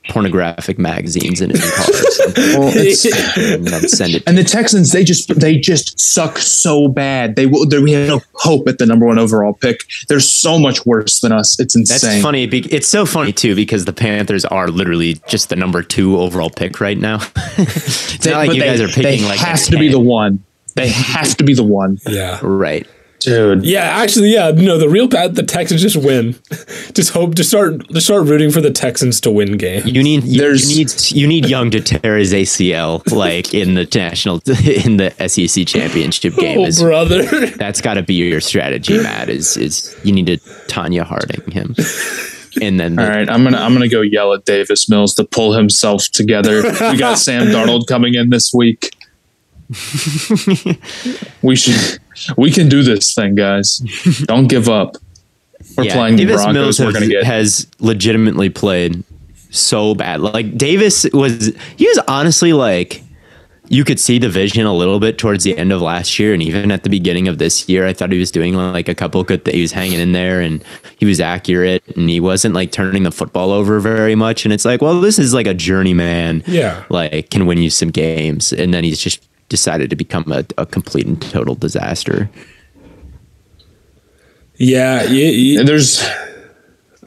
pornographic 0.10 0.80
magazines 0.80 1.40
in 1.40 1.52
his 1.52 1.62
car 1.72 1.86
or 1.88 1.94
something, 1.94 2.60
Well, 2.60 3.76
and 3.76 3.90
send 3.90 4.16
it. 4.16 4.24
and 4.26 4.36
the 4.38 4.44
Texans 4.44 4.92
they 4.92 5.04
just 5.04 5.40
they 5.40 5.56
just 5.58 6.00
suck 6.00 6.40
so 6.40 6.88
bad. 6.88 7.36
They 7.36 7.46
will. 7.46 7.68
We 7.70 7.92
have 7.92 8.08
no 8.08 8.22
hope 8.34 8.68
at 8.68 8.80
the 8.80 8.86
number 8.88 9.06
one 9.06 9.20
overall 9.20 9.54
pick. 9.54 9.82
They're 10.08 10.20
so 10.20 10.58
much 10.58 10.84
worse 10.86 11.20
than 11.20 11.32
us. 11.32 11.60
It's 11.60 11.76
insane. 11.76 12.10
That's 12.10 12.22
funny. 12.24 12.48
be- 12.48 12.66
It's 12.74 12.88
so 12.88 13.06
funny 13.06 13.32
too 13.32 13.54
because 13.56 13.86
the 13.86 13.94
Panthers 13.94 14.46
are 14.46 14.70
literally 14.70 15.22
just 15.28 15.50
the 15.50 15.56
number 15.56 15.84
two 15.84 16.18
overall 16.18 16.50
pick 16.50 16.80
right 16.82 16.98
now. 16.98 17.20
it's 17.58 18.18
They- 18.18 18.32
not 18.32 18.48
like 18.48 18.54
you 18.56 18.62
they- 18.62 18.68
guys 18.68 18.82
are 18.82 18.88
picking 18.88 19.22
they 19.22 19.28
like 19.28 19.40
have 19.40 19.64
to 19.66 19.78
be 19.78 19.90
the 19.90 20.00
one. 20.00 20.44
They 20.76 20.90
have 20.90 21.36
to 21.38 21.44
be 21.44 21.54
the 21.54 21.64
one, 21.64 22.00
Yeah. 22.08 22.40
right. 22.42 22.88
Dude. 23.20 23.66
Yeah, 23.66 23.82
actually, 23.82 24.32
yeah. 24.34 24.52
No, 24.52 24.78
the 24.78 24.88
real 24.88 25.10
path, 25.10 25.34
the 25.34 25.44
Texans 25.44 25.82
just 25.82 25.98
win. 25.98 26.36
just 26.94 27.12
hope 27.12 27.36
to 27.36 27.44
start 27.44 27.88
to 27.90 28.00
start 28.00 28.26
rooting 28.28 28.50
for 28.50 28.62
the 28.62 28.72
Texans 28.72 29.20
to 29.22 29.32
win 29.32 29.58
game. 29.58 29.82
You 29.86 30.02
need 30.02 30.24
you, 30.24 30.40
There's- 30.40 30.70
you 30.72 30.78
need 30.78 31.12
you 31.12 31.28
need 31.28 31.50
Young 31.50 31.70
to 31.72 31.82
tear 31.82 32.18
his 32.18 32.32
ACL 32.34 33.10
like 33.12 33.54
in 33.54 33.74
the 33.74 33.88
national 33.94 34.36
in 34.86 34.98
the 34.98 35.14
SEC 35.28 35.68
championship 35.68 36.34
oh, 36.38 36.42
game. 36.42 36.60
Oh, 36.60 36.66
Is, 36.66 36.82
brother. 36.82 37.48
that's 37.48 37.82
got 37.82 37.96
to 37.96 38.04
be 38.04 38.14
your 38.14 38.40
strategy, 38.42 38.98
Matt. 39.02 39.30
Is 39.30 39.58
is 39.58 40.00
you 40.04 40.14
need 40.14 40.28
to 40.28 40.38
Tonya 40.68 41.04
Harding 41.04 41.52
him, 41.52 41.76
and 42.62 42.80
then 42.80 42.96
the- 42.96 43.04
All 43.04 43.10
right, 43.10 43.30
I'm 43.30 43.44
gonna 43.44 43.58
I'm 43.58 43.74
gonna 43.74 43.90
go 43.90 44.00
yell 44.02 44.34
at 44.34 44.46
Davis 44.46 44.90
Mills 44.90 45.14
to 45.16 45.26
pull 45.26 45.54
himself 45.54 46.08
together. 46.10 46.62
We 46.64 46.98
got 46.98 47.18
Sam 47.20 47.48
Darnold 47.48 47.88
coming 47.88 48.14
in 48.14 48.30
this 48.30 48.54
week. 48.54 48.96
we 51.42 51.56
should 51.56 52.00
we 52.38 52.52
can 52.52 52.70
do 52.70 52.84
this 52.84 53.14
thing, 53.14 53.36
guys. 53.36 53.78
Don't 54.26 54.48
give 54.48 54.70
up. 54.70 54.98
We're 55.78 55.86
yeah, 55.86 55.96
playing 55.96 56.16
the 56.16 56.26
Davis 56.26 56.44
Broncos. 56.44 56.54
Mills 56.54 56.80
We're 56.80 56.86
has, 56.88 56.94
gonna 56.94 57.08
get 57.08 57.24
has 57.24 57.68
legitimately 57.80 58.50
played 58.50 59.04
so 59.50 59.96
bad. 59.96 60.22
Like 60.22 60.58
Davis 60.58 61.06
was, 61.14 61.56
he 61.78 61.88
was 61.88 62.00
honestly 62.08 62.54
like, 62.54 63.04
you 63.70 63.84
could 63.84 64.00
see 64.00 64.18
the 64.18 64.30
vision 64.30 64.66
a 64.66 64.74
little 64.74 65.00
bit 65.00 65.18
towards 65.20 65.44
the 65.44 65.56
end 65.56 65.72
of 65.72 65.80
last 65.80 66.18
year, 66.18 66.34
and 66.34 66.42
even 66.42 66.72
at 66.72 66.84
the 66.84 66.90
beginning 66.90 67.28
of 67.28 67.38
this 67.38 67.70
year, 67.70 67.86
I 67.86 67.94
thought 67.94 68.12
he 68.12 68.18
was 68.18 68.32
doing 68.32 68.56
like 68.56 68.90
a 68.90 68.96
couple 68.96 69.24
good. 69.24 69.46
That 69.46 69.54
he 69.54 69.62
was 69.62 69.72
hanging 69.72 70.00
in 70.00 70.12
there, 70.12 70.42
and 70.42 70.64
he 70.98 71.06
was 71.06 71.20
accurate, 71.20 71.84
and 71.96 72.10
he 72.10 72.20
wasn't 72.20 72.56
like 72.56 72.72
turning 72.72 73.04
the 73.04 73.12
football 73.12 73.52
over 73.52 73.80
very 73.80 74.16
much. 74.16 74.44
And 74.44 74.52
it's 74.52 74.66
like, 74.66 74.82
well, 74.82 75.00
this 75.00 75.20
is 75.20 75.36
like 75.36 75.46
a 75.46 75.54
journeyman. 75.54 76.44
Yeah. 76.48 76.84
like 76.90 77.30
can 77.30 77.46
win 77.46 77.60
you 77.60 77.70
some 77.70 77.90
games, 77.90 78.52
and 78.52 78.74
then 78.74 78.84
he's 78.84 79.00
just 79.00 79.29
decided 79.50 79.90
to 79.90 79.96
become 79.96 80.32
a, 80.32 80.46
a 80.58 80.66
complete 80.66 81.06
and 81.08 81.22
total 81.22 81.56
disaster. 81.56 82.30
Yeah, 84.56 85.04
you, 85.04 85.26
you- 85.26 85.60
And 85.60 85.68
there's 85.68 86.04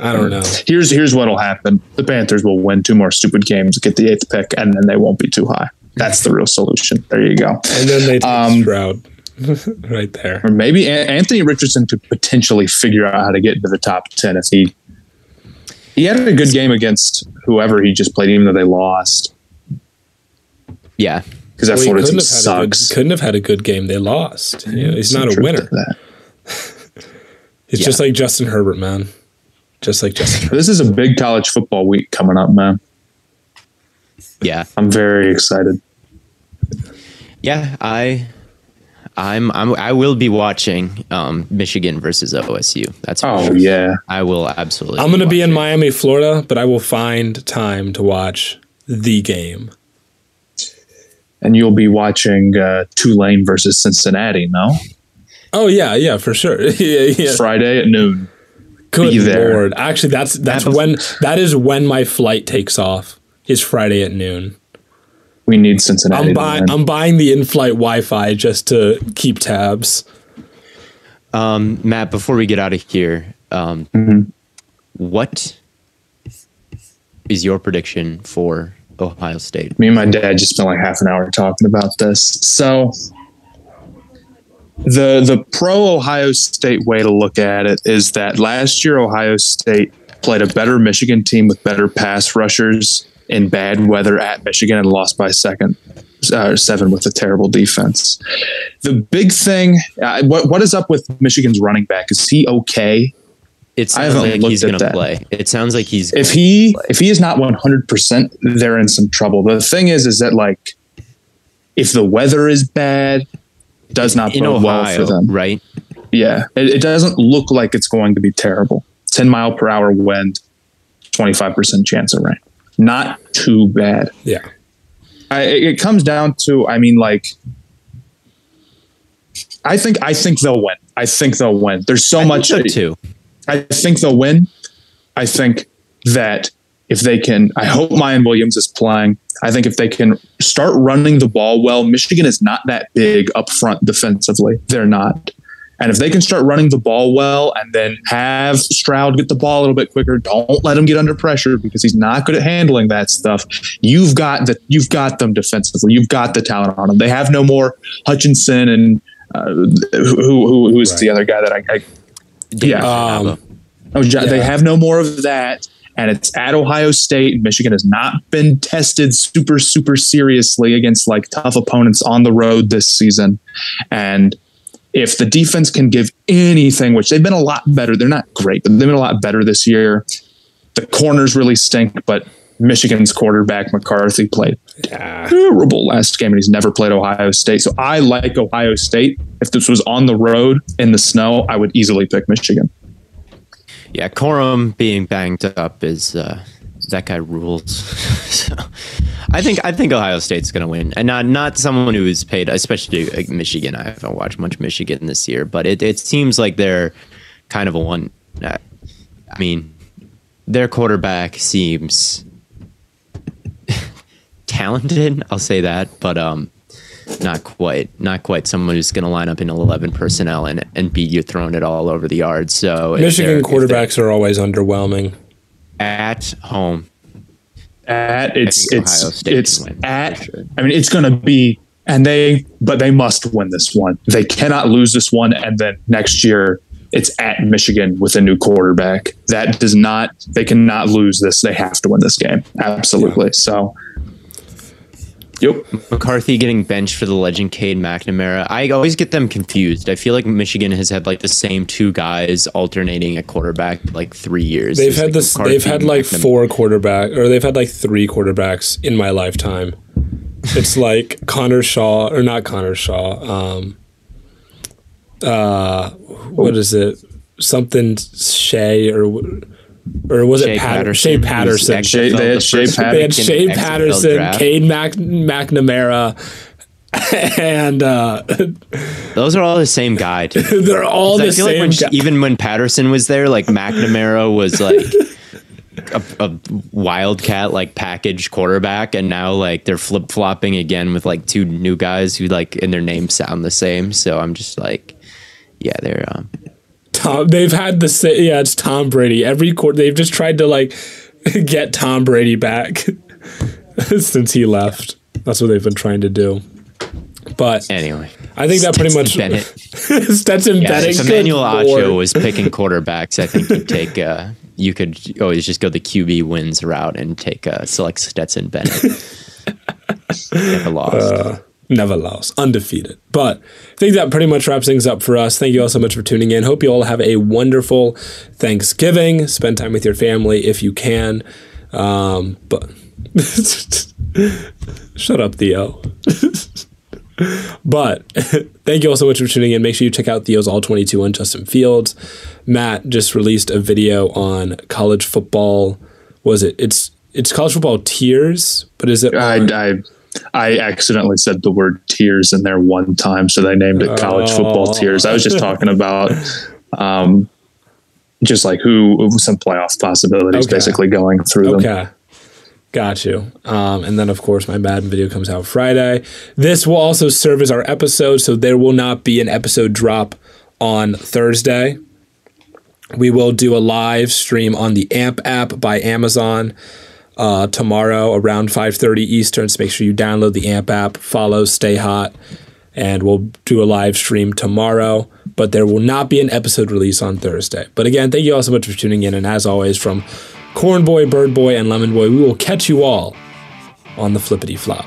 I 0.00 0.12
don't 0.12 0.30
know. 0.30 0.42
here's 0.66 0.90
here's 0.90 1.14
what'll 1.14 1.38
happen. 1.38 1.80
The 1.96 2.04
Panthers 2.04 2.42
will 2.42 2.58
win 2.58 2.82
two 2.82 2.94
more 2.94 3.10
stupid 3.10 3.44
games, 3.46 3.78
get 3.78 3.96
the 3.96 4.10
eighth 4.10 4.28
pick, 4.30 4.52
and 4.56 4.74
then 4.74 4.86
they 4.86 4.96
won't 4.96 5.18
be 5.18 5.28
too 5.28 5.46
high. 5.46 5.68
That's 5.96 6.24
the 6.24 6.32
real 6.32 6.46
solution. 6.46 7.04
There 7.10 7.22
you 7.24 7.36
go. 7.36 7.60
And 7.70 7.88
then 7.88 8.06
they 8.06 8.18
take 8.18 8.24
Um, 8.24 8.62
Stroud 8.62 9.02
right 9.90 10.10
there. 10.14 10.40
Or 10.42 10.50
maybe 10.50 10.88
An- 10.88 11.08
Anthony 11.08 11.42
Richardson 11.42 11.86
could 11.86 12.02
potentially 12.04 12.66
figure 12.66 13.06
out 13.06 13.14
how 13.26 13.30
to 13.30 13.40
get 13.40 13.56
into 13.56 13.68
the 13.68 13.78
top 13.78 14.08
ten 14.08 14.36
if 14.36 14.46
he 14.50 14.74
he 15.94 16.04
had 16.04 16.26
a 16.26 16.32
good 16.32 16.50
game 16.52 16.70
against 16.72 17.28
whoever 17.44 17.82
he 17.82 17.92
just 17.92 18.14
played, 18.14 18.30
even 18.30 18.46
though 18.46 18.54
they 18.54 18.64
lost. 18.64 19.34
Yeah, 20.96 21.22
Because 21.62 21.68
that 21.68 21.74
Well, 21.76 21.82
he 21.82 21.84
Florida 21.90 22.06
couldn't 22.06 22.20
team 22.20 22.26
have, 22.36 22.44
had 22.56 22.62
a 22.62 22.66
good, 22.66 22.74
sucks. 22.76 22.88
couldn't 22.92 23.10
have 23.12 23.20
had 23.20 23.34
a 23.36 23.40
good 23.40 23.62
game. 23.64 23.86
They 23.86 23.98
lost. 23.98 24.66
You 24.66 24.88
know, 24.88 24.96
he's 24.96 25.10
Some 25.10 25.26
not 25.28 25.38
a 25.38 25.40
winner. 25.40 25.68
It's 27.68 27.80
Yeah. 27.80 27.86
just 27.86 28.00
like 28.00 28.12
Justin 28.12 28.48
Herbert, 28.48 28.76
man. 28.76 29.08
Just 29.80 30.02
like 30.02 30.12
Justin 30.14 30.42
Herbert. 30.48 30.56
This 30.56 30.68
is 30.68 30.80
a 30.80 30.92
big 30.92 31.16
college 31.16 31.48
football 31.48 31.86
week 31.86 32.10
coming 32.10 32.36
up, 32.36 32.50
man. 32.50 32.80
Yeah, 34.42 34.64
I'm 34.76 34.90
very 34.90 35.30
excited. 35.32 35.80
yeah. 37.42 37.76
I, 37.80 38.26
I'm, 39.16 39.50
I'm, 39.52 39.74
I 39.76 39.92
will 39.92 40.14
be 40.16 40.28
watching 40.28 41.04
um, 41.10 41.46
Michigan 41.48 41.98
versus 42.00 42.34
OSU. 42.34 42.92
That's 43.02 43.20
for 43.22 43.28
Oh 43.28 43.46
sure. 43.46 43.56
yeah, 43.56 43.94
I 44.08 44.22
will 44.22 44.48
absolutely. 44.50 45.00
I'm 45.00 45.08
going 45.08 45.20
to 45.20 45.26
be 45.26 45.40
in. 45.42 45.52
Miami, 45.52 45.90
Florida, 45.90 46.44
but 46.46 46.58
I 46.58 46.64
will 46.66 46.80
find 46.80 47.44
time 47.46 47.92
to 47.94 48.02
watch 48.02 48.58
the 48.86 49.22
game. 49.22 49.70
And 51.42 51.54
you'll 51.56 51.70
be 51.74 51.88
watching 51.88 52.56
uh, 52.56 52.86
Tulane 52.94 53.44
versus 53.44 53.78
Cincinnati. 53.78 54.46
No, 54.48 54.74
Oh 55.52 55.66
yeah, 55.66 55.94
yeah, 55.94 56.16
for 56.16 56.32
sure. 56.32 56.62
yeah, 56.70 57.00
yeah. 57.18 57.34
Friday 57.36 57.78
at 57.80 57.86
noon. 57.88 58.28
Good 58.90 59.10
be 59.10 59.18
there. 59.18 59.52
lord. 59.52 59.74
Actually, 59.76 60.10
that's 60.10 60.34
that's 60.34 60.64
Have 60.64 60.72
a- 60.72 60.76
when 60.76 60.96
that 61.20 61.38
is 61.38 61.54
when 61.54 61.86
my 61.86 62.04
flight 62.04 62.46
takes 62.46 62.78
off. 62.78 63.18
Is 63.46 63.60
Friday 63.60 64.02
at 64.02 64.12
noon. 64.12 64.56
We 65.46 65.56
need 65.56 65.80
Cincinnati. 65.82 66.22
I'm 66.22 66.28
to 66.28 66.34
buying. 66.34 66.70
I'm 66.70 66.84
buying 66.84 67.16
the 67.18 67.32
in-flight 67.32 67.72
Wi-Fi 67.72 68.34
just 68.34 68.68
to 68.68 68.98
keep 69.16 69.40
tabs. 69.40 70.04
Um, 71.34 71.80
Matt, 71.82 72.10
before 72.10 72.36
we 72.36 72.46
get 72.46 72.58
out 72.60 72.72
of 72.72 72.82
here, 72.88 73.34
um, 73.50 73.86
Mm-hmm. 73.94 74.30
what 74.96 75.58
is 77.28 77.44
your 77.44 77.58
prediction 77.58 78.20
for 78.20 78.74
Ohio 79.00 79.38
State? 79.38 79.78
me 79.78 79.88
and 79.88 79.96
my 79.96 80.06
dad 80.06 80.38
just 80.38 80.54
spent 80.54 80.68
like 80.68 80.78
half 80.78 81.00
an 81.00 81.08
hour 81.08 81.30
talking 81.30 81.66
about 81.66 81.98
this. 81.98 82.22
So 82.42 82.92
the 84.78 85.22
the 85.24 85.44
pro 85.52 85.96
Ohio 85.96 86.32
State 86.32 86.80
way 86.86 86.98
to 86.98 87.12
look 87.12 87.38
at 87.38 87.66
it 87.66 87.80
is 87.84 88.12
that 88.12 88.38
last 88.38 88.84
year 88.84 88.98
Ohio 88.98 89.36
State 89.36 89.92
played 90.22 90.42
a 90.42 90.46
better 90.46 90.78
Michigan 90.78 91.24
team 91.24 91.48
with 91.48 91.62
better 91.64 91.88
pass 91.88 92.34
rushers 92.34 93.06
in 93.28 93.48
bad 93.48 93.86
weather 93.86 94.18
at 94.18 94.44
Michigan 94.44 94.78
and 94.78 94.86
lost 94.86 95.16
by 95.16 95.30
second 95.30 95.76
uh, 96.32 96.56
seven 96.56 96.90
with 96.90 97.06
a 97.06 97.10
terrible 97.10 97.48
defense. 97.48 98.20
The 98.82 98.94
big 98.94 99.32
thing, 99.32 99.78
uh, 100.00 100.22
what 100.24 100.48
what 100.48 100.62
is 100.62 100.74
up 100.74 100.90
with 100.90 101.08
Michigan's 101.20 101.60
running 101.60 101.84
back? 101.84 102.10
Is 102.10 102.28
he 102.28 102.46
okay? 102.46 103.12
It 103.76 103.90
sounds 103.90 104.14
like 104.14 104.40
he's 104.42 104.62
going 104.62 104.78
to 104.78 104.90
play. 104.90 105.24
It 105.30 105.48
sounds 105.48 105.74
like 105.74 105.86
he's 105.86 106.12
if 106.12 106.30
he 106.30 106.76
if 106.88 106.98
he 106.98 107.08
is 107.08 107.20
not 107.20 107.38
100% 107.38 108.36
they're 108.58 108.78
in 108.78 108.88
some 108.88 109.08
trouble. 109.08 109.42
The 109.42 109.60
thing 109.60 109.88
is 109.88 110.06
is 110.06 110.18
that 110.18 110.34
like 110.34 110.74
if 111.74 111.92
the 111.92 112.04
weather 112.04 112.48
is 112.48 112.68
bad 112.68 113.26
does 113.92 114.14
not 114.14 114.34
in 114.34 114.44
bode 114.44 114.62
well 114.62 114.84
for 114.94 115.04
them. 115.04 115.30
right? 115.30 115.62
yeah. 116.12 116.46
It, 116.54 116.68
it 116.68 116.82
doesn't 116.82 117.18
look 117.18 117.50
like 117.50 117.74
it's 117.74 117.88
going 117.88 118.14
to 118.14 118.20
be 118.20 118.30
terrible. 118.30 118.84
10 119.10 119.28
mile 119.28 119.52
per 119.52 119.68
hour 119.68 119.90
wind 119.90 120.40
25% 121.12 121.86
chance 121.86 122.14
of 122.14 122.22
rain. 122.22 122.38
Not 122.78 123.20
too 123.32 123.68
bad. 123.68 124.10
Yeah. 124.24 124.46
I, 125.30 125.42
it 125.42 125.62
it 125.62 125.80
comes 125.80 126.02
down 126.02 126.34
to 126.40 126.68
i 126.68 126.76
mean 126.76 126.96
like 126.96 127.28
i 129.64 129.78
think 129.78 129.96
i 130.02 130.12
think 130.12 130.40
they'll 130.40 130.62
win. 130.62 130.76
I 130.94 131.06
think 131.06 131.38
they'll 131.38 131.58
win. 131.58 131.84
There's 131.86 132.06
so 132.06 132.20
I 132.20 132.24
much 132.24 132.48
so 132.48 132.62
too. 132.62 132.96
I 133.48 133.60
think 133.60 134.00
they'll 134.00 134.16
win. 134.16 134.48
I 135.16 135.26
think 135.26 135.66
that 136.04 136.50
if 136.88 137.00
they 137.00 137.18
can, 137.18 137.50
I 137.56 137.64
hope 137.64 137.90
Miyan 137.90 138.24
Williams 138.26 138.56
is 138.56 138.68
playing. 138.68 139.18
I 139.42 139.50
think 139.50 139.66
if 139.66 139.76
they 139.76 139.88
can 139.88 140.18
start 140.40 140.74
running 140.76 141.18
the 141.18 141.28
ball 141.28 141.62
well, 141.62 141.84
Michigan 141.84 142.26
is 142.26 142.42
not 142.42 142.60
that 142.66 142.88
big 142.94 143.30
up 143.34 143.50
front 143.50 143.84
defensively. 143.84 144.58
They're 144.68 144.86
not. 144.86 145.30
And 145.80 145.90
if 145.90 145.98
they 145.98 146.10
can 146.10 146.20
start 146.20 146.44
running 146.44 146.68
the 146.68 146.78
ball 146.78 147.12
well 147.12 147.52
and 147.56 147.72
then 147.72 147.98
have 148.06 148.60
Stroud 148.60 149.16
get 149.16 149.28
the 149.28 149.34
ball 149.34 149.58
a 149.58 149.62
little 149.62 149.74
bit 149.74 149.90
quicker, 149.90 150.16
don't 150.18 150.62
let 150.62 150.78
him 150.78 150.84
get 150.84 150.96
under 150.96 151.12
pressure 151.12 151.56
because 151.56 151.82
he's 151.82 151.96
not 151.96 152.24
good 152.24 152.36
at 152.36 152.42
handling 152.42 152.86
that 152.88 153.10
stuff. 153.10 153.44
You've 153.80 154.14
got 154.14 154.46
the 154.46 154.56
you've 154.68 154.90
got 154.90 155.18
them 155.18 155.32
defensively. 155.32 155.92
You've 155.92 156.08
got 156.08 156.34
the 156.34 156.42
talent 156.42 156.78
on 156.78 156.86
them. 156.86 156.98
They 156.98 157.08
have 157.08 157.32
no 157.32 157.42
more 157.42 157.74
Hutchinson 158.06 158.68
and 158.68 159.02
uh, 159.34 159.44
who, 159.44 159.76
who 159.92 160.70
who 160.70 160.80
is 160.80 161.00
the 161.00 161.08
other 161.08 161.24
guy 161.24 161.40
that 161.40 161.52
I, 161.52 161.64
I 161.68 161.82
yeah. 162.52 162.84
Um, 162.84 163.38
Oh, 163.94 164.02
Ja- 164.02 164.24
they 164.24 164.40
have 164.40 164.62
no 164.62 164.76
more 164.76 164.98
of 164.98 165.22
that. 165.22 165.68
And 165.98 166.10
it's 166.10 166.34
at 166.36 166.54
Ohio 166.54 166.90
State. 166.90 167.42
Michigan 167.42 167.72
has 167.72 167.84
not 167.84 168.14
been 168.30 168.58
tested 168.60 169.14
super, 169.14 169.58
super 169.58 169.96
seriously 169.96 170.72
against 170.72 171.06
like 171.06 171.28
tough 171.28 171.54
opponents 171.56 172.00
on 172.00 172.22
the 172.22 172.32
road 172.32 172.70
this 172.70 172.88
season. 172.88 173.38
And 173.90 174.34
if 174.94 175.18
the 175.18 175.26
defense 175.26 175.70
can 175.70 175.90
give 175.90 176.10
anything, 176.28 176.94
which 176.94 177.10
they've 177.10 177.22
been 177.22 177.34
a 177.34 177.40
lot 177.40 177.62
better, 177.66 177.94
they're 177.94 178.08
not 178.08 178.32
great, 178.32 178.62
but 178.62 178.70
they've 178.70 178.80
been 178.88 178.90
a 178.90 178.98
lot 178.98 179.20
better 179.20 179.44
this 179.44 179.66
year. 179.66 180.06
The 180.74 180.86
corners 180.86 181.36
really 181.36 181.56
stink, 181.56 182.06
but 182.06 182.26
Michigan's 182.62 183.12
quarterback 183.12 183.72
McCarthy 183.72 184.28
played 184.28 184.56
terrible 184.84 185.86
last 185.86 186.18
game, 186.18 186.28
and 186.28 186.36
he's 186.36 186.48
never 186.48 186.70
played 186.70 186.92
Ohio 186.92 187.32
State. 187.32 187.60
So 187.60 187.72
I 187.76 187.98
like 187.98 188.38
Ohio 188.38 188.76
State. 188.76 189.20
If 189.40 189.50
this 189.50 189.68
was 189.68 189.80
on 189.82 190.06
the 190.06 190.16
road 190.16 190.60
in 190.78 190.92
the 190.92 190.98
snow, 190.98 191.44
I 191.48 191.56
would 191.56 191.72
easily 191.74 192.06
pick 192.06 192.28
Michigan. 192.28 192.70
Yeah, 193.92 194.08
Corum 194.08 194.76
being 194.76 195.06
banged 195.06 195.44
up 195.44 195.82
is 195.82 196.14
uh, 196.14 196.42
that 196.90 197.06
guy 197.06 197.16
rules. 197.16 197.74
so, 198.30 198.54
I 199.32 199.42
think 199.42 199.58
I 199.64 199.72
think 199.72 199.92
Ohio 199.92 200.20
State's 200.20 200.52
going 200.52 200.62
to 200.62 200.68
win, 200.68 200.92
and 200.96 201.06
not 201.06 201.26
not 201.26 201.58
someone 201.58 201.94
who 201.94 202.06
is 202.06 202.22
paid, 202.22 202.48
especially 202.48 203.06
like 203.06 203.28
Michigan. 203.28 203.74
I 203.74 203.84
haven't 203.84 204.14
watched 204.14 204.38
much 204.38 204.60
Michigan 204.60 205.06
this 205.06 205.26
year, 205.26 205.44
but 205.44 205.66
it 205.66 205.82
it 205.82 205.98
seems 205.98 206.38
like 206.38 206.56
they're 206.56 206.94
kind 207.48 207.68
of 207.68 207.74
a 207.74 207.80
one. 207.80 208.10
Uh, 208.40 208.56
I 209.30 209.38
mean, 209.38 209.74
their 210.46 210.68
quarterback 210.68 211.36
seems 211.36 212.24
talented. 214.56 215.22
I'll 215.30 215.38
say 215.38 215.60
that, 215.62 215.88
but 216.00 216.18
um, 216.18 216.50
not 217.20 217.42
quite, 217.44 217.88
not 218.00 218.22
quite 218.22 218.46
someone 218.46 218.74
who's 218.76 218.92
going 218.92 219.04
to 219.04 219.08
line 219.10 219.28
up 219.28 219.40
in 219.40 219.50
eleven 219.50 219.90
personnel 219.92 220.46
and 220.46 220.64
and 220.74 220.92
beat 220.92 221.10
you 221.10 221.22
throwing 221.22 221.54
it 221.54 221.62
all 221.62 221.88
over 221.88 222.06
the 222.08 222.16
yard. 222.16 222.50
So 222.50 222.96
Michigan 222.98 223.30
they're- 223.30 223.38
if 223.38 223.44
they're- 223.68 223.68
quarterbacks 223.68 223.98
are 223.98 224.10
always 224.10 224.38
underwhelming. 224.38 225.14
at 225.80 226.34
home. 226.42 226.86
at 227.88 228.36
it's 228.36 228.72
it's 228.72 229.02
Ohio 229.02 229.10
State 229.12 229.36
it's 229.38 229.64
can 229.64 229.84
at 229.84 230.16
sure. 230.22 230.44
I 230.56 230.62
mean 230.62 230.70
it's 230.72 230.88
going 230.88 231.04
to 231.04 231.10
be 231.10 231.58
and 231.86 232.06
they 232.06 232.44
but 232.60 232.78
they 232.78 232.92
must 232.92 233.32
win 233.34 233.48
this 233.50 233.74
one. 233.74 233.98
They 234.06 234.22
cannot 234.24 234.68
lose 234.68 234.92
this 234.92 235.10
one 235.10 235.32
and 235.32 235.58
then 235.58 235.78
next 235.88 236.22
year 236.22 236.60
it's 236.92 237.10
at 237.18 237.42
Michigan 237.42 237.98
with 237.98 238.14
a 238.14 238.20
new 238.20 238.36
quarterback. 238.36 239.14
That 239.28 239.58
does 239.58 239.74
not 239.74 240.10
they 240.28 240.44
cannot 240.44 240.88
lose 240.90 241.18
this. 241.20 241.40
They 241.40 241.54
have 241.54 241.80
to 241.82 241.88
win 241.88 242.00
this 242.00 242.16
game. 242.16 242.44
Absolutely. 242.60 243.32
So 243.32 243.74
Yep. 245.42 245.90
McCarthy 245.90 246.38
getting 246.38 246.62
benched 246.62 246.96
for 246.96 247.04
the 247.04 247.14
legend 247.14 247.50
Cade 247.52 247.76
McNamara. 247.76 248.46
I 248.48 248.70
always 248.70 248.94
get 248.96 249.10
them 249.10 249.28
confused. 249.28 249.88
I 249.90 249.96
feel 249.96 250.14
like 250.14 250.24
Michigan 250.24 250.70
has 250.72 250.88
had 250.88 251.04
like 251.04 251.18
the 251.18 251.28
same 251.28 251.66
two 251.66 251.90
guys 251.92 252.46
alternating 252.48 253.16
at 253.16 253.26
quarterback 253.26 253.80
like 253.92 254.14
three 254.14 254.44
years. 254.44 254.78
They've 254.78 254.88
It's 254.88 254.96
had 254.98 255.06
like 255.06 255.12
this. 255.14 255.34
McCarthy, 255.36 255.52
They've 255.52 255.64
had 255.64 255.82
like 255.82 256.04
McNamara. 256.04 256.22
four 256.22 256.48
quarterback, 256.48 257.10
or 257.10 257.28
they've 257.28 257.42
had 257.42 257.56
like 257.56 257.68
three 257.68 258.06
quarterbacks 258.06 258.82
in 258.84 258.96
my 258.96 259.10
lifetime. 259.10 259.74
It's 260.44 260.76
like 260.76 261.18
Connor 261.26 261.62
Shaw, 261.62 262.08
or 262.08 262.22
not 262.22 262.44
Connor 262.44 262.74
Shaw. 262.74 263.20
Um, 263.58 263.76
uh, 265.22 265.90
what 265.90 266.56
is 266.56 266.74
it? 266.74 266.98
Something 267.40 267.96
Shea 267.96 268.90
or 268.92 269.06
or 270.10 270.24
was 270.26 270.42
Shea 270.42 270.54
it 270.54 270.58
Pat- 270.58 270.68
Patterson, 270.78 271.10
Shea 271.12 271.16
who's 271.16 271.26
Patterson? 271.26 271.82
Shea- 271.82 272.08
they 272.10 272.28
had 272.28 272.36
the 272.36 272.40
Shea 272.40 272.58
first 272.66 272.76
Pat- 272.76 272.92
They 272.92 273.02
had 273.02 273.14
Shea 273.14 273.46
the 273.46 273.52
Patterson, 273.54 274.14
draft. 274.16 274.38
Cade 274.38 274.62
Mac- 274.64 274.92
McNamara, 274.92 276.18
and 277.38 277.82
uh, 277.82 278.22
Those 279.14 279.34
are 279.36 279.42
all 279.42 279.56
the 279.58 279.66
same 279.66 279.96
guy. 279.96 280.26
to 280.28 280.40
they're 280.62 280.84
all 280.84 281.18
the 281.18 281.26
I 281.28 281.30
feel 281.30 281.46
like 281.46 281.54
same. 281.54 281.60
when, 281.60 281.70
guy. 281.70 281.88
even 281.92 282.20
when 282.20 282.36
Patterson 282.36 282.90
was 282.90 283.06
there, 283.06 283.28
like 283.28 283.46
McNamara 283.46 284.34
was 284.34 284.60
like 284.60 284.84
a, 285.92 286.02
a 286.20 286.38
wildcat 286.70 287.52
like 287.52 287.74
package 287.74 288.30
quarterback, 288.30 288.94
and 288.94 289.08
now 289.08 289.32
like 289.32 289.64
they're 289.64 289.78
flip 289.78 290.12
flopping 290.12 290.56
again 290.56 290.92
with 290.92 291.06
like 291.06 291.26
two 291.26 291.44
new 291.46 291.76
guys 291.76 292.14
who 292.16 292.26
like 292.26 292.56
and 292.62 292.72
their 292.72 292.80
names 292.82 293.14
sound 293.14 293.44
the 293.44 293.50
same. 293.50 293.92
So 293.92 294.18
I'm 294.18 294.34
just 294.34 294.58
like, 294.60 294.94
yeah, 295.60 295.72
they're 295.80 296.04
um, 296.14 296.28
Tom, 297.02 297.28
they've 297.28 297.52
had 297.52 297.80
the 297.80 297.88
sa- 297.88 298.08
yeah, 298.08 298.40
it's 298.40 298.54
Tom 298.54 298.88
Brady. 298.90 299.24
Every 299.24 299.52
quarter, 299.52 299.76
they've 299.76 299.94
just 299.94 300.12
tried 300.12 300.38
to 300.38 300.46
like 300.46 300.72
get 301.46 301.72
Tom 301.72 302.04
Brady 302.04 302.36
back 302.36 302.78
since 303.98 304.32
he 304.32 304.46
left. 304.46 304.96
That's 305.24 305.40
what 305.40 305.48
they've 305.48 305.62
been 305.62 305.74
trying 305.74 306.00
to 306.02 306.08
do. 306.08 306.40
But 307.36 307.70
anyway. 307.70 308.10
I 308.36 308.48
think 308.48 308.62
that 308.62 308.74
pretty 308.76 308.94
much 308.94 309.10
Stetson 309.12 309.30
Bennett. 309.30 309.44
Stetson 310.16 310.56
Yeah, 310.62 310.68
Bennett. 310.68 310.98
if 311.00 311.06
Emmanuel. 311.06 311.40
Acho 311.40 311.96
was 311.96 312.12
picking 312.12 312.46
quarterbacks, 312.46 313.18
I 313.22 313.26
think 313.26 313.48
you'd 313.50 313.68
take. 313.68 313.98
Uh, 313.98 314.30
you 314.56 314.74
could 314.74 315.20
always 315.20 315.44
just 315.46 315.60
go 315.60 315.68
the 315.68 315.80
QB 315.80 316.24
wins 316.24 316.62
route 316.64 316.96
and 316.96 317.16
take 317.16 317.46
uh, 317.46 317.64
select 317.64 317.98
Stetson 318.00 318.48
Bennett. 318.48 318.82
Never 320.32 320.70
lost. 320.70 320.96
Uh, 321.12 321.38
never 321.72 321.96
lost, 321.96 322.38
undefeated. 322.38 322.98
But 323.10 323.38
I 323.72 323.76
think 323.76 323.94
that 323.94 324.10
pretty 324.10 324.26
much 324.26 324.46
wraps 324.46 324.66
things 324.66 324.86
up 324.86 325.02
for 325.02 325.16
us. 325.16 325.38
Thank 325.38 325.54
you 325.54 325.62
all 325.62 325.68
so 325.68 325.78
much 325.78 325.94
for 325.94 326.02
tuning 326.02 326.30
in. 326.30 326.44
Hope 326.44 326.62
you 326.62 326.70
all 326.70 326.84
have 326.84 327.00
a 327.00 327.16
wonderful 327.16 327.96
Thanksgiving. 328.34 329.26
Spend 329.26 329.58
time 329.58 329.72
with 329.72 329.84
your 329.84 329.94
family 329.94 330.46
if 330.46 330.62
you 330.62 330.72
can. 330.72 331.22
Um, 331.72 332.36
but 332.48 332.70
shut 334.96 335.20
up, 335.20 335.34
Theo. 335.34 335.82
but 337.64 338.10
thank 338.64 338.82
you 338.82 338.90
all 338.90 338.96
so 338.96 339.06
much 339.06 339.18
for 339.18 339.26
tuning 339.26 339.52
in. 339.52 339.62
Make 339.62 339.74
sure 339.74 339.84
you 339.84 339.90
check 339.90 340.08
out 340.08 340.24
Theo's 340.24 340.48
All 340.48 340.60
22 340.60 341.02
on 341.02 341.12
Justin 341.12 341.46
Fields. 341.46 341.94
Matt 342.46 342.88
just 342.88 343.14
released 343.14 343.50
a 343.50 343.58
video 343.58 344.08
on 344.10 344.56
college 344.68 345.04
football. 345.04 345.78
Was 346.24 346.42
it? 346.42 346.54
It's 346.58 346.90
it's 347.12 347.32
college 347.32 347.52
football 347.52 347.78
tiers, 347.78 348.66
but 348.78 348.88
is 348.88 349.04
it? 349.04 349.14
I, 349.14 349.36
I 349.36 349.82
I 350.34 350.58
accidentally 350.58 351.16
said 351.16 351.42
the 351.42 351.50
word 351.50 351.80
tears 351.88 352.32
in 352.32 352.42
there 352.42 352.58
one 352.58 352.94
time, 352.94 353.28
so 353.28 353.40
they 353.40 353.56
named 353.56 353.82
it 353.82 353.98
college 353.98 354.30
oh. 354.32 354.36
football 354.36 354.74
tears. 354.74 355.06
I 355.06 355.12
was 355.12 355.22
just 355.22 355.38
talking 355.38 355.68
about 355.68 356.12
um, 356.76 357.28
just 358.22 358.44
like 358.44 358.60
who 358.60 359.08
some 359.18 359.36
playoff 359.36 359.78
possibilities, 359.80 360.46
okay. 360.46 360.56
basically 360.56 360.88
going 360.88 361.22
through 361.24 361.44
them. 361.44 361.54
Okay. 361.56 361.88
Got 362.72 363.04
you. 363.04 363.30
Um, 363.44 363.84
and 363.84 363.98
then, 363.98 364.08
of 364.08 364.22
course, 364.22 364.48
my 364.48 364.56
Madden 364.56 364.88
video 364.88 365.08
comes 365.10 365.28
out 365.28 365.44
Friday. 365.44 366.04
This 366.36 366.66
will 366.66 366.76
also 366.76 367.10
serve 367.10 367.42
as 367.42 367.50
our 367.50 367.68
episode, 367.70 368.18
so 368.18 368.34
there 368.34 368.56
will 368.56 368.72
not 368.72 369.04
be 369.04 369.20
an 369.20 369.28
episode 369.28 369.74
drop 369.74 370.14
on 370.58 370.94
Thursday. 370.94 371.76
We 372.96 373.10
will 373.10 373.32
do 373.32 373.54
a 373.54 373.58
live 373.58 374.10
stream 374.10 374.54
on 374.54 374.72
the 374.72 374.90
AMP 374.90 375.20
app 375.24 375.60
by 375.60 375.80
Amazon 375.80 376.54
uh, 377.16 377.46
tomorrow 377.48 378.14
around 378.14 378.50
5:30 378.50 378.98
Eastern. 378.98 379.48
So 379.48 379.62
make 379.62 379.70
sure 379.70 379.86
you 379.86 379.94
download 379.94 380.32
the 380.32 380.48
AMP 380.48 380.70
app, 380.70 380.96
follow 380.96 381.44
Stay 381.44 381.76
Hot, 381.76 382.14
and 382.74 383.02
we'll 383.02 383.30
do 383.44 383.62
a 383.62 383.64
live 383.64 383.96
stream 383.96 384.32
tomorrow. 384.32 385.08
But 385.36 385.52
there 385.52 385.66
will 385.66 385.80
not 385.80 386.10
be 386.10 386.20
an 386.20 386.30
episode 386.30 386.70
release 386.70 387.00
on 387.00 387.16
Thursday. 387.16 387.66
But 387.74 387.86
again, 387.86 388.10
thank 388.10 388.24
you 388.24 388.34
all 388.34 388.42
so 388.42 388.52
much 388.52 388.66
for 388.66 388.76
tuning 388.76 389.02
in. 389.02 389.14
And 389.14 389.26
as 389.26 389.46
always, 389.46 389.78
from 389.78 390.04
Corn 390.54 390.84
Boy, 390.84 391.06
Bird 391.06 391.32
Boy, 391.34 391.56
and 391.56 391.68
Lemon 391.68 391.94
Boy, 391.94 392.10
we 392.10 392.16
will 392.16 392.36
catch 392.36 392.68
you 392.68 392.82
all 392.82 393.16
on 393.96 394.12
the 394.12 394.20
flippity 394.20 394.56
flop. 394.56 394.86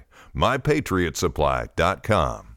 mypatriotsupply.com. 0.35 2.50